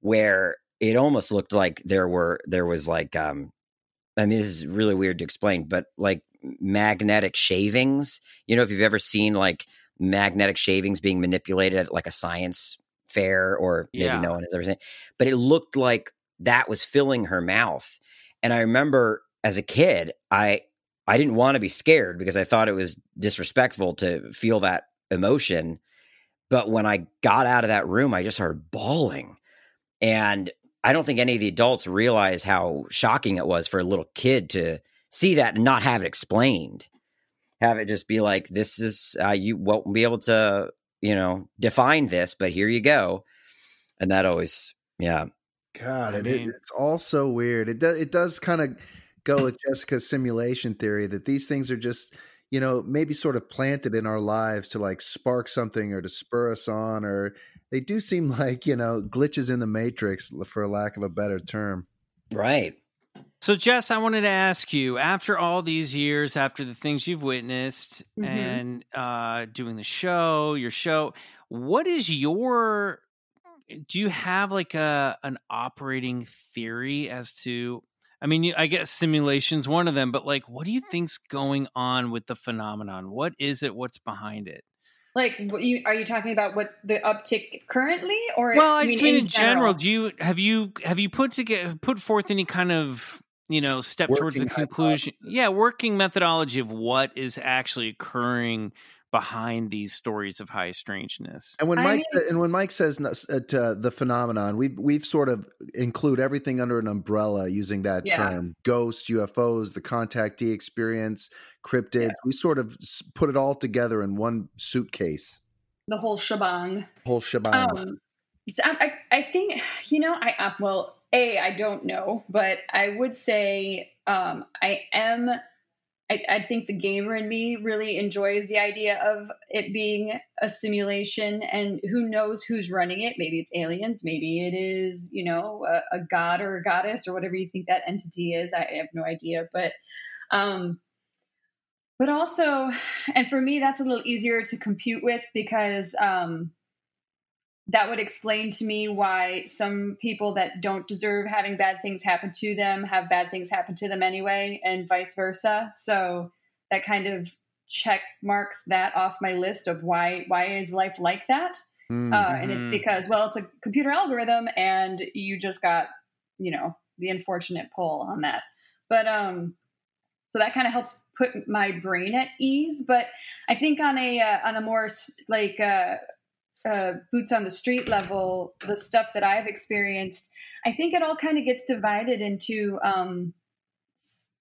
where 0.00 0.56
it 0.80 0.96
almost 0.96 1.32
looked 1.32 1.52
like 1.52 1.82
there 1.84 2.08
were 2.08 2.40
there 2.46 2.66
was 2.66 2.88
like 2.88 3.16
um, 3.16 3.50
I 4.16 4.26
mean 4.26 4.38
this 4.38 4.48
is 4.48 4.66
really 4.66 4.94
weird 4.94 5.18
to 5.18 5.24
explain, 5.24 5.64
but 5.64 5.86
like 5.96 6.22
magnetic 6.60 7.36
shavings. 7.36 8.20
You 8.46 8.56
know, 8.56 8.62
if 8.62 8.70
you've 8.70 8.80
ever 8.80 8.98
seen 8.98 9.34
like 9.34 9.66
magnetic 9.98 10.56
shavings 10.56 11.00
being 11.00 11.20
manipulated 11.20 11.78
at 11.78 11.92
like 11.92 12.06
a 12.06 12.10
science 12.12 12.78
fair, 13.08 13.56
or 13.56 13.88
maybe 13.92 14.04
Yeah. 14.04 14.20
no 14.20 14.30
one 14.30 14.42
has 14.42 14.54
ever 14.54 14.64
seen, 14.64 14.76
but 15.18 15.28
it 15.28 15.36
looked 15.36 15.76
like 15.76 16.12
that 16.40 16.68
was 16.68 16.82
filling 16.82 17.26
her 17.26 17.40
mouth. 17.40 17.98
And 18.42 18.52
I 18.52 18.60
remember 18.60 19.22
as 19.42 19.56
a 19.56 19.62
kid, 19.62 20.12
I 20.30 20.62
I 21.06 21.18
didn't 21.18 21.34
want 21.34 21.56
to 21.56 21.60
be 21.60 21.68
scared 21.68 22.18
because 22.18 22.36
I 22.36 22.44
thought 22.44 22.68
it 22.68 22.74
was 22.74 22.98
disrespectful 23.18 23.94
to 23.96 24.32
feel 24.32 24.60
that 24.60 24.84
emotion. 25.10 25.80
But 26.48 26.70
when 26.70 26.86
I 26.86 27.06
got 27.22 27.46
out 27.46 27.64
of 27.64 27.68
that 27.68 27.88
room, 27.88 28.14
I 28.14 28.22
just 28.22 28.36
started 28.36 28.70
bawling. 28.70 29.36
And 30.00 30.50
I 30.82 30.92
don't 30.92 31.04
think 31.04 31.18
any 31.18 31.34
of 31.34 31.40
the 31.40 31.48
adults 31.48 31.86
realize 31.86 32.42
how 32.42 32.84
shocking 32.90 33.36
it 33.36 33.46
was 33.46 33.66
for 33.66 33.80
a 33.80 33.84
little 33.84 34.06
kid 34.14 34.50
to 34.50 34.78
see 35.10 35.34
that 35.34 35.56
and 35.56 35.64
not 35.64 35.82
have 35.82 36.02
it 36.02 36.06
explained. 36.06 36.86
Have 37.60 37.78
it 37.78 37.88
just 37.88 38.08
be 38.08 38.20
like, 38.20 38.48
this 38.48 38.80
is, 38.80 39.16
uh, 39.22 39.32
you 39.32 39.56
won't 39.56 39.92
be 39.92 40.04
able 40.04 40.18
to, 40.20 40.70
you 41.00 41.14
know, 41.14 41.48
define 41.58 42.06
this, 42.06 42.34
but 42.34 42.52
here 42.52 42.68
you 42.68 42.80
go. 42.80 43.24
And 43.98 44.10
that 44.10 44.24
always, 44.24 44.74
yeah. 44.98 45.26
God, 45.78 46.14
I 46.14 46.18
it, 46.18 46.26
it- 46.26 46.48
it's 46.48 46.70
all 46.70 46.98
so 46.98 47.28
weird. 47.28 47.68
It 47.68 47.78
does 47.78 47.98
it 47.98 48.10
does 48.12 48.38
kind 48.38 48.60
of 48.60 48.78
go 49.24 49.44
with 49.44 49.56
Jessica's 49.66 50.08
simulation 50.08 50.74
theory 50.74 51.06
that 51.06 51.24
these 51.26 51.46
things 51.46 51.70
are 51.70 51.76
just 51.76 52.14
you 52.50 52.58
know 52.60 52.82
maybe 52.82 53.14
sort 53.14 53.36
of 53.36 53.48
planted 53.48 53.94
in 53.94 54.06
our 54.06 54.20
lives 54.20 54.68
to 54.68 54.78
like 54.78 55.00
spark 55.00 55.46
something 55.48 55.92
or 55.92 56.02
to 56.02 56.08
spur 56.08 56.50
us 56.52 56.66
on 56.68 57.04
or 57.04 57.34
they 57.70 57.80
do 57.80 58.00
seem 58.00 58.28
like 58.38 58.66
you 58.66 58.76
know 58.76 59.02
glitches 59.02 59.50
in 59.52 59.60
the 59.60 59.66
matrix 59.66 60.30
for 60.46 60.66
lack 60.66 60.96
of 60.96 61.02
a 61.02 61.08
better 61.08 61.38
term. 61.38 61.86
Right. 62.32 62.74
So 63.42 63.56
Jess, 63.56 63.90
I 63.90 63.96
wanted 63.98 64.20
to 64.22 64.28
ask 64.28 64.72
you, 64.74 64.98
after 64.98 65.38
all 65.38 65.62
these 65.62 65.94
years, 65.94 66.36
after 66.36 66.62
the 66.62 66.74
things 66.74 67.06
you've 67.06 67.22
witnessed 67.22 68.02
Mhm. 68.18 68.24
and 68.26 68.84
uh 68.94 69.46
doing 69.52 69.76
the 69.76 69.82
show, 69.82 70.54
your 70.54 70.70
show, 70.70 71.14
what 71.48 71.86
is 71.86 72.10
your 72.10 73.00
do 73.88 73.98
you 73.98 74.08
have 74.08 74.52
like 74.52 74.74
a 74.74 75.18
an 75.22 75.38
operating 75.48 76.26
theory 76.54 77.10
as 77.10 77.32
to 77.42 77.82
I 78.22 78.26
mean, 78.26 78.44
you, 78.44 78.52
I 78.54 78.66
guess 78.66 78.90
simulations 78.90 79.66
one 79.66 79.88
of 79.88 79.94
them, 79.94 80.12
but 80.12 80.26
like 80.26 80.48
what 80.48 80.66
do 80.66 80.72
you 80.72 80.82
mm. 80.82 80.90
think's 80.90 81.18
going 81.18 81.68
on 81.74 82.10
with 82.10 82.26
the 82.26 82.36
phenomenon? 82.36 83.10
What 83.10 83.32
is 83.38 83.62
it? 83.62 83.74
What's 83.74 83.98
behind 83.98 84.48
it? 84.48 84.64
Like, 85.14 85.32
what 85.48 85.62
you, 85.62 85.82
are 85.86 85.94
you 85.94 86.04
talking 86.04 86.30
about 86.30 86.54
what 86.54 86.70
the 86.84 86.98
uptick 86.98 87.66
currently, 87.68 88.18
or 88.36 88.54
well 88.56 88.74
i 88.74 88.82
you 88.82 88.92
just 88.92 89.02
mean 89.02 89.16
in 89.16 89.26
general, 89.26 89.54
general? 89.54 89.74
do 89.74 89.90
you 89.90 90.12
have 90.20 90.38
you 90.38 90.72
have 90.84 91.00
you 91.00 91.10
put 91.10 91.32
together 91.32 91.74
put 91.80 91.98
forth 91.98 92.30
any 92.30 92.44
kind 92.44 92.70
of 92.70 93.20
you 93.48 93.60
know 93.60 93.80
step 93.80 94.08
towards 94.08 94.38
the 94.38 94.44
Working 94.44 94.54
conclusion 94.54 95.14
yeah 95.24 95.48
working 95.48 95.96
methodology 95.96 96.60
of 96.60 96.70
what 96.70 97.10
is 97.16 97.40
actually 97.42 97.88
occurring 97.88 98.70
behind 99.10 99.70
these 99.70 99.92
stories 99.92 100.38
of 100.40 100.48
high 100.48 100.70
strangeness 100.70 101.56
And 101.58 101.68
when 101.68 101.78
I 101.78 101.82
Mike 101.84 102.02
mean- 102.14 102.24
and 102.28 102.38
when 102.40 102.50
Mike 102.50 102.70
says 102.70 103.00
uh, 103.00 103.40
to 103.48 103.74
the 103.74 103.90
phenomenon, 103.90 104.56
we 104.56 104.68
we've 104.78 105.04
sort 105.04 105.28
of 105.28 105.48
include 105.74 106.20
everything 106.20 106.60
under 106.60 106.78
an 106.78 106.86
umbrella 106.86 107.48
using 107.48 107.82
that 107.82 108.06
Yeah. 108.06 108.16
term: 108.16 108.54
ghosts, 108.62 109.08
UFOs, 109.10 109.74
the 109.74 109.80
contactee 109.80 110.52
experience, 110.52 111.28
cryptids. 111.64 112.12
We 112.24 112.32
sort 112.32 112.58
of 112.58 112.76
put 113.14 113.28
it 113.30 113.36
all 113.36 113.54
together 113.54 114.02
in 114.02 114.14
one 114.16 114.48
suitcase, 114.56 115.40
the 115.88 115.96
whole 115.98 116.16
shebang. 116.16 116.86
whole 117.04 117.20
shebang. 117.20 117.54
Um, 117.78 117.98
it's, 118.46 118.60
I, 118.62 118.70
I 119.10 119.16
I 119.18 119.26
think 119.32 119.60
you 119.88 120.00
know 120.00 120.14
I 120.14 120.34
uh, 120.38 120.52
well 120.60 120.96
a 121.12 121.36
I 121.38 121.56
don't 121.56 121.84
know, 121.84 122.22
but 122.28 122.58
I 122.72 122.90
would 122.96 123.16
say 123.16 123.92
um, 124.06 124.44
I 124.62 124.82
am. 124.92 125.28
I, 126.10 126.22
I 126.28 126.42
think 126.42 126.66
the 126.66 126.76
gamer 126.76 127.14
in 127.14 127.28
me 127.28 127.56
really 127.62 127.96
enjoys 127.96 128.46
the 128.48 128.58
idea 128.58 128.98
of 129.00 129.28
it 129.48 129.72
being 129.72 130.18
a 130.42 130.48
simulation, 130.48 131.42
and 131.42 131.80
who 131.88 132.08
knows 132.08 132.42
who's 132.42 132.70
running 132.70 133.02
it? 133.02 133.14
Maybe 133.16 133.38
it's 133.38 133.52
aliens, 133.54 134.02
maybe 134.02 134.46
it 134.46 134.56
is 134.56 135.08
you 135.12 135.24
know 135.24 135.64
a, 135.66 135.96
a 135.96 136.00
god 136.10 136.40
or 136.40 136.56
a 136.56 136.62
goddess 136.62 137.06
or 137.06 137.14
whatever 137.14 137.34
you 137.34 137.48
think 137.48 137.66
that 137.68 137.82
entity 137.86 138.34
is. 138.34 138.52
I 138.52 138.66
have 138.76 138.88
no 138.92 139.04
idea, 139.04 139.48
but 139.52 139.72
um, 140.32 140.80
but 142.00 142.08
also, 142.08 142.70
and 143.14 143.28
for 143.28 143.40
me, 143.40 143.60
that's 143.60 143.78
a 143.78 143.84
little 143.84 144.02
easier 144.04 144.42
to 144.42 144.56
compute 144.56 145.04
with 145.04 145.22
because 145.34 145.94
um, 146.00 146.50
that 147.72 147.88
would 147.88 148.00
explain 148.00 148.50
to 148.50 148.64
me 148.64 148.88
why 148.88 149.44
some 149.46 149.96
people 150.00 150.34
that 150.34 150.60
don't 150.60 150.86
deserve 150.88 151.26
having 151.26 151.56
bad 151.56 151.76
things 151.82 152.02
happen 152.02 152.32
to 152.36 152.54
them 152.54 152.82
have 152.84 153.08
bad 153.08 153.30
things 153.30 153.50
happen 153.50 153.74
to 153.76 153.88
them 153.88 154.02
anyway, 154.02 154.60
and 154.64 154.88
vice 154.88 155.14
versa. 155.14 155.72
So 155.74 156.32
that 156.70 156.84
kind 156.84 157.06
of 157.06 157.28
check 157.68 158.00
marks 158.22 158.58
that 158.66 158.94
off 158.96 159.16
my 159.20 159.32
list 159.32 159.68
of 159.68 159.82
why 159.84 160.24
why 160.28 160.58
is 160.58 160.72
life 160.72 160.96
like 160.98 161.26
that? 161.28 161.60
Mm. 161.90 162.12
Uh, 162.12 162.36
and 162.40 162.50
it's 162.50 162.66
Mhm. 162.66 162.70
because 162.70 163.08
well, 163.08 163.26
it's 163.26 163.36
a 163.36 163.46
computer 163.62 163.90
algorithm, 163.90 164.48
and 164.56 165.00
you 165.14 165.38
just 165.38 165.62
got 165.62 165.88
you 166.38 166.50
know 166.50 166.76
the 166.98 167.10
unfortunate 167.10 167.68
pull 167.74 168.02
on 168.02 168.22
that. 168.22 168.42
But 168.88 169.06
um, 169.06 169.54
so 170.28 170.38
that 170.38 170.54
kind 170.54 170.66
of 170.66 170.72
helps 170.72 170.94
put 171.16 171.46
my 171.48 171.72
brain 171.72 172.14
at 172.14 172.28
ease. 172.40 172.82
But 172.86 173.06
I 173.48 173.54
think 173.54 173.80
on 173.80 173.98
a 173.98 174.20
uh, 174.20 174.38
on 174.48 174.56
a 174.56 174.60
more 174.60 174.88
like 175.28 175.60
uh, 175.60 175.96
uh, 176.64 176.94
boots 177.12 177.32
on 177.32 177.44
the 177.44 177.50
street 177.50 177.88
level, 177.88 178.54
the 178.66 178.76
stuff 178.76 179.06
that 179.14 179.22
I've 179.22 179.46
experienced, 179.46 180.30
I 180.64 180.72
think 180.72 180.94
it 180.94 181.02
all 181.02 181.16
kind 181.16 181.38
of 181.38 181.44
gets 181.44 181.64
divided 181.66 182.20
into 182.20 182.78
um, 182.82 183.32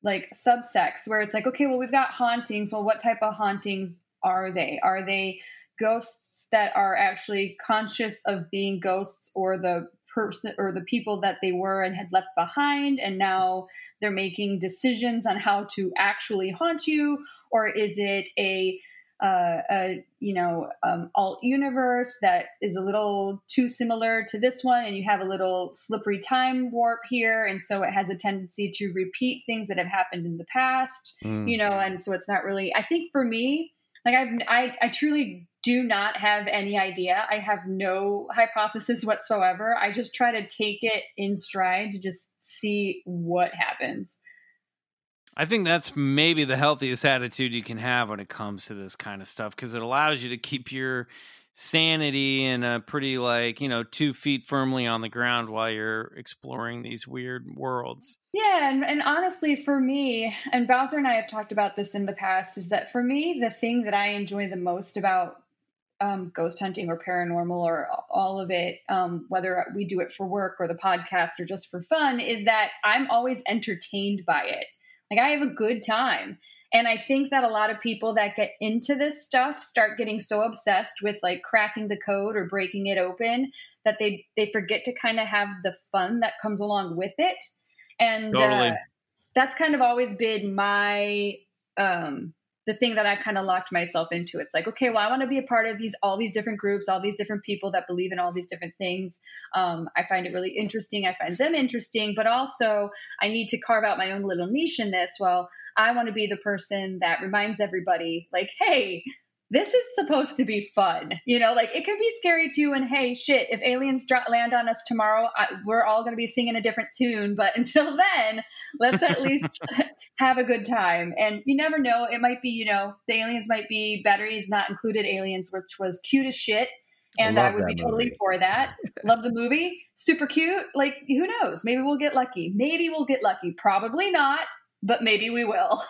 like 0.04 0.30
subsects 0.34 1.08
where 1.08 1.22
it's 1.22 1.34
like, 1.34 1.48
okay, 1.48 1.66
well, 1.66 1.78
we've 1.78 1.92
got 1.92 2.12
hauntings. 2.12 2.72
Well, 2.72 2.84
what 2.84 3.02
type 3.02 3.20
of 3.22 3.34
hauntings 3.34 4.02
are 4.24 4.52
they? 4.52 4.80
Are 4.84 5.06
they 5.06 5.40
ghosts 5.80 6.48
that 6.52 6.72
are 6.76 6.96
actually 6.96 7.58
conscious 7.66 8.16
of 8.26 8.50
being 8.50 8.80
ghosts 8.80 9.32
or 9.36 9.58
the 9.58 9.88
person 10.14 10.54
or 10.58 10.72
the 10.72 10.82
people 10.82 11.22
that 11.22 11.38
they 11.42 11.52
were 11.52 11.84
and 11.84 11.96
had 11.96 12.10
left 12.12 12.30
behind 12.36 13.00
and 13.00 13.18
now 13.18 13.68
they're 14.02 14.12
making 14.12 14.60
decisions 14.60 15.26
on 15.26 15.38
how 15.38 15.68
to 15.76 15.92
actually 15.98 16.50
haunt 16.50 16.88
you 16.88 17.18
or 17.52 17.68
is 17.68 17.94
it 17.98 18.28
a 18.38 18.80
uh, 19.22 19.62
a 19.70 20.06
you 20.20 20.34
know 20.34 20.68
um, 20.84 21.10
alt 21.16 21.40
universe 21.42 22.16
that 22.22 22.46
is 22.62 22.76
a 22.76 22.82
little 22.82 23.44
too 23.48 23.68
similar 23.68 24.26
to 24.30 24.40
this 24.40 24.64
one, 24.64 24.86
and 24.86 24.96
you 24.96 25.04
have 25.08 25.22
a 25.22 25.26
little 25.26 25.72
slippery 25.74 26.20
time 26.20 26.72
warp 26.72 27.00
here, 27.10 27.46
and 27.46 27.62
so 27.66 27.84
it 27.84 27.92
has 27.92 28.10
a 28.10 28.16
tendency 28.16 28.72
to 28.76 28.92
repeat 28.94 29.44
things 29.46 29.68
that 29.68 29.78
have 29.78 29.88
happened 29.88 30.26
in 30.26 30.38
the 30.38 30.46
past. 30.52 31.16
Mm. 31.24 31.50
You 31.50 31.58
know, 31.58 31.72
and 31.72 32.04
so 32.04 32.14
it's 32.14 32.28
not 32.28 32.44
really. 32.44 32.74
I 32.74 32.86
think 32.86 33.12
for 33.12 33.24
me, 33.24 33.74
like 34.06 34.16
I've 34.16 34.40
I 34.48 34.76
I 34.82 34.90
truly 34.90 35.48
do 35.64 35.84
not 35.84 36.18
have 36.18 36.48
any 36.48 36.78
idea. 36.78 37.26
I 37.30 37.40
have 37.40 37.60
no 37.68 38.28
hypothesis 38.34 39.04
whatsoever. 39.04 39.76
I 39.76 39.92
just 39.92 40.14
try 40.14 40.32
to 40.32 40.48
take 40.48 40.80
it 40.82 41.04
in 41.18 41.36
stride 41.36 41.92
to 41.92 42.00
just 42.00 42.30
see 42.42 43.02
what 43.06 43.52
happens. 43.54 44.18
I 45.36 45.46
think 45.46 45.66
that's 45.66 45.96
maybe 45.96 46.44
the 46.44 46.58
healthiest 46.58 47.06
attitude 47.06 47.54
you 47.54 47.64
can 47.64 47.78
have 47.78 48.10
when 48.10 48.20
it 48.20 48.30
comes 48.30 48.66
to 48.66 48.74
this 48.74 48.96
kind 48.96 49.22
of 49.22 49.28
stuff 49.28 49.56
because 49.56 49.74
it 49.74 49.82
allows 49.82 50.24
you 50.24 50.30
to 50.30 50.38
keep 50.38 50.72
your 50.72 51.08
sanity 51.54 52.46
and 52.46 52.64
a 52.64 52.80
pretty 52.80 53.18
like 53.18 53.60
you 53.60 53.68
know 53.68 53.84
two 53.84 54.14
feet 54.14 54.46
firmly 54.46 54.88
on 54.88 55.02
the 55.02 55.10
ground 55.10 55.50
while 55.50 55.70
you're 55.70 56.14
exploring 56.16 56.82
these 56.82 57.08
weird 57.08 57.48
worlds. 57.56 58.18
Yeah, 58.32 58.70
and, 58.70 58.86
and 58.86 59.02
honestly, 59.02 59.56
for 59.56 59.80
me, 59.80 60.36
and 60.52 60.68
Bowser 60.68 60.98
and 60.98 61.08
I 61.08 61.16
have 61.16 61.28
talked 61.28 61.52
about 61.52 61.76
this 61.76 61.96
in 61.96 62.06
the 62.06 62.14
past, 62.14 62.58
is 62.58 62.70
that 62.70 62.92
for 62.92 63.02
me, 63.02 63.40
the 63.42 63.50
thing 63.50 63.84
that 63.84 63.94
I 63.94 64.10
enjoy 64.10 64.50
the 64.50 64.56
most 64.56 64.98
about 64.98 65.44
um, 66.00 66.32
ghost 66.34 66.60
hunting 66.60 66.90
or 66.90 66.98
paranormal 66.98 67.58
or 67.58 67.90
all 68.10 68.40
of 68.40 68.52
it, 68.52 68.80
um, 68.88 69.26
whether 69.30 69.66
we 69.76 69.84
do 69.84 70.00
it 70.00 70.14
for 70.14 70.28
work 70.28 70.58
or 70.60 70.68
the 70.68 70.76
podcast 70.76 71.40
or 71.40 71.46
just 71.46 71.70
for 71.70 71.82
fun, 71.82 72.20
is 72.20 72.46
that 72.46 72.70
I'm 72.84 73.10
always 73.10 73.42
entertained 73.48 74.26
by 74.26 74.44
it. 74.44 74.66
Like 75.12 75.20
I 75.20 75.30
have 75.30 75.42
a 75.42 75.54
good 75.54 75.84
time. 75.84 76.38
And 76.72 76.88
I 76.88 77.04
think 77.08 77.32
that 77.32 77.44
a 77.44 77.50
lot 77.50 77.72
of 77.72 77.82
people 77.82 78.14
that 78.14 78.36
get 78.36 78.52
into 78.62 78.94
this 78.96 79.26
stuff 79.26 79.64
start 79.64 79.98
getting 79.98 80.22
so 80.22 80.42
obsessed 80.42 81.02
with 81.02 81.16
like 81.24 81.42
cracking 81.42 81.88
the 81.88 81.98
code 81.98 82.36
or 82.36 82.46
breaking 82.46 82.88
it 82.88 83.00
open 83.00 83.52
that 83.86 83.98
they 84.00 84.26
they 84.38 84.52
forget 84.52 84.84
to 84.86 84.94
kind 85.02 85.20
of 85.20 85.28
have 85.28 85.48
the 85.64 85.76
fun 85.92 86.20
that 86.20 86.34
comes 86.42 86.60
along 86.60 86.96
with 86.96 87.14
it. 87.18 87.44
And 88.00 88.34
Totally. 88.34 88.70
uh, 88.70 88.76
that's 89.36 89.56
kind 89.56 89.74
of 89.74 89.82
always 89.82 90.14
been 90.14 90.54
my 90.54 91.36
um 91.78 92.34
the 92.70 92.76
thing 92.76 92.94
that 92.94 93.08
I 93.08 93.16
kind 93.16 93.40
of 93.40 93.46
locked 93.46 93.72
myself 93.72 94.10
into. 94.12 94.38
It's 94.38 94.54
like, 94.54 94.68
okay, 94.68 94.92
well, 94.92 95.00
I 95.00 95.10
want 95.10 95.24
to 95.24 95.28
be 95.28 95.40
a 95.40 95.44
part 95.44 95.68
of 95.68 95.80
these 95.80 95.96
all 96.04 96.20
these 96.20 96.32
different 96.32 96.60
groups, 96.60 96.88
all 96.88 97.02
these 97.02 97.16
different 97.16 97.42
people 97.42 97.72
that 97.72 97.88
believe 97.88 98.12
in 98.12 98.20
all 98.20 98.32
these 98.32 98.46
different 98.46 98.76
things. 98.78 99.20
Um, 99.56 99.90
I 99.98 100.04
find 100.08 100.28
it 100.28 100.34
really 100.34 100.56
interesting. 100.56 101.08
I 101.08 101.16
find 101.20 101.36
them 101.36 101.56
interesting, 101.56 102.14
but 102.16 102.28
also 102.28 102.92
I 103.20 103.30
need 103.30 103.48
to 103.50 103.60
carve 103.60 103.84
out 103.84 103.98
my 103.98 104.12
own 104.12 104.22
little 104.22 104.46
niche 104.46 104.80
in 104.80 104.92
this. 104.92 105.10
Well, 105.20 105.50
I 105.78 105.94
want 105.94 106.10
to 106.10 106.14
be 106.14 106.28
the 106.28 106.38
person 106.38 107.00
that 107.02 107.22
reminds 107.24 107.60
everybody, 107.60 108.28
like, 108.32 108.52
hey, 108.60 109.04
this 109.52 109.74
is 109.74 109.86
supposed 109.96 110.38
to 110.38 110.46
be 110.46 110.72
fun. 110.76 111.14
You 111.26 111.40
know, 111.40 111.54
like 111.54 111.70
it 111.74 111.86
could 111.86 111.98
be 111.98 112.12
scary 112.18 112.50
too. 112.50 112.74
And 112.74 112.88
hey, 112.88 113.16
shit, 113.16 113.48
if 113.50 113.60
aliens 113.62 114.06
dro- 114.06 114.20
land 114.30 114.54
on 114.54 114.70
us 114.70 114.80
tomorrow, 114.86 115.30
I, 115.36 115.48
we're 115.66 115.84
all 115.84 116.04
going 116.04 116.14
to 116.14 116.18
be 116.18 116.28
singing 116.28 116.56
a 116.56 116.62
different 116.62 116.90
tune. 116.96 117.36
But 117.36 117.54
until 117.58 117.98
then, 117.98 118.44
let's 118.80 119.02
at 119.02 119.22
least 119.22 119.60
have 120.20 120.38
a 120.38 120.44
good 120.44 120.66
time. 120.66 121.14
And 121.18 121.42
you 121.46 121.56
never 121.56 121.80
know. 121.80 122.06
It 122.10 122.22
might 122.22 122.42
be, 122.42 122.50
you 122.50 122.66
know, 122.66 122.94
the 123.08 123.16
aliens 123.16 123.48
might 123.50 123.68
be 123.68 124.02
batteries 124.04 124.50
not 124.50 124.70
included 124.70 125.06
aliens, 125.06 125.50
which 125.52 125.80
was 125.80 126.00
cute 126.04 126.28
as 126.28 126.36
shit. 126.36 126.70
And 127.18 127.40
I 127.40 127.48
I, 127.48 127.56
would 127.56 127.66
be 127.66 127.76
totally 127.76 128.14
for 128.20 128.38
that. 128.38 128.76
Love 129.04 129.24
the 129.24 129.32
movie. 129.32 129.82
Super 129.96 130.28
cute. 130.28 130.66
Like, 130.76 130.96
who 131.08 131.26
knows? 131.26 131.62
Maybe 131.64 131.82
we'll 131.82 131.98
get 131.98 132.14
lucky. 132.14 132.54
Maybe 132.56 132.90
we'll 132.90 133.06
get 133.06 133.24
lucky. 133.24 133.56
Probably 133.58 134.12
not, 134.12 134.42
but 134.84 135.02
maybe 135.02 135.32
we 135.32 135.44
will. 135.44 135.84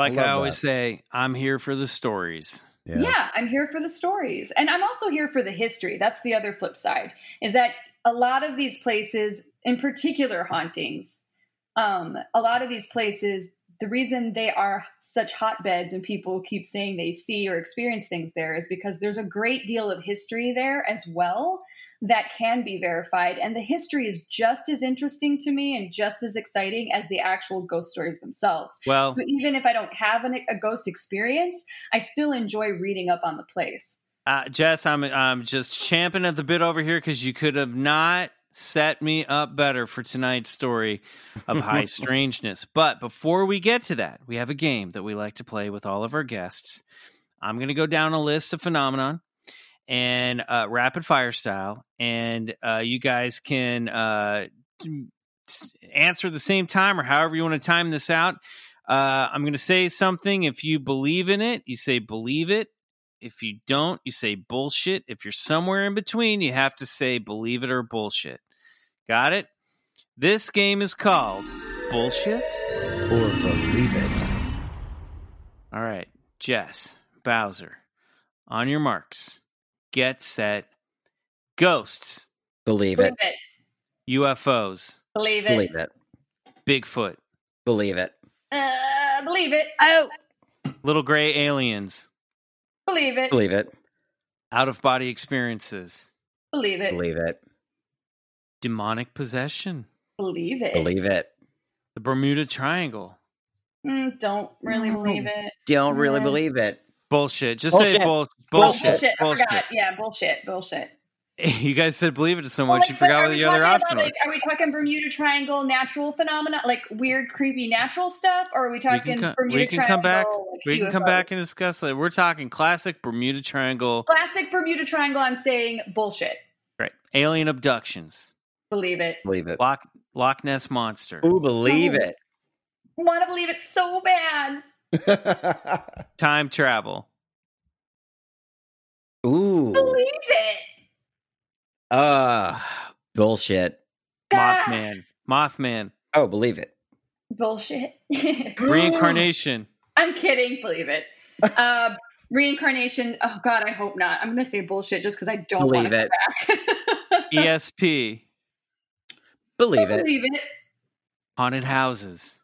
Like 0.00 0.14
love 0.14 0.26
I, 0.26 0.30
always 0.30 0.54
that. 0.56 0.60
say, 0.60 1.02
I'm 1.12 1.34
here 1.34 1.58
for 1.58 1.76
the 1.76 1.86
stories. 1.86 2.64
Yeah. 2.86 3.28
I'm 3.34 3.46
here 3.46 3.68
for 3.70 3.80
the 3.80 3.88
stories. 3.88 4.52
And 4.56 4.68
I'm 4.68 4.82
also 4.82 5.08
here 5.08 5.28
for 5.28 5.42
the 5.42 5.52
history. 5.52 5.98
That's 5.98 6.20
the 6.22 6.34
other 6.34 6.54
flip 6.54 6.76
side, 6.76 7.12
is 7.40 7.52
that 7.52 7.72
a 8.04 8.12
lot 8.12 8.42
of 8.42 8.56
these 8.56 8.78
places, 8.78 9.42
in 9.62 9.78
particular 9.78 10.44
hauntings, 10.44 11.20
um, 11.76 12.16
a 12.34 12.40
lot 12.40 12.62
of 12.62 12.68
these 12.68 12.86
places, 12.88 13.48
the 13.80 13.88
reason 13.88 14.32
they 14.34 14.50
are 14.50 14.84
such 15.00 15.32
hotbeds 15.32 15.92
and 15.92 16.02
people 16.02 16.42
keep 16.42 16.66
saying 16.66 16.96
they 16.96 17.12
see 17.12 17.48
or 17.48 17.58
experience 17.58 18.08
things 18.08 18.32
there 18.34 18.54
is 18.54 18.66
because 18.66 18.98
there's 18.98 19.18
a 19.18 19.24
great 19.24 19.66
deal 19.66 19.90
of 19.90 20.02
history 20.02 20.52
there 20.52 20.88
as 20.88 21.06
well 21.08 21.62
that 22.02 22.30
can 22.36 22.64
be 22.64 22.80
verified. 22.80 23.36
And 23.38 23.54
the 23.54 23.60
history 23.60 24.08
is 24.08 24.22
just 24.22 24.68
as 24.70 24.82
interesting 24.82 25.36
to 25.38 25.52
me 25.52 25.76
and 25.76 25.92
just 25.92 26.22
as 26.22 26.34
exciting 26.36 26.90
as 26.92 27.04
the 27.08 27.20
actual 27.20 27.62
ghost 27.62 27.90
stories 27.90 28.20
themselves. 28.20 28.74
Well, 28.86 29.14
So 29.14 29.22
even 29.26 29.54
if 29.54 29.66
I 29.66 29.72
don't 29.72 29.92
have 29.92 30.24
an, 30.24 30.34
a 30.48 30.56
ghost 30.58 30.88
experience, 30.88 31.62
I 31.92 31.98
still 31.98 32.32
enjoy 32.32 32.70
reading 32.70 33.10
up 33.10 33.20
on 33.24 33.36
the 33.36 33.44
place. 33.44 33.98
uh, 34.26 34.48
Jess, 34.48 34.86
I'm 34.86 35.04
I'm 35.04 35.44
just 35.44 35.72
champing 35.78 36.24
at 36.24 36.36
the 36.36 36.44
bit 36.44 36.62
over 36.62 36.82
here 36.82 36.98
because 36.98 37.24
you 37.24 37.32
could 37.32 37.56
have 37.56 37.74
not 37.74 38.30
set 38.52 39.00
me 39.00 39.24
up 39.24 39.54
better 39.54 39.86
for 39.86 40.02
tonight's 40.02 40.50
story 40.50 41.02
of 41.46 41.58
high 41.60 41.84
strangeness. 41.84 42.64
But 42.64 43.00
before 43.00 43.46
we 43.46 43.60
get 43.60 43.84
to 43.84 43.96
that, 43.96 44.20
we 44.26 44.36
have 44.36 44.50
a 44.50 44.54
game 44.54 44.90
that 44.90 45.02
we 45.02 45.14
like 45.14 45.34
to 45.34 45.44
play 45.44 45.70
with 45.70 45.86
all 45.86 46.04
of 46.04 46.14
our 46.14 46.24
guests. 46.24 46.82
I'm 47.42 47.56
going 47.56 47.68
to 47.68 47.74
go 47.74 47.86
down 47.86 48.12
a 48.12 48.22
list 48.22 48.52
of 48.52 48.60
phenomenon 48.60 49.20
and 49.90 50.42
uh, 50.48 50.66
rapid 50.70 51.04
fire 51.04 51.32
style, 51.32 51.84
and 51.98 52.54
uh, 52.62 52.80
you 52.82 53.00
guys 53.00 53.40
can 53.40 53.88
uh, 53.88 54.46
answer 55.92 56.28
at 56.28 56.32
the 56.32 56.38
same 56.38 56.68
time 56.68 57.00
or 57.00 57.02
however 57.02 57.34
you 57.34 57.42
want 57.42 57.60
to 57.60 57.66
time 57.66 57.90
this 57.90 58.08
out. 58.08 58.36
Uh, 58.88 59.28
I'm 59.32 59.42
going 59.42 59.52
to 59.52 59.58
say 59.58 59.88
something. 59.88 60.44
If 60.44 60.62
you 60.62 60.78
believe 60.78 61.28
in 61.28 61.40
it, 61.40 61.62
you 61.66 61.76
say 61.76 61.98
believe 61.98 62.50
it. 62.50 62.68
If 63.20 63.42
you 63.42 63.58
don't, 63.66 64.00
you 64.04 64.12
say 64.12 64.36
bullshit. 64.36 65.04
If 65.08 65.24
you're 65.24 65.32
somewhere 65.32 65.84
in 65.84 65.94
between, 65.94 66.40
you 66.40 66.52
have 66.52 66.74
to 66.76 66.86
say 66.86 67.18
believe 67.18 67.64
it 67.64 67.70
or 67.70 67.82
bullshit. 67.82 68.40
Got 69.08 69.32
it? 69.32 69.48
This 70.16 70.50
game 70.50 70.82
is 70.82 70.94
called 70.94 71.46
Bullshit. 71.90 72.44
Or 72.72 73.08
believe 73.08 73.94
it. 73.94 74.24
All 75.72 75.82
right, 75.82 76.08
Jess, 76.38 76.98
Bowser, 77.24 77.76
on 78.48 78.68
your 78.68 78.80
marks, 78.80 79.39
get 79.92 80.22
set, 80.22 80.66
ghosts, 81.56 82.26
Believe 82.66 82.98
Believe 82.98 83.12
it. 83.20 83.34
it. 84.06 84.12
UFOs, 84.12 85.00
Believe 85.14 85.46
it. 85.46 85.48
Believe 85.48 85.74
it. 85.74 85.90
Bigfoot, 86.66 87.16
Believe 87.64 87.96
it. 87.96 88.12
Uh, 88.52 89.24
believe 89.24 89.52
it. 89.52 89.66
Oh. 89.80 90.10
little 90.82 91.02
gray 91.02 91.34
aliens, 91.46 92.08
Believe 92.86 93.18
it. 93.18 93.30
Believe 93.30 93.52
it. 93.52 93.72
out 94.52 94.68
of 94.68 94.80
body 94.82 95.08
experiences, 95.08 96.10
Believe 96.52 96.80
it. 96.80 96.92
Believe 96.92 97.16
it. 97.16 97.40
demonic 98.60 99.14
possession, 99.14 99.86
Believe 100.18 100.62
it. 100.62 100.74
Believe 100.74 101.04
it. 101.06 101.30
the 101.94 102.00
Bermuda 102.00 102.44
Triangle. 102.46 103.16
Mm, 103.86 104.18
don't 104.20 104.50
really 104.62 104.90
believe 104.90 105.26
it. 105.26 105.52
Don't 105.66 105.96
really 105.96 106.18
Yeah. 106.18 106.24
believe 106.24 106.56
it. 106.58 106.82
Bullshit. 107.10 107.58
Just 107.58 107.76
say 107.76 107.98
Bullshit. 107.98 108.02
bull- 108.02 108.28
Bullshit. 108.50 108.82
bullshit. 108.92 109.14
Bullshit. 109.18 109.46
I 109.48 109.50
forgot. 109.50 109.64
Yeah, 109.72 109.96
bullshit. 109.96 110.46
Bullshit. 110.46 110.90
You 111.38 111.72
guys 111.72 111.96
said 111.96 112.12
believe 112.12 112.38
it 112.38 112.46
so 112.50 112.64
Well, 112.66 112.74
much, 112.76 112.80
like, 112.82 112.90
you 112.90 112.96
forgot 112.96 113.20
are 113.24 113.28
what 113.28 113.30
the 113.30 113.44
other 113.44 113.60
talking 113.62 113.82
option 113.82 113.96
about, 113.98 114.04
was. 114.04 114.12
like, 114.22 114.26
are 114.26 114.30
we 114.30 114.38
talking 114.40 114.70
Bermuda 114.70 115.08
Triangle 115.08 115.64
natural 115.64 116.12
phenomena, 116.12 116.60
like 116.66 116.82
weird, 116.90 117.30
creepy 117.30 117.66
natural 117.66 118.10
stuff, 118.10 118.48
or 118.54 118.66
are 118.66 118.70
we 118.70 118.76
We 118.76 118.80
talking 118.80 119.14
can, 119.14 119.20
co- 119.22 119.34
Bermuda 119.38 119.58
we 119.58 119.66
can 119.66 119.76
Triangle? 119.78 119.94
come 119.96 120.02
back. 120.02 120.26
like, 120.26 120.66
We 120.66 120.78
can 120.80 120.92
come 120.92 121.04
back 121.04 121.30
and 121.30 121.40
discuss 121.40 121.82
it. 121.82 121.96
We're 121.96 122.10
talking 122.10 122.50
classic 122.50 123.00
Bermuda 123.00 123.40
Triangle. 123.40 124.02
Classic 124.02 124.50
Bermuda 124.50 124.84
Triangle. 124.84 125.22
I'm 125.22 125.34
saying 125.34 125.80
bullshit. 125.94 126.36
Right. 126.78 126.92
Alien 127.14 127.48
abductions. 127.48 128.34
Believe 128.70 129.00
it. 129.00 129.16
Believe 129.24 129.48
it. 129.48 129.58
Loch 129.58 129.80
Loch 130.14 130.44
Ness 130.44 130.70
monster. 130.70 131.22
Ooh, 131.24 131.40
believe 131.40 131.94
it. 131.94 132.16
Want 132.98 133.22
to 133.22 133.26
believe 133.26 133.48
it 133.48 133.62
so 133.62 134.02
bad. 134.04 134.62
It. 134.92 136.06
Time 136.18 136.48
travel. 136.48 137.08
Ooh. 139.26 139.72
Believe 139.72 140.06
it. 140.28 140.56
Uh 141.90 142.58
bullshit. 143.14 143.80
Ah, 144.32 144.62
Mothman. 144.66 145.04
Mothman. 145.28 145.90
Oh, 146.14 146.26
believe 146.26 146.58
it. 146.58 146.74
Bullshit. 147.30 147.94
Reincarnation. 148.60 149.66
I'm 149.96 150.14
kidding. 150.14 150.58
Believe 150.62 150.88
it. 150.88 151.04
Uh, 151.56 151.94
reincarnation. 152.30 153.16
Oh 153.22 153.38
God, 153.42 153.62
I 153.64 153.70
hope 153.70 153.96
not. 153.96 154.20
I'm 154.20 154.28
gonna 154.28 154.44
say 154.44 154.60
bullshit 154.60 155.02
just 155.02 155.16
because 155.16 155.28
I 155.28 155.36
don't 155.48 155.60
Believe 155.70 155.92
it. 155.94 156.10
back. 156.10 156.58
ESP. 157.32 158.24
Believe 159.56 159.90
it. 159.90 160.04
Believe 160.04 160.24
it. 160.24 160.40
Haunted 161.38 161.64
houses. 161.64 162.42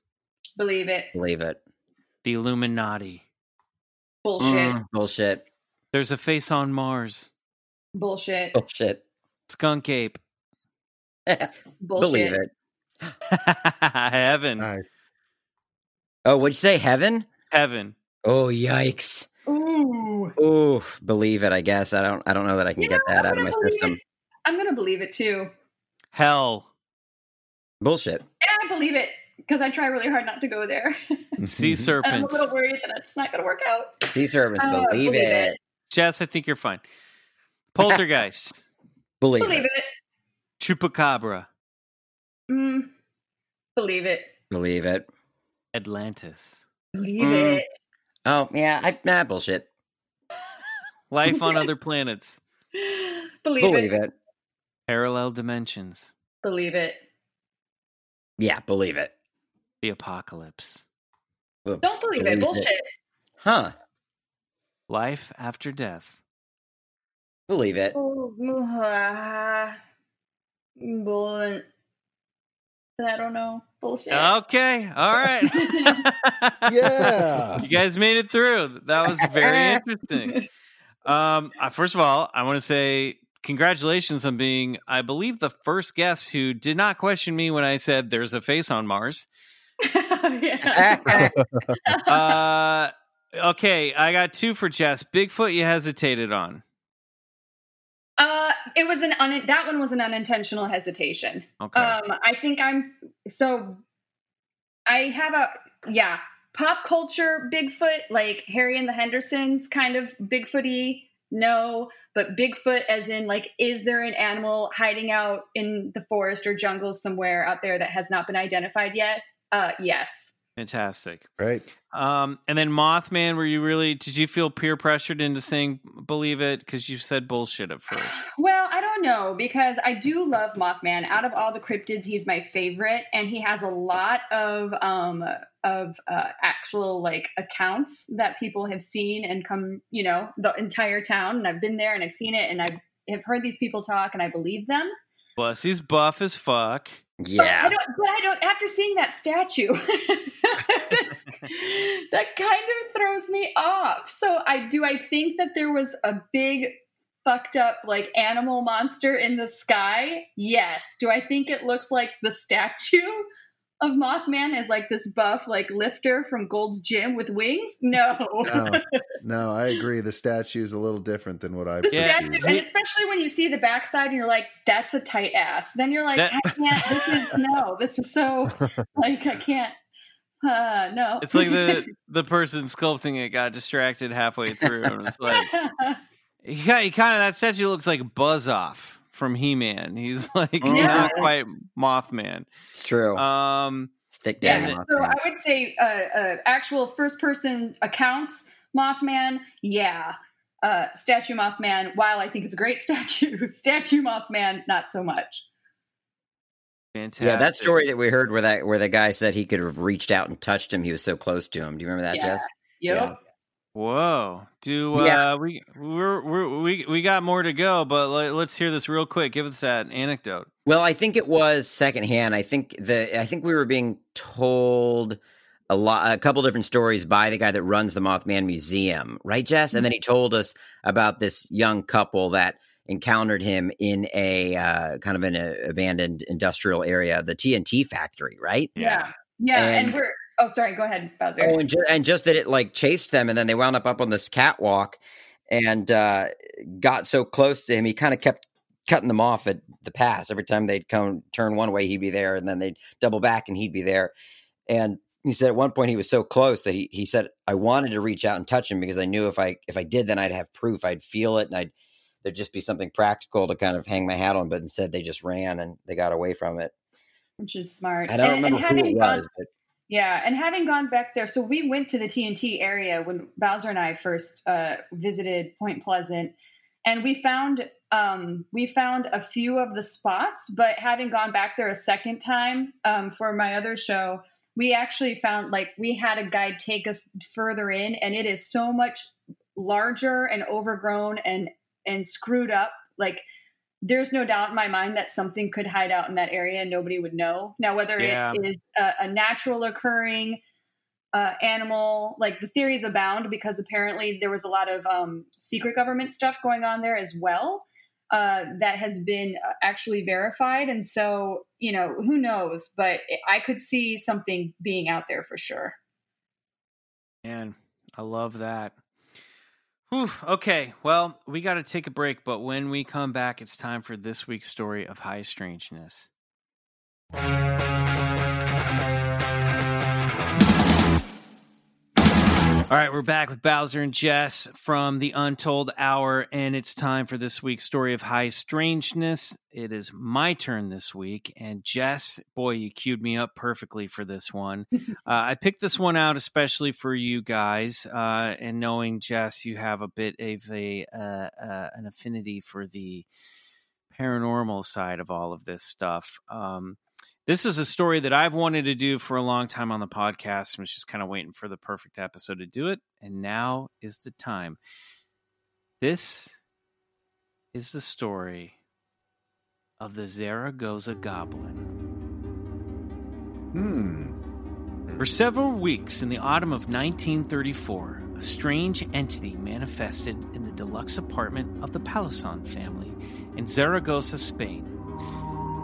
Believe 0.56 0.88
it. 0.88 1.04
Believe 1.12 1.42
it. 1.42 1.60
The 2.26 2.34
Illuminati. 2.34 3.22
Bullshit. 4.24 4.48
Mm, 4.74 4.86
bullshit. 4.90 5.46
There's 5.92 6.10
a 6.10 6.16
face 6.16 6.50
on 6.50 6.72
Mars. 6.72 7.30
Bullshit. 7.94 8.52
Bullshit. 8.52 9.04
Skunk 9.48 9.88
ape. 9.88 10.18
Bullshit. 11.28 11.50
Believe 11.80 12.32
it. 12.32 12.50
Heaven. 13.80 14.58
Nice. 14.58 14.88
Oh, 16.24 16.36
what'd 16.36 16.56
you 16.56 16.58
say? 16.58 16.78
Heaven? 16.78 17.24
Heaven. 17.52 17.94
Oh 18.24 18.46
yikes! 18.46 19.28
Ooh. 19.48 20.32
Ooh, 20.42 20.82
believe 21.04 21.44
it. 21.44 21.52
I 21.52 21.60
guess 21.60 21.92
I 21.92 22.02
don't. 22.02 22.24
I 22.26 22.32
don't 22.32 22.48
know 22.48 22.56
that 22.56 22.66
I 22.66 22.72
can 22.72 22.82
You 22.82 22.88
get 22.88 23.02
know, 23.06 23.14
that 23.14 23.24
I'm 23.24 23.34
out 23.34 23.38
of 23.38 23.44
my 23.44 23.52
system. 23.68 23.92
it. 23.92 24.00
I'm 24.44 24.56
gonna 24.56 24.74
believe 24.74 25.00
it 25.00 25.12
too. 25.12 25.48
Hell, 26.10 26.66
Bullshit. 27.80 28.20
And 28.20 28.50
I 28.64 28.66
believe 28.74 28.96
it 28.96 29.10
because 29.46 29.60
I 29.62 29.70
try 29.70 29.86
really 29.86 30.08
hard 30.08 30.26
not 30.26 30.40
to 30.40 30.48
go 30.48 30.66
there. 30.66 30.96
sea 31.44 31.72
and 31.88 32.06
I'm 32.06 32.24
a 32.24 32.26
little 32.26 32.52
worried 32.52 32.80
that 32.84 32.96
it's 32.98 33.16
not 33.16 33.30
gonna 33.32 33.44
work 33.44 33.60
out. 33.68 34.02
Sea 34.10 34.26
serpents. 34.26 34.64
Uh, 34.64 34.70
believe, 34.90 35.12
believe 35.12 35.14
it. 35.14 35.52
it. 35.52 35.60
Jess, 35.90 36.20
I 36.20 36.26
think 36.26 36.46
you're 36.46 36.56
fine. 36.56 36.80
Poltergeist, 37.74 38.64
Believe, 39.20 39.42
Believe 39.44 39.60
it. 39.64 39.70
it. 39.76 39.84
Chupacabra, 40.62 41.46
Mm, 42.50 42.88
believe 43.74 44.06
it. 44.06 44.20
Believe 44.50 44.86
it. 44.86 45.08
Atlantis, 45.74 46.64
Believe 46.92 47.22
Mm. 47.22 47.56
it. 47.58 47.64
Oh 48.24 48.48
yeah. 48.54 48.80
I 48.82 48.98
nah 49.04 49.24
bullshit. 49.24 49.68
life 51.10 51.42
on 51.42 51.56
other 51.56 51.76
planets, 51.86 52.40
Believe, 53.44 53.62
Believe 53.62 53.92
it. 53.92 54.02
it. 54.04 54.12
parallel 54.86 55.30
dimensions, 55.32 56.12
Believe 56.42 56.74
it. 56.74 56.94
Yeah. 58.38 58.60
Believe 58.60 58.96
it. 58.96 59.12
The 59.82 59.90
apocalypse, 59.90 60.86
Oops, 61.68 61.80
Don't 61.80 62.00
believe, 62.00 62.26
it. 62.26 62.40
Bullshit. 62.40 62.80
Huh. 63.38 63.72
life 64.88 65.32
after 65.38 65.72
death, 65.72 66.20
Believe 67.48 67.76
it. 67.76 67.92
Oh, 67.94 68.34
uh, 68.82 69.72
bull- 70.76 71.60
I 73.06 73.16
don't 73.16 73.34
know. 73.34 73.62
Bullshit. 73.80 74.12
Okay, 74.14 74.90
all 74.96 75.12
right. 75.12 75.42
Yeah. 76.72 77.60
you 77.62 77.68
guys 77.68 77.96
made 77.98 78.16
it 78.16 78.30
through. 78.30 78.80
That 78.86 79.06
was 79.06 79.18
very 79.32 79.74
interesting. 79.74 80.48
Um, 81.04 81.52
first 81.70 81.94
of 81.94 82.00
all, 82.00 82.28
I 82.34 82.42
want 82.42 82.56
to 82.56 82.60
say 82.60 83.18
congratulations 83.44 84.24
on 84.24 84.36
being, 84.36 84.78
I 84.88 85.02
believe, 85.02 85.38
the 85.38 85.50
first 85.50 85.94
guest 85.94 86.30
who 86.30 86.52
did 86.52 86.76
not 86.76 86.98
question 86.98 87.36
me 87.36 87.52
when 87.52 87.62
I 87.62 87.76
said 87.76 88.10
there's 88.10 88.34
a 88.34 88.40
face 88.40 88.72
on 88.72 88.88
Mars. 88.88 89.28
yeah. 89.94 91.30
Uh, 92.06 92.90
okay, 93.34 93.94
I 93.94 94.12
got 94.12 94.32
two 94.32 94.54
for 94.54 94.68
Jess. 94.68 95.02
Bigfoot, 95.02 95.54
you 95.54 95.64
hesitated 95.64 96.32
on. 96.32 96.62
Uh, 98.18 98.52
it 98.74 98.86
was 98.86 99.02
an 99.02 99.12
un- 99.18 99.46
that 99.46 99.66
one 99.66 99.78
was 99.78 99.92
an 99.92 100.00
unintentional 100.00 100.66
hesitation. 100.66 101.44
Okay. 101.60 101.80
Um, 101.80 102.12
I 102.24 102.34
think 102.40 102.60
I'm 102.60 102.92
so. 103.28 103.76
I 104.86 105.08
have 105.08 105.34
a 105.34 105.48
yeah 105.90 106.18
pop 106.56 106.84
culture 106.84 107.50
Bigfoot 107.52 108.00
like 108.10 108.44
Harry 108.46 108.78
and 108.78 108.88
the 108.88 108.92
Hendersons 108.92 109.68
kind 109.68 109.96
of 109.96 110.14
Bigfooty. 110.18 111.02
No, 111.30 111.90
but 112.14 112.36
Bigfoot 112.36 112.82
as 112.88 113.08
in 113.08 113.26
like, 113.26 113.50
is 113.58 113.84
there 113.84 114.02
an 114.02 114.14
animal 114.14 114.70
hiding 114.74 115.10
out 115.10 115.42
in 115.54 115.92
the 115.94 116.04
forest 116.08 116.46
or 116.46 116.54
jungle 116.54 116.94
somewhere 116.94 117.46
out 117.46 117.58
there 117.62 117.78
that 117.78 117.90
has 117.90 118.08
not 118.10 118.26
been 118.26 118.36
identified 118.36 118.92
yet? 118.94 119.20
Uh, 119.52 119.72
yes. 119.78 120.34
Fantastic. 120.56 121.26
Right. 121.38 121.62
Um, 121.92 122.38
and 122.48 122.56
then 122.56 122.70
Mothman, 122.70 123.36
were 123.36 123.44
you 123.44 123.62
really? 123.62 123.94
Did 123.94 124.16
you 124.16 124.26
feel 124.26 124.48
peer 124.48 124.78
pressured 124.78 125.20
into 125.20 125.42
saying 125.42 125.80
believe 126.06 126.40
it 126.40 126.60
because 126.60 126.88
you 126.88 126.96
said 126.96 127.28
bullshit 127.28 127.70
at 127.70 127.82
first? 127.82 128.02
Well, 128.38 128.68
I 128.70 128.80
don't 128.80 129.02
know 129.02 129.34
because 129.36 129.76
I 129.84 129.94
do 129.94 130.28
love 130.28 130.52
Mothman. 130.54 131.04
Out 131.06 131.24
of 131.24 131.34
all 131.34 131.52
the 131.52 131.60
cryptids, 131.60 132.04
he's 132.04 132.26
my 132.26 132.42
favorite, 132.42 133.02
and 133.12 133.28
he 133.28 133.40
has 133.42 133.62
a 133.62 133.68
lot 133.68 134.20
of 134.30 134.72
um 134.80 135.24
of 135.64 135.96
uh, 136.10 136.28
actual 136.42 137.02
like 137.02 137.28
accounts 137.36 138.06
that 138.16 138.38
people 138.38 138.66
have 138.66 138.80
seen 138.80 139.24
and 139.24 139.46
come, 139.46 139.82
you 139.90 140.04
know, 140.04 140.28
the 140.38 140.54
entire 140.56 141.02
town. 141.02 141.36
And 141.36 141.46
I've 141.46 141.60
been 141.60 141.76
there 141.76 141.94
and 141.94 142.02
I've 142.02 142.12
seen 142.12 142.34
it, 142.34 142.50
and 142.50 142.62
I 142.62 142.68
have 143.10 143.24
heard 143.24 143.42
these 143.42 143.58
people 143.58 143.82
talk, 143.82 144.12
and 144.14 144.22
I 144.22 144.30
believe 144.30 144.66
them. 144.66 144.88
Plus, 145.36 145.62
he's 145.62 145.80
buff 145.80 146.20
as 146.22 146.34
fuck. 146.34 146.90
But 147.18 147.28
I 147.28 147.32
Yeah. 147.32 147.68
don't. 147.68 147.96
But 147.98 148.08
I 148.08 148.20
don't. 148.22 148.42
After 148.42 148.66
seeing 148.68 148.94
that 148.96 149.14
statue, 149.14 149.68
that 152.12 152.36
kind 152.36 152.64
of 152.64 152.92
throws 152.94 153.28
me 153.28 153.52
off. 153.56 154.12
So 154.18 154.38
I 154.46 154.66
do. 154.68 154.84
I 154.84 154.98
think 154.98 155.36
that 155.38 155.50
there 155.54 155.72
was 155.72 155.94
a 156.04 156.14
big 156.32 156.66
fucked 157.24 157.56
up 157.56 157.76
like 157.84 158.10
animal 158.16 158.62
monster 158.62 159.16
in 159.16 159.36
the 159.36 159.46
sky. 159.46 160.26
Yes. 160.36 160.84
Do 161.00 161.10
I 161.10 161.20
think 161.26 161.50
it 161.50 161.64
looks 161.64 161.90
like 161.90 162.10
the 162.22 162.30
statue 162.32 163.00
of 163.82 163.90
Mothman 163.92 164.58
is 164.58 164.68
like 164.68 164.88
this 164.88 165.06
buff 165.14 165.46
like 165.46 165.68
lifter 165.70 166.24
from 166.30 166.48
Gold's 166.48 166.80
Gym 166.80 167.14
with 167.14 167.28
wings? 167.28 167.70
No. 167.82 168.16
No, 168.44 168.80
no, 169.22 169.52
I 169.52 169.66
agree. 169.66 170.00
The 170.00 170.12
statue 170.12 170.64
is 170.64 170.72
a 170.72 170.78
little 170.78 170.98
different 171.00 171.40
than 171.40 171.54
what 171.56 171.68
I've 171.68 171.82
The 171.82 171.90
Yeah. 171.92 172.04
statue, 172.18 172.46
and 172.46 172.56
especially 172.56 173.04
when 173.06 173.20
you 173.20 173.28
see 173.28 173.48
the 173.48 173.58
backside 173.58 174.06
and 174.06 174.14
you're 174.16 174.26
like, 174.26 174.46
that's 174.66 174.94
a 174.94 175.00
tight 175.00 175.32
ass. 175.34 175.72
Then 175.74 175.92
you're 175.92 176.04
like, 176.04 176.16
That- 176.16 176.32
I 176.44 176.50
can't, 176.50 176.84
this 176.88 177.08
is, 177.08 177.30
no, 177.38 177.76
this 177.78 177.98
is 177.98 178.12
so, 178.12 178.48
like, 178.96 179.26
I 179.26 179.36
can't, 179.36 179.74
uh, 180.42 180.90
no. 180.94 181.18
It's 181.22 181.34
like 181.34 181.50
the 181.50 181.84
the 182.08 182.24
person 182.24 182.66
sculpting 182.66 183.16
it 183.22 183.30
got 183.30 183.52
distracted 183.52 184.10
halfway 184.12 184.54
through, 184.54 184.84
and 184.84 185.06
it's 185.06 185.18
like 185.20 185.46
he, 186.42 186.62
got- 186.62 186.82
he 186.82 186.90
kind 186.90 187.14
of 187.14 187.20
that 187.20 187.36
statue 187.36 187.68
looks 187.68 187.86
like 187.86 188.14
Buzz 188.14 188.46
Off 188.48 188.95
from 189.16 189.34
He 189.34 189.54
Man. 189.54 189.96
He's 189.96 190.28
like 190.34 190.52
Yeah. 190.64 190.86
not 190.86 191.12
quite 191.16 191.46
Mothman. 191.78 192.44
It's 192.70 192.82
true. 192.86 193.16
Um, 193.16 193.90
it's 194.08 194.18
thick 194.18 194.38
yeah, 194.42 194.68
so 194.88 195.02
I 195.02 195.14
would 195.24 195.38
say 195.44 195.74
uh, 195.80 195.84
uh, 195.84 196.36
actual 196.46 196.86
first 196.86 197.18
person 197.18 197.76
accounts, 197.82 198.44
Mothman, 198.76 199.40
yeah. 199.62 200.12
Uh, 200.62 200.86
statue 200.94 201.34
Mothman, 201.34 201.94
while 201.96 202.18
I 202.18 202.28
think 202.28 202.44
it's 202.44 202.54
a 202.54 202.56
great 202.56 202.82
statue, 202.84 203.46
statue 203.48 204.02
Mothman, 204.02 204.62
not 204.68 204.86
so 204.90 205.02
much. 205.02 205.44
fantastic. 206.94 207.26
Yeah, 207.26 207.36
that 207.36 207.54
story 207.56 207.86
that 207.88 207.96
we 207.96 208.08
heard 208.08 208.30
where 208.32 208.42
that 208.42 208.66
where 208.66 208.78
the 208.78 208.88
guy 208.88 209.10
said 209.12 209.34
he 209.34 209.44
could 209.44 209.60
have 209.60 209.78
reached 209.78 210.10
out 210.10 210.28
and 210.28 210.40
touched 210.40 210.72
him, 210.72 210.82
he 210.82 210.92
was 210.92 211.02
so 211.02 211.16
close 211.16 211.48
to 211.48 211.62
him. 211.62 211.76
Do 211.78 211.82
you 211.84 211.90
remember 211.90 212.08
that, 212.10 212.16
Yeah. 212.16 212.34
Jess? 212.36 212.46
Yep. 212.80 212.96
Yeah. 213.02 213.14
Whoa, 213.76 214.46
do 214.62 215.00
uh, 215.00 215.04
Yeah. 215.04 215.34
we 215.34 215.62
we're, 215.78 216.22
we're, 216.22 216.60
we 216.60 216.86
we 216.88 217.02
got 217.02 217.22
more 217.22 217.42
to 217.42 217.52
go, 217.52 217.84
but 217.84 218.08
let, 218.08 218.32
let's 218.32 218.56
hear 218.56 218.70
this 218.70 218.88
real 218.88 219.04
quick. 219.04 219.32
Give 219.32 219.44
us 219.44 219.60
that 219.60 219.92
anecdote. 219.92 220.48
Well, 220.64 220.80
I 220.80 220.94
think 220.94 221.14
it 221.18 221.28
was 221.28 221.68
secondhand. 221.68 222.34
I 222.34 222.40
think 222.40 222.74
the 222.78 223.20
I 223.20 223.26
think 223.26 223.44
we 223.44 223.52
were 223.54 223.66
being 223.66 223.98
told 224.14 225.18
a 225.68 225.76
lot, 225.76 226.10
a 226.10 226.16
couple 226.16 226.40
different 226.40 226.64
stories 226.64 227.04
by 227.04 227.28
the 227.28 227.36
guy 227.36 227.50
that 227.50 227.62
runs 227.62 227.92
the 227.92 228.00
Mothman 228.00 228.46
Museum, 228.46 229.18
right, 229.24 229.44
Jess? 229.44 229.74
And 229.74 229.84
then 229.84 229.92
he 229.92 230.00
told 230.00 230.32
us 230.32 230.54
about 230.82 231.20
this 231.20 231.46
young 231.50 231.82
couple 231.82 232.30
that 232.30 232.54
encountered 232.86 233.42
him 233.42 233.70
in 233.78 234.08
a 234.14 234.56
uh, 234.56 234.96
kind 234.98 235.16
of 235.16 235.22
an 235.24 235.36
abandoned 235.68 236.22
industrial 236.28 236.82
area, 236.82 237.22
the 237.22 237.36
TNT 237.36 237.84
factory, 237.86 238.38
right? 238.40 238.70
Yeah. 238.74 239.10
Yeah. 239.38 239.62
And, 239.62 239.88
And- 239.88 239.94
we're, 239.94 240.12
oh, 240.38 240.50
sorry, 240.54 240.74
go 240.74 240.84
ahead, 240.84 241.10
Bowser. 241.18 241.42
Oh, 241.46 241.58
and, 241.58 241.68
ju- 241.68 241.84
and 241.88 242.04
just 242.04 242.24
that 242.24 242.36
it 242.36 242.46
like 242.46 242.72
chased 242.74 243.10
them, 243.10 243.28
and 243.28 243.36
then 243.36 243.46
they 243.46 243.54
wound 243.54 243.76
up 243.76 243.86
up 243.86 244.00
on 244.00 244.10
this 244.10 244.28
catwalk 244.28 244.98
and 245.50 245.90
uh, 245.90 246.26
got 246.80 247.06
so 247.06 247.24
close 247.24 247.64
to 247.66 247.74
him, 247.74 247.84
he 247.84 247.92
kind 247.94 248.12
of 248.14 248.20
kept 248.20 248.46
cutting 248.88 249.08
them 249.08 249.20
off 249.20 249.46
at 249.46 249.60
the 249.82 249.90
pass. 249.92 250.30
Every 250.30 250.44
time 250.44 250.66
they'd 250.66 250.88
come 250.88 251.22
turn 251.32 251.56
one 251.56 251.72
way, 251.72 251.86
he'd 251.86 251.98
be 252.00 252.10
there, 252.10 252.34
and 252.36 252.46
then 252.48 252.58
they'd 252.58 252.76
double 253.00 253.20
back, 253.20 253.48
and 253.48 253.56
he'd 253.56 253.72
be 253.72 253.82
there. 253.82 254.12
And 254.68 254.98
he 255.24 255.32
said 255.32 255.48
at 255.48 255.56
one 255.56 255.72
point 255.72 255.90
he 255.90 255.96
was 255.96 256.08
so 256.10 256.22
close 256.22 256.62
that 256.62 256.72
he 256.74 256.88
he 256.92 257.04
said 257.04 257.28
I 257.48 257.54
wanted 257.54 257.92
to 257.92 258.00
reach 258.00 258.24
out 258.24 258.36
and 258.36 258.46
touch 258.46 258.70
him 258.70 258.78
because 258.80 258.98
I 258.98 259.04
knew 259.06 259.26
if 259.28 259.38
I 259.38 259.56
if 259.68 259.76
I 259.76 259.82
did, 259.82 260.06
then 260.06 260.18
I'd 260.18 260.32
have 260.32 260.52
proof, 260.52 260.84
I'd 260.84 261.02
feel 261.02 261.38
it, 261.38 261.48
and 261.48 261.56
I'd 261.56 261.72
there'd 262.22 262.34
just 262.36 262.52
be 262.52 262.60
something 262.60 262.90
practical 262.90 263.46
to 263.48 263.54
kind 263.54 263.76
of 263.76 263.86
hang 263.86 264.06
my 264.06 264.14
hat 264.14 264.34
on. 264.36 264.48
But 264.48 264.60
instead, 264.62 264.90
they 264.92 265.02
just 265.02 265.22
ran 265.24 265.60
and 265.60 265.76
they 265.86 265.94
got 265.94 266.12
away 266.12 266.32
from 266.34 266.58
it. 266.60 266.72
which 267.38 267.54
is 267.56 267.76
smart. 267.76 268.10
I 268.10 268.16
don't 268.16 268.26
And- 268.26 268.34
and 268.34 268.44
remember 268.44 268.58
who 268.58 268.66
having 268.66 268.86
it 268.86 268.98
gone- 268.98 269.16
was, 269.16 269.28
but 269.36 269.46
Yeah, 269.88 270.20
and 270.24 270.34
having 270.34 270.66
gone 270.66 270.88
back 270.88 271.14
there, 271.14 271.28
so 271.28 271.40
we 271.40 271.68
went 271.68 271.88
to 271.90 271.98
the 271.98 272.06
TNT 272.06 272.60
area 272.60 273.02
when 273.02 273.28
Bowser 273.38 273.70
and 273.70 273.78
I 273.78 273.94
first 273.94 274.42
uh, 274.46 274.76
visited 274.92 275.56
Point 275.58 275.84
Pleasant, 275.84 276.34
and 276.84 277.04
we 277.04 277.22
found 277.22 277.70
um, 277.92 278.44
we 278.52 278.66
found 278.66 279.06
a 279.12 279.22
few 279.22 279.58
of 279.58 279.76
the 279.76 279.82
spots. 279.82 280.50
But 280.50 280.76
having 280.78 281.10
gone 281.10 281.30
back 281.32 281.56
there 281.56 281.68
a 281.68 281.74
second 281.74 282.18
time 282.18 282.72
um, 282.84 283.12
for 283.16 283.32
my 283.32 283.54
other 283.54 283.76
show, 283.76 284.22
we 284.56 284.72
actually 284.72 285.20
found 285.20 285.52
like 285.52 285.68
we 285.78 285.96
had 285.96 286.18
a 286.18 286.28
guide 286.28 286.58
take 286.58 286.88
us 286.88 287.04
further 287.32 287.70
in, 287.70 287.94
and 287.94 288.12
it 288.12 288.26
is 288.26 288.50
so 288.50 288.72
much 288.72 289.06
larger 289.56 290.24
and 290.24 290.42
overgrown 290.50 291.18
and 291.18 291.48
and 291.86 292.04
screwed 292.04 292.50
up. 292.50 292.72
Like 292.98 293.20
there's 293.86 294.12
no 294.12 294.24
doubt 294.24 294.50
in 294.50 294.54
my 294.54 294.68
mind 294.68 294.96
that 294.96 295.12
something 295.12 295.50
could 295.50 295.66
hide 295.66 295.90
out 295.90 296.08
in 296.08 296.14
that 296.16 296.30
area 296.32 296.60
and 296.60 296.70
nobody 296.70 296.98
would 296.98 297.14
know. 297.14 297.54
Now, 297.58 297.76
whether 297.76 297.98
Yeah. 298.00 298.32
it 298.32 298.44
is 298.44 298.56
a, 298.78 298.92
a 299.00 299.08
natural 299.08 299.64
occurring 299.64 300.40
uh, 301.14 301.34
animal, 301.40 302.16
like 302.18 302.40
the 302.40 302.48
theories 302.48 302.84
abound 302.84 303.30
because 303.30 303.58
apparently 303.58 304.18
there 304.20 304.30
was 304.30 304.44
a 304.44 304.48
lot 304.48 304.70
of 304.70 304.84
um, 304.86 305.24
secret 305.32 305.74
government 305.76 306.12
stuff 306.12 306.38
going 306.42 306.64
on 306.64 306.82
there 306.82 306.96
as 306.96 307.14
well. 307.20 307.64
Uh, 308.12 308.44
that 308.60 308.78
has 308.78 309.00
been 309.04 309.34
uh, 309.44 309.52
actually 309.62 310.04
verified. 310.04 310.68
And 310.68 310.86
so, 310.86 311.44
you 311.58 311.72
know, 311.72 311.94
who 311.96 312.18
knows? 312.18 312.70
But 312.76 313.00
I 313.28 313.40
could 313.40 313.60
see 313.60 313.98
something 313.98 314.54
being 314.62 314.88
out 314.88 315.04
there 315.08 315.24
for 315.28 315.36
sure. 315.36 315.74
Man, 317.24 317.56
I 317.94 318.02
love 318.02 318.38
that. 318.38 318.74
Whew, 319.90 320.10
okay, 320.26 320.74
well, 320.82 321.20
we 321.26 321.40
got 321.40 321.54
to 321.54 321.62
take 321.62 321.86
a 321.86 321.92
break, 321.92 322.24
but 322.24 322.40
when 322.40 322.70
we 322.70 322.82
come 322.82 323.12
back, 323.12 323.40
it's 323.40 323.56
time 323.56 323.82
for 323.82 323.96
this 323.96 324.26
week's 324.26 324.48
story 324.48 324.86
of 324.86 324.98
high 324.98 325.22
strangeness. 325.22 326.10
All 332.68 332.76
right, 332.76 332.92
we're 332.92 333.02
back 333.02 333.30
with 333.30 333.42
Bowser 333.42 333.80
and 333.80 333.94
Jess 333.94 334.48
from 334.56 334.98
the 334.98 335.12
Untold 335.12 335.70
Hour, 335.78 336.26
and 336.32 336.56
it's 336.56 336.74
time 336.74 337.06
for 337.06 337.16
this 337.16 337.40
week's 337.40 337.62
story 337.62 337.94
of 337.94 338.02
high 338.02 338.30
strangeness. 338.30 339.36
It 339.52 339.72
is 339.72 339.92
my 339.94 340.34
turn 340.34 340.68
this 340.68 340.92
week, 340.92 341.32
and 341.36 341.62
Jess, 341.62 342.18
boy, 342.34 342.54
you 342.54 342.72
queued 342.72 343.00
me 343.00 343.18
up 343.18 343.36
perfectly 343.36 343.86
for 343.86 344.04
this 344.04 344.34
one. 344.34 344.66
uh, 344.74 344.80
I 345.06 345.36
picked 345.40 345.60
this 345.60 345.78
one 345.78 345.94
out 345.94 346.16
especially 346.16 346.72
for 346.72 346.92
you 346.92 347.22
guys, 347.22 347.86
uh, 347.86 348.34
and 348.40 348.58
knowing 348.58 348.98
Jess, 348.98 349.44
you 349.44 349.56
have 349.56 349.80
a 349.80 349.88
bit 349.88 350.16
of 350.18 350.50
a 350.50 350.86
uh, 350.92 351.28
uh 351.40 351.70
an 351.72 351.86
affinity 351.86 352.40
for 352.40 352.66
the 352.66 353.06
paranormal 353.96 354.64
side 354.64 354.98
of 354.98 355.12
all 355.12 355.32
of 355.32 355.44
this 355.44 355.62
stuff. 355.62 356.18
Um, 356.28 356.76
this 357.26 357.44
is 357.44 357.58
a 357.58 357.64
story 357.64 358.00
that 358.00 358.12
I've 358.12 358.34
wanted 358.34 358.66
to 358.66 358.74
do 358.74 358.98
for 358.98 359.16
a 359.16 359.22
long 359.22 359.48
time 359.48 359.72
on 359.72 359.80
the 359.80 359.88
podcast. 359.88 360.58
I 360.58 360.62
was 360.62 360.72
just 360.72 360.86
kind 360.86 361.02
of 361.02 361.08
waiting 361.08 361.32
for 361.32 361.48
the 361.48 361.56
perfect 361.56 361.98
episode 361.98 362.38
to 362.38 362.46
do 362.46 362.68
it. 362.68 362.80
And 363.02 363.20
now 363.20 363.68
is 363.82 363.98
the 363.98 364.12
time. 364.12 364.58
This 365.80 366.28
is 367.52 367.72
the 367.72 367.80
story 367.80 368.54
of 369.80 369.94
the 369.94 370.06
Zaragoza 370.06 370.94
Goblin. 370.94 371.56
Hmm. 373.52 374.96
For 374.96 375.04
several 375.04 375.52
weeks 375.52 376.02
in 376.02 376.08
the 376.08 376.18
autumn 376.18 376.52
of 376.52 376.68
1934, 376.68 378.02
a 378.18 378.22
strange 378.22 378.88
entity 378.94 379.36
manifested 379.36 380.16
in 380.34 380.44
the 380.44 380.52
deluxe 380.52 380.96
apartment 380.96 381.62
of 381.62 381.72
the 381.72 381.80
Palazon 381.80 382.46
family 382.46 382.92
in 383.36 383.46
Zaragoza, 383.46 384.16
Spain. 384.16 384.76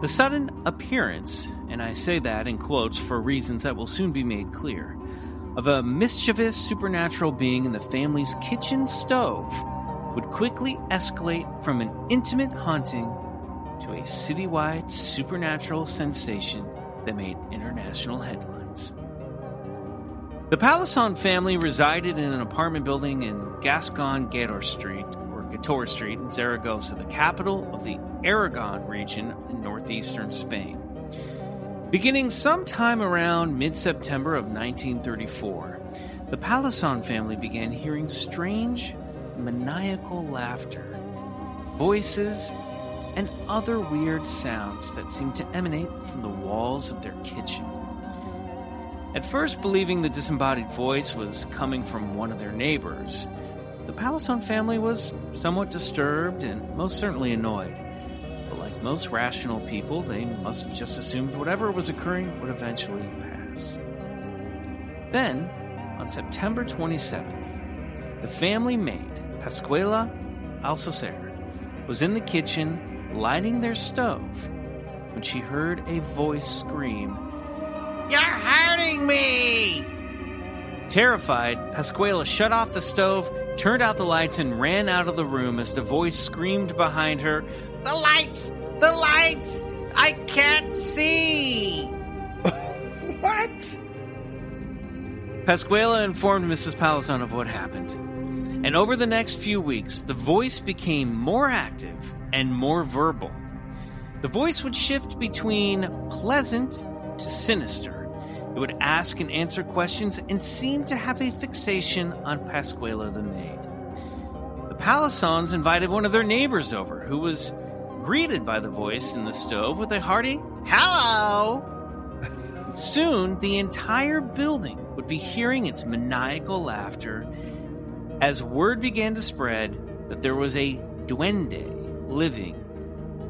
The 0.02 0.08
sudden 0.08 0.50
appearance, 0.66 1.46
and 1.68 1.80
I 1.80 1.92
say 1.92 2.18
that 2.18 2.48
in 2.48 2.58
quotes 2.58 2.98
for 2.98 3.20
reasons 3.20 3.62
that 3.62 3.76
will 3.76 3.86
soon 3.86 4.10
be 4.10 4.24
made 4.24 4.52
clear, 4.52 4.98
of 5.56 5.68
a 5.68 5.80
mischievous 5.80 6.56
supernatural 6.56 7.30
being 7.30 7.66
in 7.66 7.70
the 7.70 7.78
family's 7.78 8.34
kitchen 8.42 8.88
stove 8.88 9.54
would 10.16 10.24
quickly 10.24 10.74
escalate 10.90 11.46
from 11.62 11.80
an 11.80 11.92
intimate 12.10 12.50
haunting 12.50 13.04
to 13.82 13.92
a 13.92 14.02
citywide 14.02 14.90
supernatural 14.90 15.86
sensation 15.86 16.66
that 17.06 17.14
made 17.14 17.36
international 17.52 18.20
headlines. 18.20 18.92
The 20.50 20.58
Palazon 20.58 21.16
family 21.16 21.58
resided 21.58 22.18
in 22.18 22.32
an 22.32 22.40
apartment 22.40 22.84
building 22.84 23.22
in 23.22 23.60
Gascon 23.60 24.30
Gotor 24.30 24.64
Street, 24.64 25.06
Gotor 25.52 25.88
Street 25.88 26.18
in 26.18 26.32
Zaragoza, 26.32 26.94
the 26.94 27.04
capital 27.04 27.72
of 27.74 27.84
the 27.84 27.98
Aragon 28.24 28.86
region 28.86 29.34
in 29.50 29.62
northeastern 29.62 30.32
Spain. 30.32 30.78
Beginning 31.90 32.30
sometime 32.30 33.02
around 33.02 33.58
mid 33.58 33.76
September 33.76 34.34
of 34.34 34.46
1934, 34.46 35.80
the 36.30 36.38
Palazon 36.38 37.04
family 37.04 37.36
began 37.36 37.70
hearing 37.70 38.08
strange, 38.08 38.94
maniacal 39.36 40.24
laughter, 40.26 40.96
voices, 41.76 42.50
and 43.14 43.28
other 43.48 43.78
weird 43.78 44.26
sounds 44.26 44.90
that 44.92 45.12
seemed 45.12 45.36
to 45.36 45.46
emanate 45.48 45.90
from 46.10 46.22
the 46.22 46.28
walls 46.28 46.90
of 46.90 47.02
their 47.02 47.14
kitchen. 47.24 47.66
At 49.14 49.26
first, 49.26 49.60
believing 49.60 50.00
the 50.00 50.08
disembodied 50.08 50.70
voice 50.70 51.14
was 51.14 51.44
coming 51.50 51.84
from 51.84 52.14
one 52.14 52.32
of 52.32 52.38
their 52.38 52.52
neighbors, 52.52 53.28
the 53.86 53.92
Palazon 53.92 54.42
family 54.42 54.78
was 54.78 55.12
somewhat 55.32 55.70
disturbed 55.70 56.44
and 56.44 56.76
most 56.76 56.98
certainly 56.98 57.32
annoyed. 57.32 57.76
But 58.48 58.58
like 58.58 58.82
most 58.82 59.08
rational 59.08 59.60
people, 59.66 60.02
they 60.02 60.24
must 60.24 60.66
have 60.66 60.74
just 60.74 60.98
assumed 60.98 61.34
whatever 61.34 61.70
was 61.70 61.88
occurring 61.88 62.40
would 62.40 62.50
eventually 62.50 63.08
pass. 63.20 63.80
Then, 65.10 65.50
on 65.98 66.08
September 66.08 66.64
27th, 66.64 68.22
the 68.22 68.28
family 68.28 68.76
maid, 68.76 69.10
Pascuala 69.40 70.10
Alcocer, 70.62 71.86
was 71.88 72.02
in 72.02 72.14
the 72.14 72.20
kitchen 72.20 73.10
lighting 73.14 73.60
their 73.60 73.74
stove 73.74 74.48
when 75.12 75.22
she 75.22 75.40
heard 75.40 75.86
a 75.88 76.00
voice 76.00 76.46
scream, 76.46 77.16
You're 78.08 78.20
hurting 78.20 79.06
me! 79.06 79.86
Terrified, 80.88 81.58
Pascuala 81.74 82.24
shut 82.24 82.52
off 82.52 82.72
the 82.72 82.82
stove, 82.82 83.30
turned 83.56 83.82
out 83.82 83.96
the 83.96 84.04
lights, 84.04 84.38
and 84.38 84.60
ran 84.60 84.88
out 84.88 85.08
of 85.08 85.16
the 85.16 85.24
room 85.24 85.58
as 85.58 85.74
the 85.74 85.82
voice 85.82 86.18
screamed 86.18 86.76
behind 86.76 87.20
her, 87.20 87.44
The 87.84 87.94
lights! 87.94 88.52
The 88.80 88.92
lights! 88.92 89.64
I 89.94 90.12
can't 90.26 90.72
see! 90.72 91.84
what? 93.20 93.76
Pascuala 95.44 96.04
informed 96.04 96.50
Mrs. 96.50 96.74
Palazon 96.74 97.20
of 97.22 97.32
what 97.32 97.46
happened. 97.46 97.90
And 98.64 98.76
over 98.76 98.94
the 98.94 99.06
next 99.06 99.38
few 99.38 99.60
weeks, 99.60 100.02
the 100.02 100.14
voice 100.14 100.60
became 100.60 101.14
more 101.14 101.48
active 101.48 102.14
and 102.32 102.52
more 102.52 102.84
verbal. 102.84 103.30
The 104.22 104.28
voice 104.28 104.62
would 104.62 104.76
shift 104.76 105.18
between 105.18 105.90
pleasant 106.10 106.84
to 107.18 107.28
sinister 107.28 108.01
it 108.54 108.58
would 108.58 108.76
ask 108.80 109.20
and 109.20 109.30
answer 109.30 109.62
questions 109.64 110.20
and 110.28 110.42
seemed 110.42 110.86
to 110.88 110.96
have 110.96 111.22
a 111.22 111.30
fixation 111.30 112.12
on 112.12 112.40
Pascuala 112.40 113.12
the 113.12 113.22
maid. 113.22 113.58
The 114.68 114.74
Palazons 114.74 115.54
invited 115.54 115.90
one 115.90 116.04
of 116.04 116.12
their 116.12 116.22
neighbors 116.22 116.72
over, 116.72 117.00
who 117.00 117.18
was 117.18 117.52
greeted 118.02 118.44
by 118.44 118.60
the 118.60 118.68
voice 118.68 119.14
in 119.14 119.24
the 119.24 119.32
stove 119.32 119.78
with 119.78 119.92
a 119.92 120.00
hearty 120.00 120.40
hello. 120.66 121.68
Soon, 122.74 123.38
the 123.40 123.58
entire 123.58 124.20
building 124.20 124.78
would 124.96 125.06
be 125.06 125.18
hearing 125.18 125.66
its 125.66 125.84
maniacal 125.84 126.62
laughter 126.62 127.26
as 128.20 128.42
word 128.42 128.80
began 128.80 129.14
to 129.14 129.22
spread 129.22 129.78
that 130.08 130.22
there 130.22 130.34
was 130.34 130.56
a 130.56 130.74
duende 131.06 131.68
living 132.08 132.54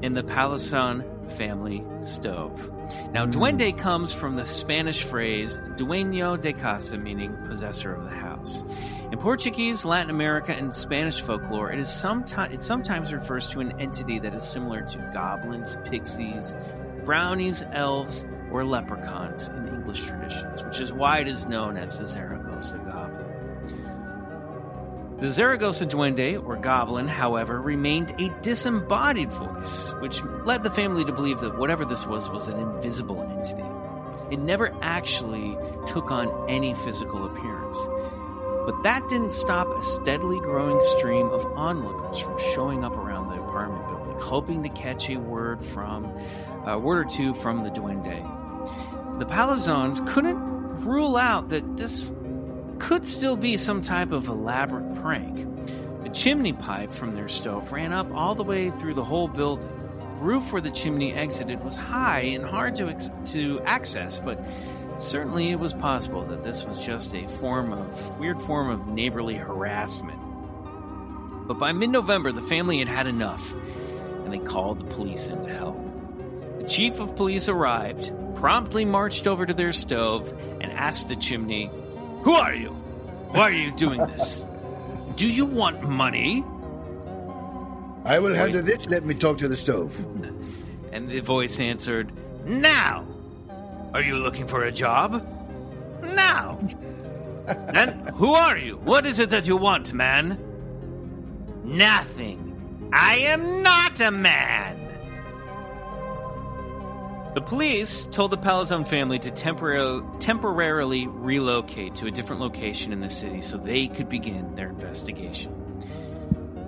in 0.03 0.14
the 0.14 0.23
Palazon 0.23 1.05
family 1.31 1.85
stove. 2.03 2.70
Now, 3.12 3.26
duende 3.26 3.76
comes 3.76 4.12
from 4.12 4.36
the 4.36 4.47
Spanish 4.47 5.05
phrase 5.05 5.59
dueño 5.76 6.40
de 6.40 6.53
casa, 6.53 6.97
meaning 6.97 7.36
possessor 7.47 7.95
of 7.95 8.05
the 8.05 8.11
house. 8.11 8.64
In 9.11 9.18
Portuguese, 9.18 9.84
Latin 9.84 10.11
America, 10.11 10.53
and 10.53 10.74
Spanish 10.74 11.20
folklore, 11.20 11.70
it 11.70 11.78
is 11.78 11.88
sometimes 11.88 12.55
it 12.55 12.62
sometimes 12.62 13.12
refers 13.12 13.51
to 13.51 13.61
an 13.61 13.78
entity 13.80 14.18
that 14.18 14.34
is 14.34 14.43
similar 14.43 14.82
to 14.82 15.11
goblins, 15.12 15.76
pixies, 15.84 16.55
brownies, 17.05 17.62
elves, 17.72 18.24
or 18.51 18.64
leprechauns 18.64 19.49
in 19.49 19.68
English 19.68 20.05
traditions, 20.05 20.62
which 20.62 20.80
is 20.80 20.93
why 20.93 21.18
it 21.18 21.28
is 21.28 21.47
known 21.47 21.76
as 21.76 21.99
the 21.99 22.07
Zaragoza 22.07 22.78
Goblin. 22.78 23.12
The 25.23 25.31
Zaragoza 25.31 25.86
Duende, 25.86 26.44
or 26.44 26.57
Goblin, 26.57 27.07
however, 27.07 27.62
remained 27.62 28.12
a 28.19 28.28
disembodied 28.40 29.31
voice, 29.31 29.94
which 30.01 30.20
led 30.44 30.65
the 30.65 30.70
family 30.70 31.05
to 31.05 31.12
believe 31.12 31.39
that 31.43 31.57
whatever 31.57 31.85
this 31.85 32.05
was 32.05 32.28
was 32.28 32.49
an 32.49 32.59
invisible 32.59 33.23
entity. 33.23 33.62
It 34.32 34.40
never 34.40 34.74
actually 34.82 35.57
took 35.86 36.11
on 36.11 36.51
any 36.51 36.74
physical 36.74 37.24
appearance. 37.24 37.78
But 38.66 38.82
that 38.82 39.09
didn't 39.09 39.31
stop 39.31 39.69
a 39.69 39.81
steadily 39.81 40.40
growing 40.40 40.81
stream 40.99 41.28
of 41.28 41.47
onlookers 41.57 42.19
from 42.19 42.36
showing 42.40 42.82
up 42.82 42.97
around 42.97 43.28
the 43.28 43.40
apartment 43.40 43.86
building, 43.86 44.20
hoping 44.20 44.65
to 44.65 44.70
catch 44.70 45.09
a 45.09 45.19
word 45.19 45.65
from 45.65 46.12
a 46.66 46.77
word 46.77 47.07
or 47.07 47.09
two 47.09 47.32
from 47.32 47.62
the 47.62 47.70
Duende. 47.70 49.20
The 49.20 49.27
Palazons 49.27 50.05
couldn't 50.05 50.53
rule 50.85 51.16
out 51.16 51.51
that 51.51 51.77
this 51.77 52.01
could 52.83 53.07
still 53.07 53.37
be 53.37 53.57
some 53.57 53.81
type 53.81 54.11
of 54.11 54.27
elaborate 54.27 55.01
prank. 55.01 55.47
The 56.03 56.09
chimney 56.09 56.53
pipe 56.53 56.93
from 56.93 57.15
their 57.15 57.29
stove 57.29 57.71
ran 57.71 57.93
up 57.93 58.13
all 58.13 58.35
the 58.35 58.43
way 58.43 58.71
through 58.71 58.95
the 58.95 59.05
whole 59.05 59.29
building. 59.29 59.71
The 60.01 60.07
roof 60.25 60.53
where 60.53 60.61
the 60.61 60.71
chimney 60.71 61.15
exited 61.15 61.63
was 61.63 61.77
high 61.77 62.23
and 62.23 62.45
hard 62.45 62.75
to, 62.77 62.89
ex- 62.89 63.09
to 63.27 63.61
access, 63.61 64.19
but 64.19 64.45
certainly 64.99 65.51
it 65.51 65.61
was 65.61 65.73
possible 65.73 66.25
that 66.25 66.43
this 66.43 66.65
was 66.65 66.77
just 66.85 67.15
a 67.15 67.29
form 67.29 67.73
of 67.73 68.19
weird 68.19 68.43
form 68.43 68.69
of 68.69 68.89
neighborly 68.89 69.37
harassment. 69.37 70.19
But 71.47 71.61
by 71.61 71.71
mid-November, 71.71 72.33
the 72.33 72.43
family 72.43 72.81
had 72.81 72.89
had 72.89 73.07
enough, 73.07 73.55
and 74.25 74.33
they 74.33 74.41
called 74.41 74.81
the 74.81 74.93
police 74.93 75.29
in 75.29 75.41
to 75.45 75.55
help. 75.55 75.79
The 76.59 76.67
chief 76.67 76.99
of 76.99 77.15
police 77.15 77.49
arrived, 77.49 78.13
promptly 78.35 78.85
marched 78.85 79.29
over 79.29 79.47
to 79.47 79.55
their 79.55 79.73
stove, 79.73 80.37
and 80.61 80.73
asked 80.73 81.07
the 81.07 81.17
chimney, 81.17 81.71
who 82.23 82.32
are 82.32 82.55
you? 82.55 82.70
Why 83.31 83.43
are 83.43 83.53
you 83.53 83.70
doing 83.73 84.01
this? 84.07 84.43
Do 85.16 85.28
you 85.28 85.44
want 85.44 85.82
money? 85.82 86.44
I 88.05 88.19
will 88.19 88.35
handle 88.35 88.62
this. 88.62 88.86
Let 88.86 89.05
me 89.05 89.15
talk 89.15 89.39
to 89.39 89.49
the 89.49 89.57
stove. 89.57 89.97
And 90.93 91.09
the 91.09 91.20
voice 91.20 91.61
answered, 91.61 92.12
Now! 92.44 93.07
Are 93.94 94.03
you 94.03 94.16
looking 94.16 94.47
for 94.47 94.65
a 94.65 94.73
job? 94.73 95.27
Now! 96.03 96.59
and 97.47 98.11
who 98.11 98.35
are 98.35 98.59
you? 98.59 98.77
What 98.78 99.07
is 99.07 99.19
it 99.19 99.31
that 99.31 99.47
you 99.47 99.57
want, 99.57 99.93
man? 99.93 100.39
Nothing. 101.65 102.90
I 102.93 103.19
am 103.19 103.62
not 103.62 104.01
a 104.01 104.11
man. 104.11 104.82
The 107.35 107.41
police 107.41 108.05
told 108.05 108.31
the 108.31 108.37
Palazone 108.37 108.87
family 108.87 109.19
to 109.21 109.31
tempor- 109.31 110.21
temporarily 110.21 111.07
relocate 111.07 111.95
to 111.97 112.07
a 112.07 112.11
different 112.11 112.43
location 112.43 112.93
in 112.93 113.01
the 113.01 113.09
city 113.09 113.41
so 113.41 113.57
they 113.57 113.89
could 113.89 114.11
begin 114.11 114.55
their 114.55 114.69
investigation. 114.69 115.51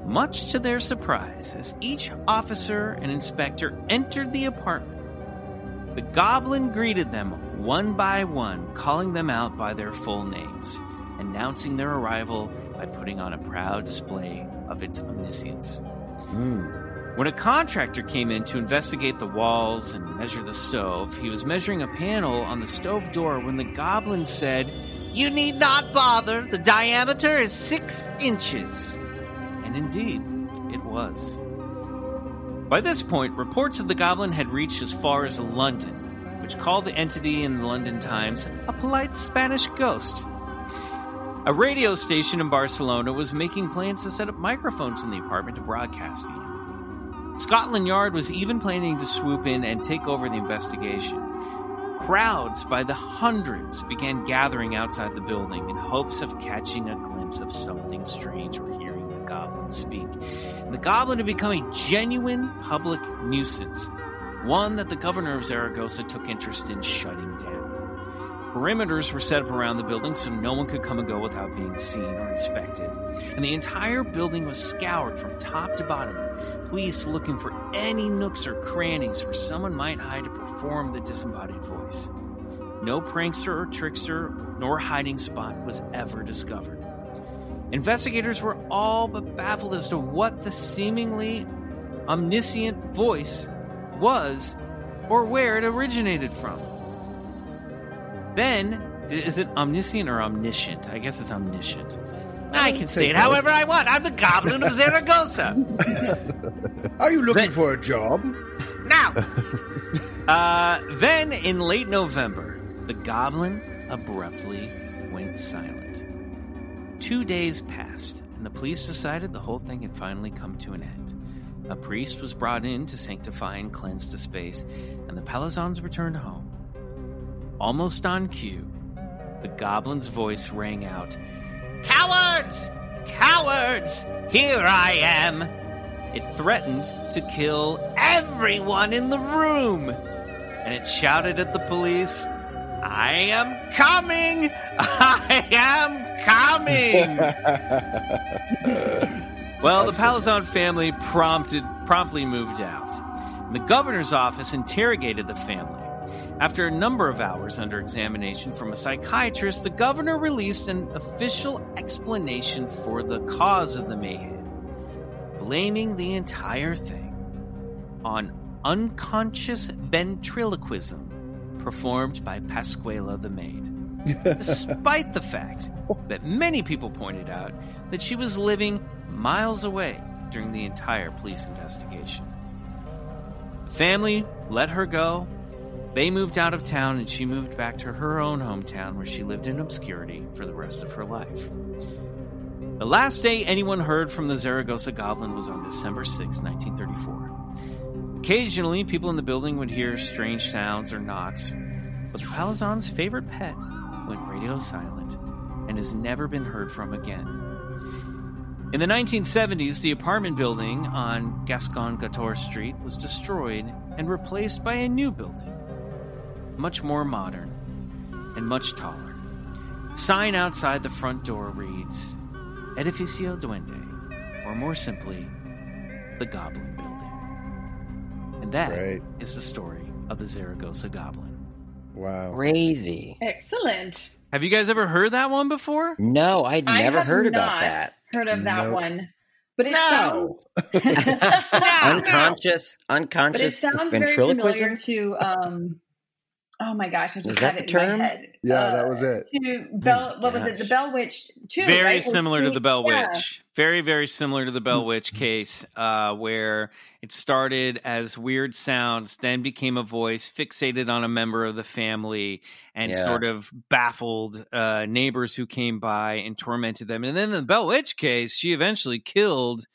Much 0.06 0.52
to 0.52 0.58
their 0.58 0.80
surprise, 0.80 1.54
as 1.54 1.74
each 1.82 2.10
officer 2.26 2.92
and 2.92 3.10
inspector 3.10 3.78
entered 3.90 4.32
the 4.32 4.46
apartment, 4.46 5.96
the 5.96 6.02
goblin 6.02 6.72
greeted 6.72 7.12
them 7.12 7.32
one 7.62 7.92
by 7.92 8.24
one, 8.24 8.74
calling 8.74 9.12
them 9.12 9.28
out 9.28 9.58
by 9.58 9.74
their 9.74 9.92
full 9.92 10.24
names, 10.24 10.80
announcing 11.18 11.76
their 11.76 11.90
arrival 11.90 12.50
by 12.74 12.86
putting 12.86 13.20
on 13.20 13.34
a 13.34 13.38
proud 13.38 13.84
display 13.84 14.46
of 14.68 14.82
its 14.82 14.98
omniscience. 14.98 15.78
Hmm. 16.28 16.83
When 17.16 17.28
a 17.28 17.32
contractor 17.32 18.02
came 18.02 18.32
in 18.32 18.42
to 18.44 18.58
investigate 18.58 19.20
the 19.20 19.26
walls 19.26 19.94
and 19.94 20.16
measure 20.16 20.42
the 20.42 20.52
stove, 20.52 21.16
he 21.16 21.30
was 21.30 21.44
measuring 21.44 21.80
a 21.80 21.86
panel 21.86 22.40
on 22.40 22.58
the 22.58 22.66
stove 22.66 23.12
door 23.12 23.38
when 23.38 23.56
the 23.56 23.62
goblin 23.62 24.26
said, 24.26 24.68
You 25.12 25.30
need 25.30 25.54
not 25.54 25.92
bother, 25.92 26.42
the 26.42 26.58
diameter 26.58 27.38
is 27.38 27.52
six 27.52 28.04
inches. 28.18 28.94
And 29.64 29.76
indeed, 29.76 30.22
it 30.74 30.82
was. 30.82 31.38
By 32.68 32.80
this 32.80 33.00
point, 33.00 33.34
reports 33.34 33.78
of 33.78 33.86
the 33.86 33.94
goblin 33.94 34.32
had 34.32 34.48
reached 34.48 34.82
as 34.82 34.92
far 34.92 35.24
as 35.24 35.38
London, 35.38 35.94
which 36.42 36.58
called 36.58 36.84
the 36.84 36.96
entity 36.96 37.44
in 37.44 37.58
the 37.58 37.66
London 37.66 38.00
Times 38.00 38.44
a 38.66 38.72
polite 38.72 39.14
Spanish 39.14 39.68
ghost. 39.76 40.24
A 41.46 41.52
radio 41.52 41.94
station 41.94 42.40
in 42.40 42.50
Barcelona 42.50 43.12
was 43.12 43.32
making 43.32 43.68
plans 43.68 44.02
to 44.02 44.10
set 44.10 44.28
up 44.28 44.34
microphones 44.34 45.04
in 45.04 45.10
the 45.10 45.18
apartment 45.18 45.54
to 45.54 45.62
broadcast 45.62 46.26
the. 46.26 46.43
Scotland 47.38 47.86
Yard 47.88 48.14
was 48.14 48.30
even 48.30 48.60
planning 48.60 48.98
to 48.98 49.06
swoop 49.06 49.46
in 49.46 49.64
and 49.64 49.82
take 49.82 50.06
over 50.06 50.28
the 50.28 50.36
investigation. 50.36 51.18
Crowds 51.98 52.64
by 52.64 52.84
the 52.84 52.94
hundreds 52.94 53.82
began 53.82 54.24
gathering 54.24 54.76
outside 54.76 55.14
the 55.14 55.20
building 55.20 55.68
in 55.68 55.76
hopes 55.76 56.22
of 56.22 56.38
catching 56.38 56.88
a 56.88 56.96
glimpse 56.96 57.40
of 57.40 57.50
something 57.50 58.04
strange 58.04 58.58
or 58.60 58.68
hearing 58.78 59.08
the 59.08 59.26
goblin 59.26 59.70
speak. 59.70 60.06
And 60.58 60.72
the 60.72 60.78
goblin 60.78 61.18
had 61.18 61.26
become 61.26 61.52
a 61.52 61.72
genuine 61.72 62.50
public 62.62 63.00
nuisance, 63.22 63.86
one 64.44 64.76
that 64.76 64.88
the 64.88 64.96
governor 64.96 65.36
of 65.36 65.44
Zaragoza 65.44 66.04
took 66.04 66.28
interest 66.28 66.70
in 66.70 66.82
shutting 66.82 67.36
down. 67.38 67.53
Perimeters 68.54 69.12
were 69.12 69.18
set 69.18 69.42
up 69.42 69.50
around 69.50 69.78
the 69.78 69.82
building 69.82 70.14
so 70.14 70.30
no 70.30 70.52
one 70.52 70.68
could 70.68 70.84
come 70.84 71.00
and 71.00 71.08
go 71.08 71.18
without 71.18 71.56
being 71.56 71.76
seen 71.76 72.04
or 72.04 72.30
inspected. 72.30 72.88
And 73.34 73.44
the 73.44 73.52
entire 73.52 74.04
building 74.04 74.46
was 74.46 74.62
scoured 74.62 75.18
from 75.18 75.36
top 75.40 75.74
to 75.74 75.82
bottom, 75.82 76.16
police 76.68 77.04
looking 77.04 77.36
for 77.36 77.52
any 77.74 78.08
nooks 78.08 78.46
or 78.46 78.54
crannies 78.62 79.24
where 79.24 79.32
someone 79.32 79.74
might 79.74 79.98
hide 79.98 80.22
to 80.22 80.30
perform 80.30 80.92
the 80.92 81.00
disembodied 81.00 81.64
voice. 81.64 82.08
No 82.84 83.00
prankster 83.00 83.48
or 83.48 83.66
trickster 83.66 84.32
nor 84.60 84.78
hiding 84.78 85.18
spot 85.18 85.56
was 85.64 85.82
ever 85.92 86.22
discovered. 86.22 86.78
Investigators 87.72 88.40
were 88.40 88.56
all 88.70 89.08
but 89.08 89.36
baffled 89.36 89.74
as 89.74 89.88
to 89.88 89.98
what 89.98 90.44
the 90.44 90.52
seemingly 90.52 91.44
omniscient 92.06 92.94
voice 92.94 93.48
was 93.98 94.54
or 95.08 95.24
where 95.24 95.58
it 95.58 95.64
originated 95.64 96.32
from. 96.34 96.60
Then, 98.34 98.74
is 99.10 99.38
it 99.38 99.48
omniscient 99.56 100.08
or 100.08 100.20
omniscient? 100.20 100.90
I 100.90 100.98
guess 100.98 101.20
it's 101.20 101.30
omniscient. 101.30 101.98
I 102.52 102.72
can 102.72 102.88
say 102.88 103.10
it 103.10 103.16
however 103.16 103.48
I 103.48 103.64
want. 103.64 103.88
I'm 103.88 104.02
the 104.02 104.10
Goblin 104.10 104.62
of 104.62 104.72
Zaragoza. 104.72 105.56
Are 107.00 107.10
you 107.10 107.22
looking 107.22 107.50
for 107.50 107.72
a 107.72 107.80
job? 107.80 108.24
Now, 108.86 109.12
uh, 110.28 110.80
then 110.92 111.32
in 111.32 111.60
late 111.60 111.88
November, 111.88 112.60
the 112.86 112.94
Goblin 112.94 113.60
abruptly 113.90 114.70
went 115.10 115.38
silent. 115.38 116.02
Two 117.00 117.24
days 117.24 117.60
passed, 117.62 118.22
and 118.36 118.46
the 118.46 118.50
police 118.50 118.86
decided 118.86 119.32
the 119.32 119.40
whole 119.40 119.58
thing 119.58 119.82
had 119.82 119.96
finally 119.96 120.30
come 120.30 120.56
to 120.58 120.72
an 120.72 120.82
end. 120.82 121.12
A 121.68 121.76
priest 121.76 122.20
was 122.20 122.34
brought 122.34 122.64
in 122.64 122.86
to 122.86 122.96
sanctify 122.96 123.56
and 123.56 123.72
cleanse 123.72 124.10
the 124.10 124.18
space, 124.18 124.64
and 125.08 125.16
the 125.16 125.22
Palazons 125.22 125.82
returned 125.82 126.16
home. 126.16 126.53
Almost 127.60 128.04
on 128.04 128.28
cue, 128.28 128.66
the 129.42 129.48
goblin's 129.48 130.08
voice 130.08 130.50
rang 130.50 130.84
out 130.84 131.16
Cowards! 131.84 132.70
Cowards! 133.06 134.04
Here 134.30 134.58
I 134.58 134.96
am! 135.00 135.42
It 136.14 136.36
threatened 136.36 136.84
to 137.12 137.20
kill 137.34 137.78
everyone 137.96 138.92
in 138.92 139.10
the 139.10 139.18
room! 139.18 139.90
And 139.90 140.74
it 140.74 140.86
shouted 140.86 141.38
at 141.38 141.52
the 141.52 141.58
police, 141.60 142.24
I 142.82 143.12
am 143.12 143.70
coming! 143.72 144.50
I 144.78 145.46
am 145.52 146.18
coming! 146.24 147.18
well, 149.62 149.84
the 149.84 149.92
Palazon 149.92 150.44
family 150.44 150.92
prompted, 150.92 151.64
promptly 151.86 152.24
moved 152.24 152.60
out. 152.60 153.52
The 153.52 153.58
governor's 153.58 154.12
office 154.12 154.54
interrogated 154.54 155.28
the 155.28 155.36
family. 155.36 155.83
After 156.40 156.66
a 156.66 156.70
number 156.70 157.08
of 157.08 157.20
hours 157.20 157.58
under 157.60 157.78
examination 157.78 158.52
from 158.52 158.72
a 158.72 158.76
psychiatrist, 158.76 159.62
the 159.62 159.70
governor 159.70 160.18
released 160.18 160.68
an 160.68 160.88
official 160.94 161.64
explanation 161.76 162.68
for 162.68 163.04
the 163.04 163.20
cause 163.20 163.76
of 163.76 163.88
the 163.88 163.96
mayhem, 163.96 164.44
blaming 165.38 165.94
the 165.96 166.14
entire 166.14 166.74
thing 166.74 167.14
on 168.04 168.32
unconscious 168.64 169.66
ventriloquism 169.66 171.58
performed 171.60 172.24
by 172.24 172.40
Pascuala 172.40 173.20
the 173.22 173.30
maid. 173.30 173.70
Despite 174.24 175.12
the 175.12 175.22
fact 175.22 175.70
that 176.08 176.24
many 176.24 176.62
people 176.62 176.90
pointed 176.90 177.30
out 177.30 177.52
that 177.92 178.02
she 178.02 178.16
was 178.16 178.36
living 178.36 178.84
miles 179.08 179.64
away 179.64 180.00
during 180.30 180.52
the 180.52 180.64
entire 180.64 181.12
police 181.12 181.46
investigation. 181.46 182.26
The 183.66 183.74
family 183.74 184.26
let 184.50 184.68
her 184.70 184.84
go 184.84 185.28
they 185.94 186.10
moved 186.10 186.38
out 186.38 186.54
of 186.54 186.64
town 186.64 186.98
and 186.98 187.08
she 187.08 187.24
moved 187.24 187.56
back 187.56 187.78
to 187.78 187.92
her 187.92 188.18
own 188.18 188.40
hometown 188.40 188.96
where 188.96 189.06
she 189.06 189.22
lived 189.22 189.46
in 189.46 189.60
obscurity 189.60 190.26
for 190.34 190.44
the 190.44 190.52
rest 190.52 190.82
of 190.82 190.92
her 190.92 191.04
life. 191.04 191.50
The 192.78 192.84
last 192.84 193.22
day 193.22 193.44
anyone 193.44 193.78
heard 193.78 194.10
from 194.10 194.26
the 194.26 194.36
Zaragoza 194.36 194.90
Goblin 194.90 195.34
was 195.34 195.48
on 195.48 195.62
December 195.62 196.04
6, 196.04 196.40
1934. 196.40 198.18
Occasionally, 198.18 198.82
people 198.82 199.08
in 199.10 199.16
the 199.16 199.22
building 199.22 199.58
would 199.58 199.70
hear 199.70 199.96
strange 199.96 200.50
sounds 200.50 200.92
or 200.92 200.98
knocks, 200.98 201.52
but 202.10 202.20
the 202.20 202.26
Palazon's 202.26 202.88
favorite 202.88 203.30
pet 203.30 203.54
went 204.08 204.26
radio 204.26 204.58
silent 204.58 205.16
and 205.68 205.78
has 205.78 205.94
never 205.94 206.26
been 206.26 206.44
heard 206.44 206.72
from 206.72 206.92
again. 206.92 207.26
In 208.72 208.80
the 208.80 208.86
1970s, 208.86 209.80
the 209.80 209.92
apartment 209.92 210.36
building 210.36 210.86
on 210.86 211.44
Gascon 211.44 211.98
Gotor 211.98 212.36
Street 212.36 212.74
was 212.82 212.96
destroyed 212.96 213.72
and 213.96 214.10
replaced 214.10 214.64
by 214.64 214.74
a 214.74 214.88
new 214.88 215.12
building 215.12 215.53
much 216.56 216.82
more 216.82 217.04
modern 217.04 217.50
and 218.36 218.46
much 218.46 218.74
taller. 218.76 219.14
Sign 219.96 220.34
outside 220.34 220.82
the 220.82 220.90
front 220.90 221.24
door 221.24 221.50
reads 221.50 222.14
Edificio 222.76 223.36
Duende, 223.40 224.44
or 224.46 224.54
more 224.54 224.74
simply, 224.74 225.26
the 226.18 226.26
Goblin 226.26 226.74
Building. 226.76 228.42
And 228.42 228.52
that 228.52 228.72
is 228.72 228.78
Right. 229.00 229.18
the 229.20 229.40
story 229.40 229.86
of 230.10 230.18
the 230.18 230.26
Zaragoza 230.26 230.88
Goblin. 230.88 231.30
Wow. 231.94 232.32
Crazy. 232.34 233.16
Excellent. 233.22 234.16
Have 234.32 234.42
you 234.42 234.50
guys 234.50 234.68
ever 234.68 234.86
heard 234.88 235.12
that 235.12 235.30
one 235.30 235.48
before? 235.48 235.94
No, 235.98 236.44
I'd 236.44 236.64
never 236.66 236.98
have 236.98 237.06
heard 237.06 237.26
about 237.28 237.60
that. 237.60 237.94
Heard 238.12 238.26
of 238.26 238.42
that 238.42 238.64
Nope. 238.64 238.72
one, 238.74 239.08
but 239.56 239.66
it 239.68 239.72
No. 239.72 240.40
sounds. 240.74 240.74
Unconscious, 241.84 242.76
But 242.88 243.40
it 243.40 243.52
sounds 243.52 243.94
very 243.96 244.14
familiar 244.16 244.76
to. 244.76 245.16
um 245.20 245.80
Oh 246.60 246.72
my 246.72 246.88
gosh! 246.88 247.16
I 247.16 247.20
just 247.20 247.26
Was 247.30 247.38
had 247.40 247.56
that 247.56 247.62
it 247.64 247.68
the 247.72 247.78
in 247.80 247.86
term? 247.88 247.98
my 247.98 248.04
head. 248.04 248.28
Yeah, 248.42 248.54
Uh, 248.60 248.76
that 248.76 248.88
was 248.88 249.02
it. 249.02 249.28
To 249.32 249.66
Bell, 249.72 250.16
what 250.20 250.32
was 250.34 250.44
it? 250.44 250.58
The. 250.58 250.64
Bell 250.66 250.92
Witch 250.92 251.30
too. 251.48 251.64
very 251.66 251.84
right? 251.84 252.02
Similar 252.02 252.44
to 252.44 252.50
the 252.50 252.60
Bell 252.60 252.84
yeah. 252.88 253.08
Witch. 253.08 253.42
Very, 253.56 253.80
very 253.80 254.06
similar 254.06 254.44
to 254.44 254.50
the 254.50 254.60
Bell 254.60 254.84
Witch 254.84 255.12
case, 255.14 255.64
uh, 255.76 256.14
where 256.14 256.70
it 257.02 257.10
started 257.12 257.80
as 257.84 258.16
weird 258.18 258.54
sounds, 258.54 259.16
then 259.18 259.42
became 259.42 259.76
a 259.76 259.82
voice 259.82 260.28
fixated 260.30 260.88
on 260.88 261.04
a 261.04 261.08
member 261.08 261.44
of 261.44 261.54
the 261.56 261.62
family 261.64 262.42
and 262.74 262.90
Yeah. 262.90 263.04
sort 263.04 263.24
of 263.24 263.50
baffled 263.68 264.44
uh, 264.52 264.86
neighbors 264.88 265.34
who 265.36 265.46
came 265.46 265.78
by 265.80 266.14
and 266.14 266.36
tormented 266.38 266.88
them. 266.88 267.04
And 267.04 267.16
then 267.16 267.28
in 267.30 267.34
the 267.36 267.42
Bell 267.42 267.66
Witch 267.66 267.96
case, 267.96 268.36
she 268.36 268.52
eventually 268.52 268.98
killed 268.98 269.66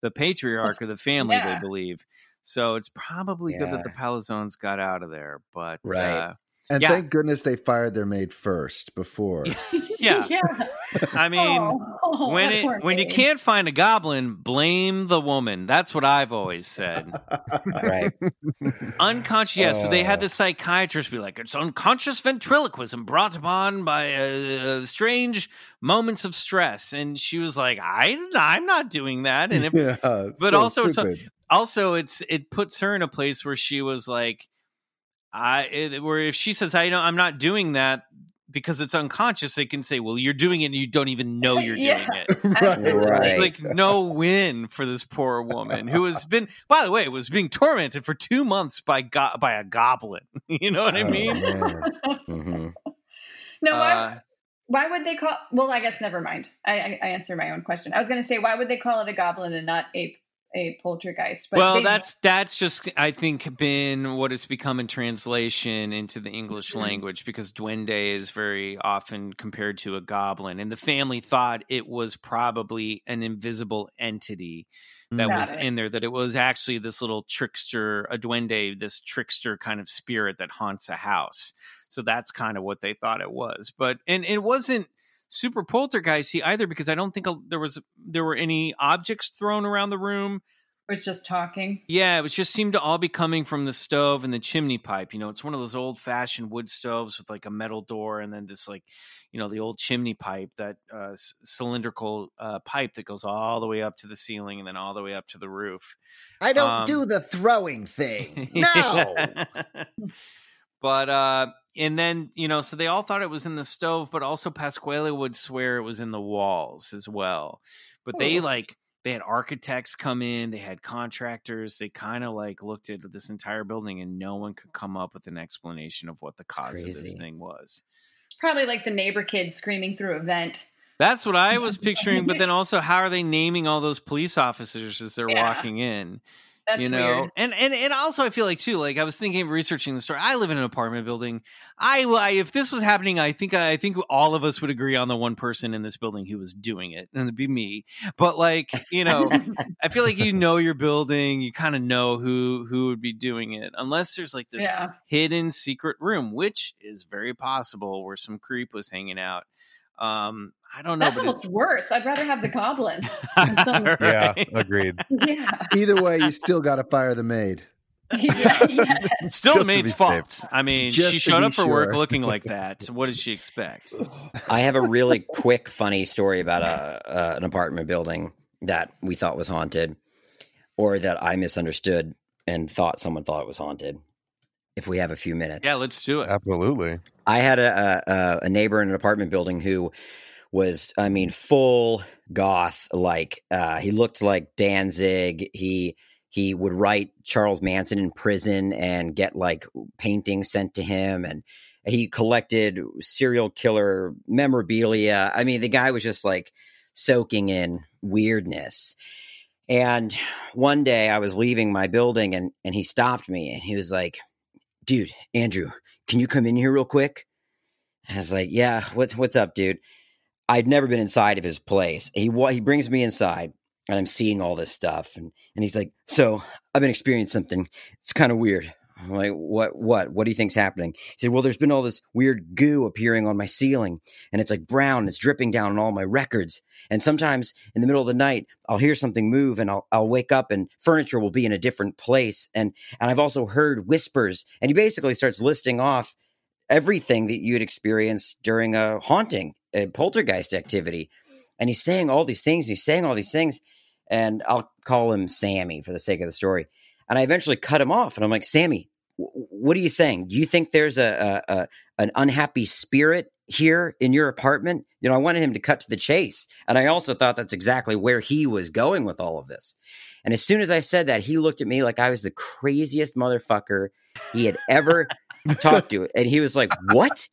the 0.00 0.10
patriarch 0.10 0.80
of 0.82 0.88
the 0.88 0.96
family, 0.96 1.36
Yeah. 1.36 1.54
they 1.54 1.60
believe. 1.60 2.04
So 2.50 2.76
it's 2.76 2.90
probably 2.94 3.52
good 3.58 3.70
that 3.72 3.84
the 3.84 3.90
Palazones 3.90 4.58
got 4.58 4.80
out 4.80 5.02
of 5.02 5.10
there. 5.10 5.42
But 5.54 5.80
Right. 5.84 6.16
uh, 6.16 6.34
And 6.70 6.82
Yeah. 6.82 6.88
thank 6.88 7.10
goodness 7.10 7.42
they 7.42 7.56
fired 7.56 7.94
their 7.94 8.04
maid 8.06 8.32
first 8.32 8.94
before. 8.94 9.44
Yeah. 10.00 10.26
yeah. 10.30 10.66
I 11.12 11.28
mean, 11.28 11.58
Oh, 12.04 12.30
when 12.32 12.52
it 12.52 12.62
poor 12.62 12.78
when 12.80 12.98
you 12.98 13.06
can't 13.08 13.40
find 13.40 13.66
a 13.66 13.72
goblin, 13.72 14.34
blame 14.36 15.08
the 15.08 15.20
woman. 15.20 15.66
That's 15.66 15.92
what 15.94 16.04
I've 16.04 16.30
always 16.32 16.66
said. 16.68 17.12
Right. 17.66 18.12
Unconscious. 19.00 19.56
Yeah. 19.56 19.72
So 19.72 19.88
they 19.88 20.04
had 20.04 20.20
Uh. 20.20 20.22
the 20.22 20.28
psychiatrist 20.28 21.10
be 21.10 21.18
like, 21.18 21.38
"It's 21.38 21.54
unconscious 21.54 22.20
ventriloquism 22.20 23.04
brought 23.04 23.36
upon 23.36 23.82
by 23.84 24.14
uh, 24.14 24.84
strange 24.84 25.50
moments 25.80 26.24
of 26.24 26.34
stress," 26.34 26.92
and 26.92 27.18
she 27.18 27.38
was 27.38 27.56
like, 27.56 27.78
"I 27.82 28.16
I'm 28.36 28.66
not 28.66 28.88
doing 28.88 29.24
that." 29.24 29.52
And 29.52 29.64
it, 29.64 29.74
yeah, 29.74 29.96
but 30.38 30.50
so 30.50 30.58
also 30.60 30.86
it's 30.86 30.96
a- 30.98 31.00
stupid. 31.00 31.30
Also 31.50 31.94
it's 31.94 32.22
it 32.28 32.50
puts 32.50 32.80
her 32.80 32.94
in 32.94 33.02
a 33.02 33.08
place 33.08 33.44
where 33.44 33.56
she 33.56 33.80
was 33.82 34.06
like 34.08 34.46
i 35.32 35.62
it, 35.64 36.02
where 36.02 36.18
if 36.18 36.34
she 36.34 36.52
says 36.52 36.74
i 36.74 36.88
don't 36.88 37.02
i'm 37.04 37.16
not 37.16 37.38
doing 37.38 37.72
that 37.72 38.04
because 38.50 38.80
it's 38.80 38.94
unconscious 38.94 39.54
they 39.54 39.66
can 39.66 39.82
say 39.82 40.00
well 40.00 40.16
you're 40.18 40.32
doing 40.32 40.62
it 40.62 40.66
and 40.66 40.74
you 40.74 40.86
don't 40.86 41.08
even 41.08 41.38
know 41.40 41.58
you're 41.58 41.76
Yeah. 41.76 42.06
doing 42.06 42.08
it 42.14 42.94
right. 42.94 42.94
Right. 42.94 43.38
like 43.38 43.62
no 43.62 44.02
win 44.04 44.68
for 44.68 44.86
this 44.86 45.04
poor 45.04 45.42
woman 45.42 45.86
who 45.88 46.04
has 46.04 46.24
been 46.24 46.48
by 46.68 46.84
the 46.84 46.90
way 46.90 47.06
was 47.08 47.28
being 47.28 47.48
tormented 47.48 48.04
for 48.04 48.14
two 48.14 48.44
months 48.44 48.80
by 48.80 49.02
go- 49.02 49.36
by 49.38 49.52
a 49.52 49.64
goblin 49.64 50.22
you 50.48 50.70
know 50.70 50.82
what 50.84 50.96
i 50.96 51.02
Oh, 51.02 51.10
mean 51.10 51.42
man. 51.42 51.82
hmm 52.26 52.68
No, 53.60 53.72
why, 53.76 53.92
Uh, 53.94 54.18
why 54.68 54.86
would 54.88 55.04
they 55.04 55.16
call? 55.16 55.36
Well, 55.50 55.70
I 55.70 55.80
guess 55.80 56.00
never 56.00 56.20
mind. 56.20 56.50
I, 56.64 56.78
I, 56.78 56.98
I 57.02 57.06
answered 57.08 57.36
my 57.38 57.50
own 57.50 57.62
question. 57.62 57.92
I 57.92 57.98
was 57.98 58.06
going 58.06 58.20
to 58.22 58.26
say, 58.28 58.38
why 58.38 58.54
would 58.54 58.68
they 58.68 58.76
call 58.76 59.00
it 59.00 59.08
a 59.08 59.12
goblin 59.14 59.52
and 59.52 59.66
not 59.66 59.86
a 59.96 60.14
a 60.54 60.78
poltergeist? 60.82 61.48
But 61.50 61.58
well, 61.58 61.74
they- 61.74 61.82
that's 61.82 62.14
that's 62.22 62.58
just 62.58 62.88
I 62.96 63.10
think 63.10 63.56
been 63.58 64.16
what 64.16 64.32
it's 64.32 64.46
become 64.46 64.80
in 64.80 64.86
translation 64.86 65.92
into 65.92 66.20
the 66.20 66.30
English 66.30 66.72
Mhm. 66.72 66.80
language 66.80 67.24
because 67.24 67.52
duende 67.52 68.14
is 68.16 68.30
very 68.30 68.78
often 68.78 69.32
compared 69.34 69.78
to 69.78 69.96
a 69.96 70.00
goblin, 70.00 70.58
and 70.60 70.72
the 70.72 70.76
family 70.76 71.20
thought 71.20 71.64
it 71.68 71.86
was 71.86 72.16
probably 72.16 73.02
an 73.06 73.22
invisible 73.22 73.90
entity 73.98 74.66
that 75.10 75.28
Got 75.28 75.38
was 75.38 75.52
it. 75.52 75.60
in 75.60 75.74
there. 75.74 75.88
That 75.88 76.04
it 76.04 76.12
was 76.12 76.36
actually 76.36 76.78
this 76.78 77.00
little 77.00 77.24
trickster, 77.28 78.04
a 78.10 78.18
duende, 78.18 78.78
this 78.78 79.00
trickster 79.00 79.56
kind 79.56 79.80
of 79.80 79.88
spirit 79.88 80.38
that 80.38 80.50
haunts 80.50 80.88
a 80.88 80.96
house. 80.96 81.52
So 81.90 82.02
that's 82.02 82.30
kind 82.30 82.56
of 82.58 82.62
what 82.64 82.80
they 82.80 82.94
thought 82.94 83.20
it 83.20 83.30
was, 83.30 83.72
but 83.76 83.98
and 84.06 84.24
it 84.24 84.42
wasn't 84.42 84.88
super 85.28 85.62
poltergeisty 85.64 86.42
either 86.44 86.66
because 86.66 86.88
I 86.88 86.94
don't 86.94 87.12
think 87.12 87.26
there 87.48 87.58
was 87.60 87.78
there 87.96 88.24
were 88.24 88.36
any 88.36 88.74
objects 88.78 89.28
thrown 89.30 89.64
around 89.64 89.90
the 89.90 89.98
room. 89.98 90.42
It 90.88 90.92
was 90.92 91.04
just 91.04 91.26
talking. 91.26 91.82
Yeah, 91.86 92.16
it 92.18 92.22
was 92.22 92.34
just 92.34 92.50
seemed 92.50 92.72
to 92.72 92.80
all 92.80 92.96
be 92.96 93.10
coming 93.10 93.44
from 93.44 93.66
the 93.66 93.74
stove 93.74 94.24
and 94.24 94.32
the 94.32 94.38
chimney 94.38 94.78
pipe. 94.78 95.12
You 95.12 95.18
know, 95.18 95.28
it's 95.28 95.44
one 95.44 95.52
of 95.52 95.60
those 95.60 95.74
old 95.74 95.98
fashioned 95.98 96.50
wood 96.50 96.70
stoves 96.70 97.18
with 97.18 97.28
like 97.28 97.44
a 97.44 97.50
metal 97.50 97.82
door 97.82 98.20
and 98.22 98.32
then 98.32 98.46
this 98.46 98.66
like, 98.66 98.84
you 99.30 99.38
know, 99.38 99.50
the 99.50 99.60
old 99.60 99.76
chimney 99.76 100.14
pipe 100.14 100.48
that 100.56 100.76
uh, 100.90 101.14
c- 101.14 101.34
cylindrical 101.44 102.32
uh, 102.38 102.60
pipe 102.60 102.94
that 102.94 103.04
goes 103.04 103.22
all 103.22 103.60
the 103.60 103.66
way 103.66 103.82
up 103.82 103.98
to 103.98 104.06
the 104.06 104.16
ceiling 104.16 104.60
and 104.60 104.66
then 104.66 104.78
all 104.78 104.94
the 104.94 105.02
way 105.02 105.12
up 105.12 105.26
to 105.26 105.36
the 105.36 105.50
roof. 105.50 105.94
I 106.40 106.54
don't 106.54 106.70
Um, 106.70 106.84
do 106.86 107.04
the 107.04 107.20
throwing 107.20 107.84
thing. 107.84 108.48
No. 108.54 109.14
but 110.80 111.08
uh 111.10 111.46
and 111.78 111.98
then 111.98 112.30
you 112.34 112.48
know 112.48 112.60
so 112.60 112.76
they 112.76 112.86
all 112.88 113.02
thought 113.02 113.22
it 113.22 113.30
was 113.30 113.46
in 113.46 113.56
the 113.56 113.64
stove 113.64 114.10
but 114.10 114.22
also 114.22 114.50
Pascuala 114.50 115.16
would 115.16 115.34
swear 115.36 115.78
it 115.78 115.82
was 115.82 116.00
in 116.00 116.10
the 116.10 116.20
walls 116.20 116.92
as 116.92 117.08
well 117.08 117.60
but 118.04 118.18
they 118.18 118.38
Oh. 118.38 118.42
like 118.42 118.76
they 119.04 119.12
had 119.12 119.22
architects 119.22 119.94
come 119.96 120.20
in 120.20 120.50
they 120.50 120.58
had 120.58 120.82
contractors 120.82 121.78
they 121.78 121.88
kind 121.88 122.24
of 122.24 122.34
like 122.34 122.62
looked 122.62 122.90
at 122.90 123.00
this 123.12 123.30
entire 123.30 123.64
building 123.64 124.00
and 124.02 124.18
no 124.18 124.36
one 124.36 124.54
could 124.54 124.72
come 124.72 124.96
up 124.96 125.14
with 125.14 125.26
an 125.28 125.38
explanation 125.38 126.08
of 126.08 126.16
what 126.20 126.36
the 126.36 126.44
cause 126.44 126.80
of 126.80 126.86
this 126.86 127.14
thing 127.14 127.38
was 127.38 127.84
Probably 128.40 128.66
like 128.66 128.84
the 128.84 128.90
neighbor 128.90 129.22
kid 129.24 129.52
screaming 129.52 129.96
through 129.96 130.16
a 130.16 130.20
vent. 130.20 130.66
that's 130.98 131.24
what 131.24 131.36
i 131.36 131.58
was 131.58 131.76
picturing 131.78 132.26
but 132.26 132.38
then 132.38 132.50
also 132.58 132.80
how 132.80 132.96
are 132.98 133.08
they 133.10 133.22
naming 133.22 133.66
all 133.66 133.80
those 133.80 133.98
police 134.00 134.36
officers 134.36 135.00
as 135.00 135.14
they're 135.14 135.30
Yeah. 135.30 135.42
walking 135.54 135.78
in 135.78 136.20
That's 136.68 136.82
you 136.82 136.90
know? 136.90 137.20
Weird. 137.20 137.30
and 137.34 137.54
and 137.54 137.72
and 137.72 137.92
also 137.94 138.22
i 138.22 138.30
feel 138.30 138.44
like 138.44 138.58
too 138.58 138.76
like 138.76 138.98
i 138.98 139.04
was 139.04 139.16
thinking 139.16 139.40
of 139.40 139.48
researching 139.48 139.94
the 139.94 140.02
story. 140.02 140.20
I 140.22 140.34
live 140.34 140.50
in 140.50 140.58
an 140.58 140.64
apartment 140.64 141.06
building. 141.06 141.40
I, 141.78 142.04
I 142.04 142.30
if 142.30 142.52
this 142.52 142.70
was 142.70 142.82
happening 142.82 143.18
i 143.18 143.32
think 143.32 143.54
i 143.54 143.78
think 143.78 143.96
all 144.10 144.34
of 144.34 144.44
us 144.44 144.60
would 144.60 144.70
agree 144.70 144.94
on 144.94 145.08
the 145.08 145.16
one 145.16 145.34
person 145.34 145.72
in 145.72 145.82
this 145.82 145.96
building 145.96 146.26
who 146.26 146.36
was 146.38 146.52
doing 146.52 146.92
it 146.92 147.08
and 147.14 147.22
it'd 147.22 147.36
be 147.36 147.48
me. 147.48 147.86
But 148.18 148.36
like 148.38 148.70
you 148.92 149.04
know 149.04 149.30
i 149.82 149.88
feel 149.88 150.04
like 150.04 150.18
you 150.18 150.32
know 150.32 150.58
your 150.58 150.74
building 150.74 151.40
you 151.40 151.52
kind 151.52 151.74
of 151.74 151.80
know 151.80 152.18
who 152.18 152.66
who 152.68 152.88
would 152.88 153.00
be 153.00 153.14
doing 153.14 153.54
it 153.54 153.72
unless 153.78 154.14
there's 154.14 154.34
like 154.34 154.50
this 154.50 154.62
yeah. 154.62 154.88
hidden 155.06 155.50
secret 155.50 155.96
room 156.00 156.32
which 156.34 156.74
is 156.80 157.04
very 157.04 157.32
possible 157.32 158.04
where 158.04 158.16
some 158.16 158.38
creep 158.38 158.74
was 158.74 158.90
hanging 158.90 159.18
out. 159.18 159.44
Um 159.98 160.52
i 160.76 160.82
don't 160.82 160.98
know 160.98 161.06
That's 161.06 161.16
but 161.18 161.26
almost 161.26 161.46
worse. 161.46 161.90
I'd 161.90 162.04
rather 162.04 162.24
have 162.24 162.42
the 162.42 162.48
goblin. 162.48 163.02
some- 163.64 163.86
it's 163.86 164.00
Yeah, 164.02 164.34
agreed. 164.54 165.00
yeah. 165.10 165.50
Either 165.74 166.00
way, 166.02 166.18
you 166.18 166.30
still 166.30 166.60
got 166.60 166.76
to 166.76 166.84
fire 166.84 167.14
the 167.14 167.22
maid. 167.22 167.62
yeah. 168.18 168.64
Yeah. 168.68 168.94
Still 169.28 169.54
Just 169.54 169.54
the 169.54 169.58
to 169.60 169.64
maid's 169.64 169.90
safe. 169.90 169.96
fault. 169.98 170.44
I 170.50 170.62
mean, 170.62 170.90
Just 170.90 171.12
she 171.12 171.18
showed 171.18 171.42
up 171.42 171.52
for 171.54 171.66
work 171.68 171.94
looking 171.94 172.22
like 172.22 172.44
that. 172.44 172.82
So 172.84 172.92
what 172.94 173.06
did 173.06 173.16
she 173.16 173.30
expect? 173.32 173.92
I 174.48 174.60
have 174.60 174.76
a 174.76 174.80
really 174.80 175.18
quick, 175.20 175.68
funny 175.68 176.04
story 176.06 176.40
about 176.40 176.62
a, 176.62 176.66
uh, 177.10 177.34
an 177.36 177.44
apartment 177.44 177.86
building 177.86 178.32
that 178.62 178.92
we 179.02 179.14
thought 179.14 179.36
was 179.36 179.46
haunted, 179.48 179.96
or 180.76 180.98
that 180.98 181.22
I 181.22 181.36
misunderstood 181.36 182.14
and 182.46 182.70
thought 182.70 182.98
someone 182.98 183.24
thought 183.24 183.42
it 183.42 183.46
was 183.46 183.58
haunted. 183.58 183.98
If 184.74 184.86
we 184.86 184.98
have 184.98 185.10
a 185.10 185.16
few 185.16 185.34
minutes, 185.34 185.64
Yeah, 185.64 185.74
let's 185.74 186.02
do 186.04 186.20
it. 186.22 186.28
Absolutely. 186.30 187.00
I 187.26 187.38
had 187.40 187.58
a, 187.58 188.02
a 188.06 188.46
a 188.46 188.48
neighbor 188.48 188.80
in 188.80 188.88
an 188.88 188.94
apartment 188.94 189.30
building 189.30 189.60
who 189.60 189.92
was, 190.52 190.92
I 190.98 191.08
mean, 191.08 191.30
full 191.30 192.02
goth. 192.32 192.88
Like 192.92 193.42
uh, 193.50 193.78
he 193.78 193.90
looked 193.90 194.22
like 194.22 194.56
Danzig. 194.56 195.50
He 195.52 195.96
he 196.30 196.52
would 196.54 196.74
write 196.74 197.10
Charles 197.24 197.62
Manson 197.62 197.98
in 197.98 198.10
prison 198.10 198.72
and 198.72 199.16
get 199.16 199.34
like 199.34 199.66
paintings 199.98 200.50
sent 200.50 200.74
to 200.74 200.82
him, 200.82 201.24
and 201.24 201.42
he 201.86 202.06
collected 202.06 202.80
serial 203.00 203.50
killer 203.50 204.14
memorabilia. 204.26 205.32
I 205.34 205.44
mean, 205.44 205.60
the 205.60 205.68
guy 205.68 205.90
was 205.90 206.02
just 206.02 206.24
like 206.24 206.52
soaking 206.94 207.48
in 207.48 207.80
weirdness. 208.02 208.94
And 209.68 210.16
one 210.54 210.82
day 210.82 211.10
I 211.10 211.18
was 211.18 211.36
leaving 211.36 211.72
my 211.72 211.86
building 211.86 212.34
and 212.34 212.52
and 212.64 212.74
he 212.74 212.82
stopped 212.82 213.28
me 213.28 213.52
and 213.52 213.62
he 213.62 213.76
was 213.76 213.90
like, 213.90 214.18
"Dude, 214.84 215.10
Andrew, 215.34 215.70
can 216.06 216.20
you 216.20 216.26
come 216.26 216.46
in 216.46 216.56
here 216.56 216.72
real 216.72 216.84
quick?" 216.84 217.26
I 218.08 218.16
was 218.16 218.32
like, 218.32 218.48
"Yeah, 218.50 218.84
what's 218.94 219.16
what's 219.16 219.36
up, 219.36 219.54
dude?" 219.54 219.78
I'd 220.48 220.66
never 220.66 220.86
been 220.86 221.00
inside 221.00 221.38
of 221.38 221.44
his 221.44 221.58
place. 221.58 222.10
He 222.14 222.30
he 222.50 222.60
brings 222.60 222.88
me 222.88 223.02
inside, 223.02 223.52
and 223.88 223.98
I'm 223.98 224.06
seeing 224.06 224.40
all 224.40 224.56
this 224.56 224.72
stuff, 224.72 225.16
and 225.16 225.30
and 225.54 225.62
he's 225.62 225.76
like, 225.76 225.92
"So 226.06 226.42
I've 226.74 226.80
been 226.80 226.90
experiencing 226.90 227.42
something. 227.42 227.68
It's 228.02 228.12
kind 228.12 228.32
of 228.32 228.38
weird." 228.38 228.72
I'm 229.00 229.10
like, 229.10 229.32
"What? 229.32 229.76
What? 229.76 230.12
What 230.12 230.24
do 230.24 230.30
you 230.30 230.34
think's 230.34 230.54
happening?" 230.54 230.94
He 230.96 231.16
said, 231.18 231.30
"Well, 231.30 231.42
there's 231.42 231.56
been 231.56 231.70
all 231.70 231.82
this 231.82 232.00
weird 232.14 232.54
goo 232.54 232.84
appearing 232.86 233.26
on 233.26 233.36
my 233.36 233.46
ceiling, 233.46 234.00
and 234.32 234.40
it's 234.40 234.50
like 234.50 234.66
brown. 234.66 235.00
And 235.00 235.08
it's 235.08 235.18
dripping 235.18 235.50
down 235.50 235.70
on 235.70 235.78
all 235.78 235.92
my 235.92 236.02
records. 236.02 236.62
And 236.90 237.02
sometimes 237.02 237.52
in 237.74 237.80
the 237.80 237.86
middle 237.86 238.02
of 238.02 238.08
the 238.08 238.14
night, 238.14 238.46
I'll 238.68 238.78
hear 238.78 238.94
something 238.94 239.30
move, 239.30 239.58
and 239.58 239.70
I'll 239.70 239.86
I'll 239.92 240.08
wake 240.08 240.32
up, 240.32 240.50
and 240.50 240.70
furniture 240.80 241.20
will 241.20 241.30
be 241.30 241.46
in 241.46 241.52
a 241.52 241.58
different 241.58 241.98
place. 241.98 242.48
And 242.54 242.72
and 243.00 243.10
I've 243.10 243.18
also 243.20 243.46
heard 243.46 243.86
whispers." 243.86 244.44
And 244.60 244.70
he 244.70 244.74
basically 244.74 245.14
starts 245.14 245.40
listing 245.40 245.78
off 245.80 246.14
everything 246.70 247.26
that 247.26 247.40
you'd 247.40 247.62
experience 247.62 248.36
during 248.42 248.74
a 248.74 248.98
haunting, 249.00 249.54
a 249.78 249.86
poltergeist 249.86 250.54
activity. 250.54 251.10
And 251.58 251.68
he's 251.68 251.82
saying 251.82 252.10
all 252.10 252.24
these 252.24 252.42
things. 252.42 252.66
He's 252.66 252.84
saying 252.84 253.04
all 253.04 253.14
these 253.14 253.32
things. 253.32 253.60
And 254.10 254.42
I'll 254.46 254.70
call 254.84 255.12
him 255.12 255.28
Sammy 255.28 255.82
for 255.82 255.92
the 255.92 255.98
sake 255.98 256.20
of 256.20 256.26
the 256.26 256.32
story. 256.32 256.66
And 257.08 257.18
I 257.18 257.22
eventually 257.22 257.56
cut 257.56 257.80
him 257.80 257.92
off. 257.92 258.16
And 258.16 258.24
I'm 258.24 258.30
like, 258.30 258.44
Sammy, 258.44 258.90
w- 259.18 259.46
what 259.50 259.76
are 259.76 259.80
you 259.80 259.88
saying? 259.88 260.28
Do 260.28 260.36
you 260.36 260.46
think 260.46 260.72
there's 260.72 260.98
a, 260.98 261.42
a, 261.48 261.54
a 261.54 261.68
an 261.98 262.10
unhappy 262.14 262.64
spirit 262.64 263.32
here 263.46 263.96
in 264.00 264.12
your 264.12 264.28
apartment? 264.28 264.86
You 265.00 265.08
know, 265.08 265.14
I 265.14 265.18
wanted 265.18 265.42
him 265.42 265.54
to 265.54 265.60
cut 265.60 265.80
to 265.80 265.90
the 265.90 265.96
chase. 265.96 266.46
And 266.66 266.78
I 266.78 266.86
also 266.86 267.14
thought 267.14 267.36
that's 267.36 267.52
exactly 267.52 267.96
where 267.96 268.20
he 268.20 268.46
was 268.46 268.70
going 268.70 269.04
with 269.04 269.20
all 269.20 269.38
of 269.38 269.48
this. 269.48 269.74
And 270.24 270.34
as 270.34 270.42
soon 270.42 270.60
as 270.60 270.70
I 270.70 270.80
said 270.80 271.06
that, 271.06 271.22
he 271.22 271.38
looked 271.38 271.60
at 271.60 271.66
me 271.66 271.82
like 271.82 271.98
I 271.98 272.10
was 272.10 272.22
the 272.22 272.30
craziest 272.30 273.16
motherfucker 273.16 273.88
he 274.32 274.46
had 274.46 274.56
ever 274.68 275.08
talked 275.60 275.90
to. 275.90 276.08
And 276.14 276.26
he 276.26 276.40
was 276.40 276.54
like, 276.54 276.72
What? 276.92 277.28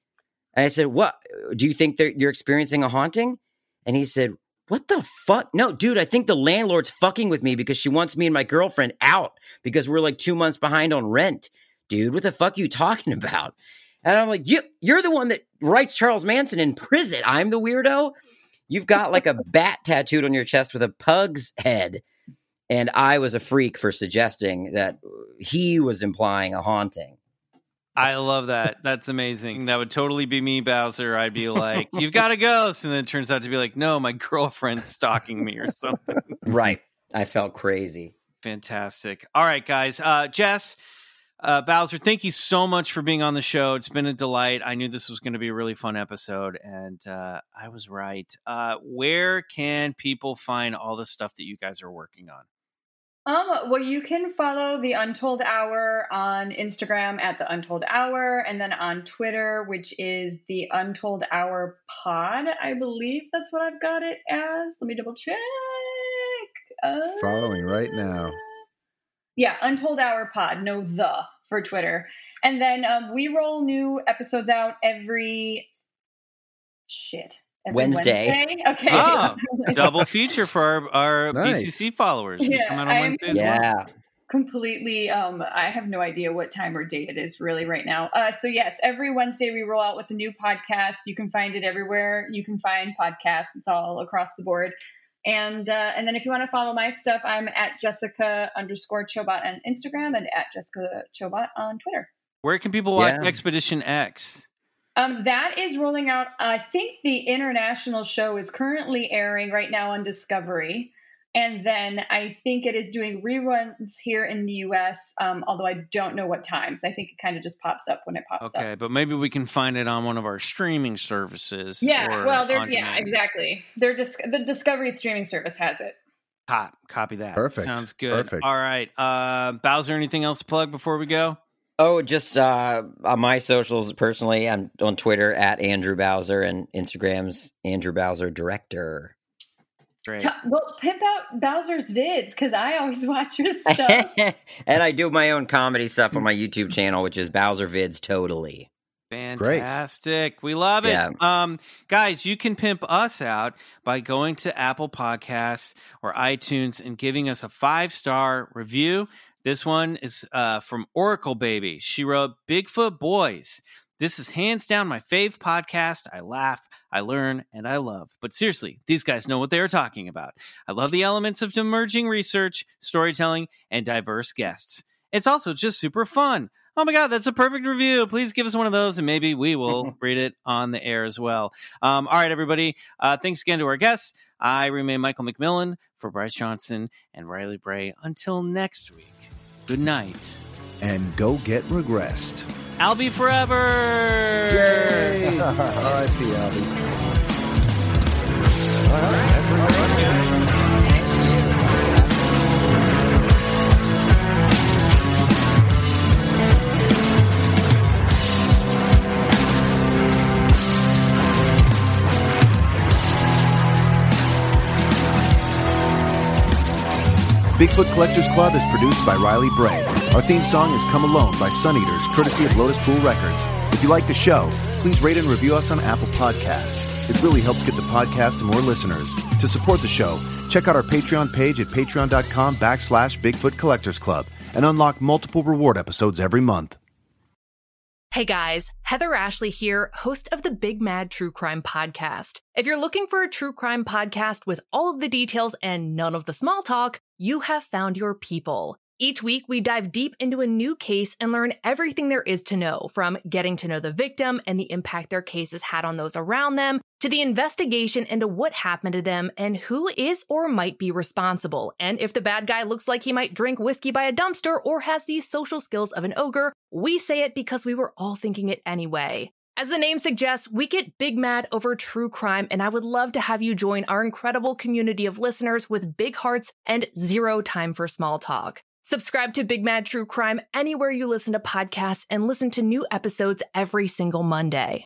And 0.56 0.66
I 0.66 0.68
said, 0.70 0.88
What? 0.88 1.16
Do 1.56 1.68
you 1.68 1.74
think 1.74 1.98
that 1.98 2.20
you're 2.20 2.30
experiencing 2.30 2.84
a 2.84 2.90
haunting? 2.90 3.38
And 3.86 3.96
he 3.96 4.06
said, 4.06 4.34
What 4.68 4.88
the 4.88 5.04
fuck? 5.26 5.50
No, 5.54 5.72
dude, 5.72 5.98
I 5.98 6.06
think 6.06 6.28
the 6.28 6.36
landlord's 6.36 6.90
fucking 6.90 7.30
with 7.30 7.44
me 7.44 7.56
because 7.56 7.78
she 7.78 7.90
wants 7.90 8.16
me 8.16 8.26
and 8.26 8.34
my 8.34 8.44
girlfriend 8.44 8.94
out 9.02 9.34
because 9.64 9.90
we're 9.90 10.00
like 10.00 10.18
two 10.18 10.36
months 10.36 10.58
behind 10.58 10.94
on 10.94 11.06
rent. 11.06 11.50
Dude, 11.90 12.14
what 12.14 12.24
the 12.24 12.32
fuck 12.32 12.58
are 12.58 12.62
you 12.62 12.70
talking 12.70 13.14
about? 13.14 13.56
And 14.04 14.18
I'm 14.18 14.30
like, 14.30 14.48
you, 14.48 14.62
You're 14.82 15.02
the 15.02 15.12
one 15.12 15.30
that 15.30 15.46
writes 15.62 15.96
Charles 15.96 16.26
Manson 16.26 16.60
in 16.60 16.74
prison. 16.74 17.22
I'm 17.26 17.50
the 17.50 17.60
weirdo. 17.60 18.12
You've 18.68 18.88
got 18.88 19.12
like 19.12 19.28
a 19.28 19.34
bat 19.46 19.80
tattooed 19.84 20.26
on 20.26 20.34
your 20.34 20.46
chest 20.46 20.74
with 20.74 20.84
a 20.84 20.90
pug's 20.90 21.54
head. 21.58 22.02
And 22.68 22.90
I 22.96 23.20
was 23.20 23.36
a 23.36 23.40
freak 23.40 23.78
for 23.78 23.92
suggesting 23.92 24.74
that 24.74 24.98
he 25.40 25.80
was 25.80 26.02
implying 26.02 26.56
a 26.56 26.64
haunting. 26.64 27.18
I 27.96 28.16
love 28.18 28.48
that. 28.48 28.78
That's 28.84 29.08
amazing. 29.08 29.66
That 29.66 29.78
would 29.78 29.90
totally 29.90 30.26
be 30.26 30.42
me, 30.42 30.60
Bowser. 30.62 31.16
I'd 31.16 31.34
be 31.34 31.50
like, 31.50 31.90
"You've 31.94 32.12
got 32.12 32.32
a 32.32 32.38
ghost," 32.38 32.84
and 32.84 32.92
then 32.92 33.06
it 33.06 33.08
turns 33.08 33.32
out 33.32 33.44
to 33.44 33.50
be 33.50 33.58
like, 33.58 33.78
"No, 33.78 34.00
my 34.00 34.12
girlfriend's 34.30 34.90
stalking 34.90 35.44
me 35.44 35.58
or 35.58 35.72
something." 35.72 36.18
right. 36.46 36.82
I 37.14 37.24
felt 37.24 37.54
crazy. 37.54 38.16
Fantastic. 38.42 39.26
All 39.34 39.44
right, 39.44 39.66
guys. 39.66 40.02
Uh, 40.02 40.28
Jess, 40.28 40.76
uh, 41.40 41.62
Bowser, 41.62 41.98
thank 41.98 42.24
you 42.24 42.32
so 42.32 42.68
much 42.68 42.92
for 42.92 43.02
being 43.02 43.22
on 43.22 43.34
the 43.34 43.42
show. 43.42 43.76
It's 43.76 43.90
been 43.90 44.06
a 44.06 44.14
delight. 44.14 44.62
I 44.66 44.76
knew 44.76 44.88
this 44.88 45.10
was 45.10 45.20
going 45.20 45.34
to 45.34 45.40
be 45.40 45.48
a 45.48 45.54
really 45.54 45.76
fun 45.76 45.96
episode, 45.96 46.60
and 46.62 47.06
uh, 47.08 47.42
I 47.56 47.70
was 47.70 47.90
right. 47.90 48.32
Uh, 48.46 48.76
where 48.84 49.42
can 49.42 49.94
people 49.94 50.36
find 50.36 50.76
all 50.76 50.96
the 50.96 51.06
stuff 51.06 51.34
that 51.36 51.44
you 51.44 51.58
guys 51.58 51.82
are 51.82 51.92
working 51.92 52.30
on? 52.30 52.42
Um, 53.28 53.72
well, 53.72 53.82
you 53.82 54.04
can 54.04 54.32
follow 54.34 54.80
the 54.80 54.94
Untold 54.94 55.42
Hour 55.42 56.06
on 56.12 56.52
Instagram 56.52 57.20
at 57.20 57.40
the 57.40 57.52
Untold 57.52 57.84
Hour, 57.90 58.46
and 58.48 58.62
then 58.62 58.72
on 58.72 59.04
Twitter, 59.04 59.64
which 59.68 59.96
is 59.98 60.36
the 60.48 60.70
Untold 60.72 61.24
Hour 61.32 61.80
Pod. 62.04 62.46
I 62.62 62.76
believe 62.76 63.24
that's 63.34 63.52
what 63.52 63.64
I've 63.64 63.82
got 63.82 64.04
it 64.04 64.20
as. 64.30 64.76
Let 64.80 64.88
me 64.88 64.96
double 64.96 65.16
check. 65.16 65.36
Uh, 66.84 67.00
Following 67.20 67.66
right 67.66 67.92
now. 67.94 68.30
yeah, 69.36 69.56
Untold 69.62 70.00
Hour 70.00 70.30
Pod. 70.32 70.62
No 70.62 70.82
the 70.84 71.24
for 71.50 71.64
Twitter, 71.64 72.08
and 72.44 72.62
then 72.62 72.86
um, 72.86 73.16
we 73.16 73.28
roll 73.36 73.66
new 73.66 74.02
episodes 74.06 74.50
out 74.50 74.76
every 74.84 75.68
shit. 76.88 77.34
Every 77.66 77.76
Wednesday. 77.76 78.58
Okay. 78.68 78.90
Oh, 78.92 79.36
double 79.74 80.06
feature 80.06 80.46
for 80.46 80.62
our, 80.62 80.90
our 80.92 81.34
Nice. 81.34 81.64
BCC 81.66 81.96
followers. 81.96 82.42
Yeah, 82.44 82.70
come 82.70 82.80
out 82.80 82.88
on 82.88 82.94
I'm- 82.94 83.02
Wednesday 83.02 83.28
as 83.30 83.38
well. 83.38 83.46
Yeah. 83.62 83.86
completely 84.30 85.10
um 85.12 85.44
i 85.54 85.70
have 85.70 85.88
no 85.88 86.00
idea 86.02 86.34
what 86.34 86.52
time 86.52 86.76
or 86.76 86.84
day 86.84 87.06
it 87.08 87.16
is 87.16 87.40
really 87.40 87.64
right 87.64 87.86
now 87.86 88.10
uh 88.16 88.32
so 88.32 88.48
yes 88.48 88.76
every 88.82 89.14
wednesday 89.14 89.52
we 89.52 89.62
roll 89.62 89.80
out 89.82 89.96
with 89.96 90.10
a 90.10 90.14
new 90.16 90.32
podcast 90.44 90.96
you 91.06 91.16
can 91.16 91.30
find 91.30 91.56
it 91.56 91.64
everywhere 91.64 92.28
you 92.32 92.44
can 92.44 92.58
find 92.58 92.94
podcasts 93.00 93.46
it's 93.56 93.68
all 93.68 94.00
across 94.00 94.30
the 94.36 94.44
board 94.44 94.72
and 95.28 95.70
uh 95.70 95.92
and 95.96 96.08
then 96.08 96.16
if 96.16 96.26
you 96.26 96.32
want 96.32 96.42
to 96.42 96.48
follow 96.48 96.74
my 96.74 96.90
stuff 96.90 97.22
i'm 97.24 97.48
at 97.50 97.80
jessica 97.80 98.50
underscore 98.58 99.06
chobot 99.06 99.46
on 99.46 99.62
instagram 99.66 100.18
and 100.18 100.28
at 100.36 100.48
jessica 100.52 101.04
chobot 101.14 101.48
on 101.56 101.78
twitter 101.78 102.10
Where 102.42 102.58
can 102.58 102.72
people 102.72 102.96
watch 102.96 103.14
Yeah. 103.22 103.28
Expedition 103.28 103.84
X? 103.84 104.48
Um, 104.96 105.24
that 105.26 105.58
is 105.58 105.78
rolling 105.78 106.10
out. 106.10 106.28
I 106.40 106.60
think 106.72 106.98
the 107.04 107.18
international 107.20 108.04
show 108.04 108.38
is 108.38 108.50
currently 108.50 109.10
airing 109.12 109.52
right 109.52 109.70
now 109.70 109.92
on 109.92 110.04
Discovery. 110.04 110.92
And 111.36 111.66
then 111.66 112.00
I 112.10 112.38
think 112.46 112.66
it 112.66 112.76
is 112.76 112.90
doing 112.92 113.22
reruns 113.22 113.96
here 114.02 114.24
in 114.24 114.46
the 114.46 114.54
US, 114.54 114.98
um, 115.20 115.44
although 115.48 115.66
I 115.68 115.84
don't 115.92 116.16
know 116.16 116.28
what 116.28 116.46
times. 116.46 116.80
I 116.86 116.94
think 116.94 117.10
it 117.10 117.22
kind 117.22 117.36
of 117.36 117.44
just 117.44 117.60
pops 117.60 117.90
up 117.90 118.04
when 118.06 118.16
it 118.16 118.24
pops 118.30 118.56
Okay, 118.56 118.58
up. 118.58 118.64
Okay, 118.64 118.76
but 118.76 118.90
maybe 118.90 119.16
we 119.16 119.30
can 119.30 119.46
find 119.46 119.76
it 119.76 119.86
on 119.86 120.06
one 120.06 120.18
of 120.18 120.26
our 120.26 120.40
streaming 120.40 120.96
services. 120.96 121.84
Yeah, 121.84 122.20
or 122.22 122.26
well, 122.26 122.48
they're, 122.48 122.66
yeah, 122.70 122.86
demand. 122.94 123.00
exactly. 123.00 123.66
They're 123.76 123.98
just 123.98 124.18
the 124.18 124.46
Discovery 124.46 124.92
streaming 124.92 125.26
service 125.26 125.58
has 125.58 125.82
it. 125.82 125.96
Cop, 126.48 126.78
copy 126.88 127.18
that. 127.18 127.36
Perfect. 127.36 127.66
Sounds 127.66 127.92
good. 127.92 128.26
Perfect. 128.28 128.46
All 128.46 128.56
right. 128.56 128.90
Uh, 128.98 129.54
Bowser, 129.54 129.94
anything 129.94 130.24
else 130.24 130.40
to 130.40 130.46
plug 130.46 130.72
before 130.72 130.98
we 130.98 131.06
go? 131.06 131.38
Oh, 131.78 132.02
just 132.02 132.38
uh, 132.38 132.84
on 133.04 133.20
my 133.20 133.40
socials 133.40 133.92
personally, 133.94 134.50
I'm 134.50 134.72
on 134.82 134.96
Twitter 134.96 135.34
at 135.34 135.60
Andrew 135.60 135.96
Bowser 135.96 136.42
and 136.42 136.68
Instagram's 136.74 137.52
Andrew 137.66 137.92
Bowser 137.92 138.30
Director. 138.30 139.16
Great. 140.06 140.22
T- 140.22 140.30
well, 140.46 140.78
pimp 140.80 141.02
out 141.04 141.42
Bowser's 141.42 141.92
vids 141.92 142.30
because 142.30 142.54
I 142.54 142.78
always 142.78 143.06
watch 143.08 143.38
his 143.38 143.60
stuff. 143.70 144.14
and 144.66 144.84
I 144.84 144.92
do 144.92 145.10
my 145.10 145.32
own 145.32 145.48
comedy 145.48 145.88
stuff 145.88 146.16
on 146.16 146.24
my 146.24 146.34
YouTube 146.34 146.72
channel, 146.72 147.04
which 147.04 147.18
is 147.18 147.30
Bowser 147.30 147.68
Vids 147.68 148.00
Totally. 148.00 148.70
Fantastic. 149.12 150.42
We 150.44 150.56
love 150.56 150.86
it. 150.86 150.90
Yeah. 150.90 151.12
Um, 151.20 151.60
guys, 151.88 152.26
you 152.26 152.36
can 152.38 152.56
pimp 152.56 152.84
us 152.90 153.22
out 153.22 153.54
by 153.84 154.00
going 154.00 154.36
to 154.38 154.58
Apple 154.58 154.90
Podcasts 154.90 155.74
or 156.02 156.14
iTunes 156.14 156.84
and 156.84 156.98
giving 156.98 157.30
us 157.30 157.44
a 157.44 157.50
five 157.50 157.94
star 157.94 158.50
review. 158.54 159.08
This 159.46 159.64
one 159.64 159.98
is 159.98 160.26
uh, 160.34 160.60
from 160.60 160.88
Oracle 160.96 161.36
Baby. 161.36 161.78
She 161.80 162.04
wrote 162.04 162.32
Bigfoot 162.50 162.98
Boys. 162.98 163.62
This 164.00 164.18
is 164.18 164.32
hands 164.32 164.66
down 164.66 164.88
my 164.88 165.00
fave 165.00 165.38
podcast. 165.38 166.08
I 166.12 166.22
laugh, 166.22 166.68
I 166.92 167.02
learn, 167.02 167.46
and 167.54 167.68
I 167.68 167.78
love. 167.78 168.10
But 168.22 168.34
seriously, 168.34 168.80
these 168.88 169.04
guys 169.04 169.28
know 169.28 169.38
what 169.38 169.52
they 169.52 169.60
are 169.60 169.68
talking 169.68 170.08
about. 170.08 170.34
I 170.68 170.72
love 170.72 170.90
the 170.90 171.04
elements 171.04 171.44
of 171.44 171.56
emerging 171.56 172.08
research, 172.08 172.66
storytelling, 172.80 173.48
and 173.70 173.86
diverse 173.86 174.32
guests. 174.32 174.84
It's 175.12 175.28
also 175.28 175.54
just 175.54 175.80
super 175.80 176.06
fun. 176.06 176.50
Oh 176.76 176.84
my 176.84 176.92
God, 176.92 177.10
that's 177.10 177.28
a 177.28 177.32
perfect 177.32 177.68
review. 177.68 178.08
Please 178.08 178.34
give 178.34 178.48
us 178.48 178.56
one 178.56 178.66
of 178.66 178.72
those 178.74 178.98
and 178.98 179.06
maybe 179.06 179.36
we 179.36 179.56
will 179.56 179.96
read 180.02 180.18
it 180.18 180.34
on 180.44 180.72
the 180.72 180.84
air 180.84 181.06
as 181.06 181.20
well. 181.20 181.54
Um, 181.84 182.08
all 182.08 182.18
right, 182.18 182.32
everybody. 182.32 182.78
Uh, 183.00 183.16
thanks 183.16 183.44
again 183.44 183.60
to 183.60 183.68
our 183.68 183.78
guests. 183.78 184.16
I 184.40 184.66
remain 184.66 185.02
Michael 185.02 185.26
McMillian 185.26 185.76
for 185.96 186.10
Bryce 186.10 186.36
Johnson 186.36 186.90
and 187.14 187.30
Riley 187.30 187.58
Bray. 187.58 187.94
Until 188.04 188.44
next 188.44 188.92
week, 188.92 189.14
good 189.66 189.80
night. 189.80 190.38
And 190.82 191.16
go 191.16 191.38
get 191.40 191.64
regressed. 191.66 192.52
I'll 192.80 192.96
be 192.96 193.10
forever. 193.10 193.56
Yay! 194.54 195.40
R.I.P. 195.40 196.26
Albie. 198.92 199.85
Bigfoot 217.56 217.94
Collectors 217.94 218.28
Club 218.34 218.54
is 218.54 218.64
produced 218.70 219.06
by 219.06 219.16
Riley 219.16 219.48
Bray. 219.56 219.82
Our 220.14 220.22
theme 220.22 220.44
song 220.44 220.76
is 220.76 220.84
Come 220.92 221.06
Alone 221.06 221.40
by 221.40 221.48
Sun 221.48 221.78
Eaters, 221.78 222.06
courtesy 222.08 222.44
of 222.44 222.58
Lotus 222.58 222.76
Pool 222.84 222.98
Records. 222.98 223.42
If 223.74 223.82
you 223.82 223.88
like 223.88 224.06
the 224.08 224.14
show, 224.14 224.50
please 224.82 225.02
rate 225.02 225.16
and 225.16 225.26
review 225.26 225.56
us 225.56 225.72
on 225.72 225.80
Apple 225.80 226.08
Podcasts. 226.08 227.10
It 227.10 227.24
really 227.24 227.40
helps 227.40 227.64
get 227.64 227.76
the 227.76 227.82
podcast 227.84 228.40
to 228.40 228.44
more 228.44 228.60
listeners. 228.60 229.10
To 229.40 229.48
support 229.48 229.80
the 229.80 229.88
show, 229.88 230.20
check 230.50 230.68
out 230.68 230.76
our 230.76 230.84
Patreon 230.84 231.32
page 231.32 231.62
at 231.62 231.68
patreon.com 231.68 232.58
backslash 232.58 233.20
Bigfoot 233.20 233.58
Collectors 233.58 234.00
Club 234.00 234.26
and 234.54 234.66
unlock 234.66 235.00
multiple 235.00 235.42
reward 235.42 235.78
episodes 235.78 236.20
every 236.20 236.42
month. 236.42 236.76
Hey 238.12 238.26
guys, 238.26 238.72
Heather 238.84 239.14
Ashley 239.14 239.50
here, 239.50 239.92
host 239.94 240.28
of 240.32 240.42
the 240.42 240.52
Big 240.52 240.82
Mad 240.82 241.12
True 241.12 241.32
Crime 241.32 241.62
Podcast. 241.62 242.42
If 242.56 242.66
you're 242.66 242.80
looking 242.80 243.08
for 243.08 243.24
a 243.24 243.30
true 243.30 243.52
crime 243.52 243.84
podcast 243.84 244.46
with 244.46 244.62
all 244.72 244.94
of 244.94 245.00
the 245.02 245.10
details 245.10 245.54
and 245.62 245.96
none 245.96 246.16
of 246.16 246.24
the 246.24 246.34
small 246.34 246.62
talk, 246.62 247.02
you 247.18 247.42
have 247.42 247.64
found 247.64 247.98
your 247.98 248.14
people. 248.14 248.78
Each 248.98 249.22
week, 249.22 249.44
we 249.50 249.60
dive 249.60 249.92
deep 249.92 250.16
into 250.22 250.40
a 250.40 250.48
new 250.48 250.74
case 250.74 251.18
and 251.20 251.34
learn 251.34 251.54
everything 251.66 252.08
there 252.08 252.22
is 252.22 252.42
to 252.44 252.56
know 252.56 252.90
from 252.94 253.18
getting 253.28 253.58
to 253.58 253.68
know 253.68 253.82
the 253.82 253.92
victim 253.92 254.40
and 254.48 254.58
the 254.58 254.72
impact 254.72 255.10
their 255.10 255.22
case 255.22 255.52
has 255.52 255.64
had 255.64 255.84
on 255.84 255.98
those 255.98 256.16
around 256.16 256.56
them 256.56 256.80
to 257.02 257.10
the 257.10 257.22
investigation 257.22 258.06
into 258.06 258.26
what 258.26 258.54
happened 258.54 258.94
to 258.94 259.02
them 259.02 259.32
and 259.38 259.58
who 259.58 259.90
is 259.98 260.24
or 260.30 260.48
might 260.48 260.78
be 260.78 260.92
responsible. 260.92 261.74
And 261.78 262.00
if 262.00 262.14
the 262.14 262.22
bad 262.22 262.48
guy 262.48 262.64
looks 262.64 262.88
like 262.88 263.04
he 263.04 263.12
might 263.12 263.34
drink 263.34 263.60
whiskey 263.60 263.92
by 263.92 264.04
a 264.04 264.14
dumpster 264.14 264.60
or 264.64 264.82
has 264.82 265.04
the 265.04 265.20
social 265.20 265.60
skills 265.60 265.92
of 265.92 266.06
an 266.06 266.14
ogre, 266.16 266.54
we 266.72 266.98
say 266.98 267.24
it 267.24 267.36
because 267.36 267.66
we 267.66 267.76
were 267.76 267.94
all 267.98 268.16
thinking 268.16 268.48
it 268.48 268.62
anyway. 268.66 269.32
As 269.58 269.70
the 269.70 269.78
name 269.78 270.00
suggests, 270.00 270.52
we 270.52 270.68
get 270.68 270.98
big 270.98 271.18
mad 271.18 271.48
over 271.50 271.78
true 271.78 272.10
crime, 272.10 272.46
and 272.52 272.62
I 272.62 272.68
would 272.68 272.84
love 272.84 273.14
to 273.14 273.22
have 273.22 273.42
you 273.42 273.56
join 273.56 273.86
our 273.86 274.04
incredible 274.04 274.54
community 274.54 275.06
of 275.06 275.18
listeners 275.18 275.70
with 275.70 275.96
big 275.96 276.18
hearts 276.18 276.52
and 276.66 276.88
zero 276.98 277.42
time 277.42 277.74
for 277.74 277.88
small 277.88 278.20
talk. 278.20 278.64
Subscribe 278.84 279.34
to 279.36 279.46
Big 279.46 279.64
Mad 279.64 279.86
True 279.86 280.06
Crime 280.06 280.42
anywhere 280.54 280.92
you 280.92 281.08
listen 281.08 281.32
to 281.32 281.40
podcasts 281.40 282.06
and 282.10 282.28
listen 282.28 282.52
to 282.52 282.62
new 282.62 282.86
episodes 282.92 283.44
every 283.56 283.88
single 283.88 284.24
Monday. 284.24 284.86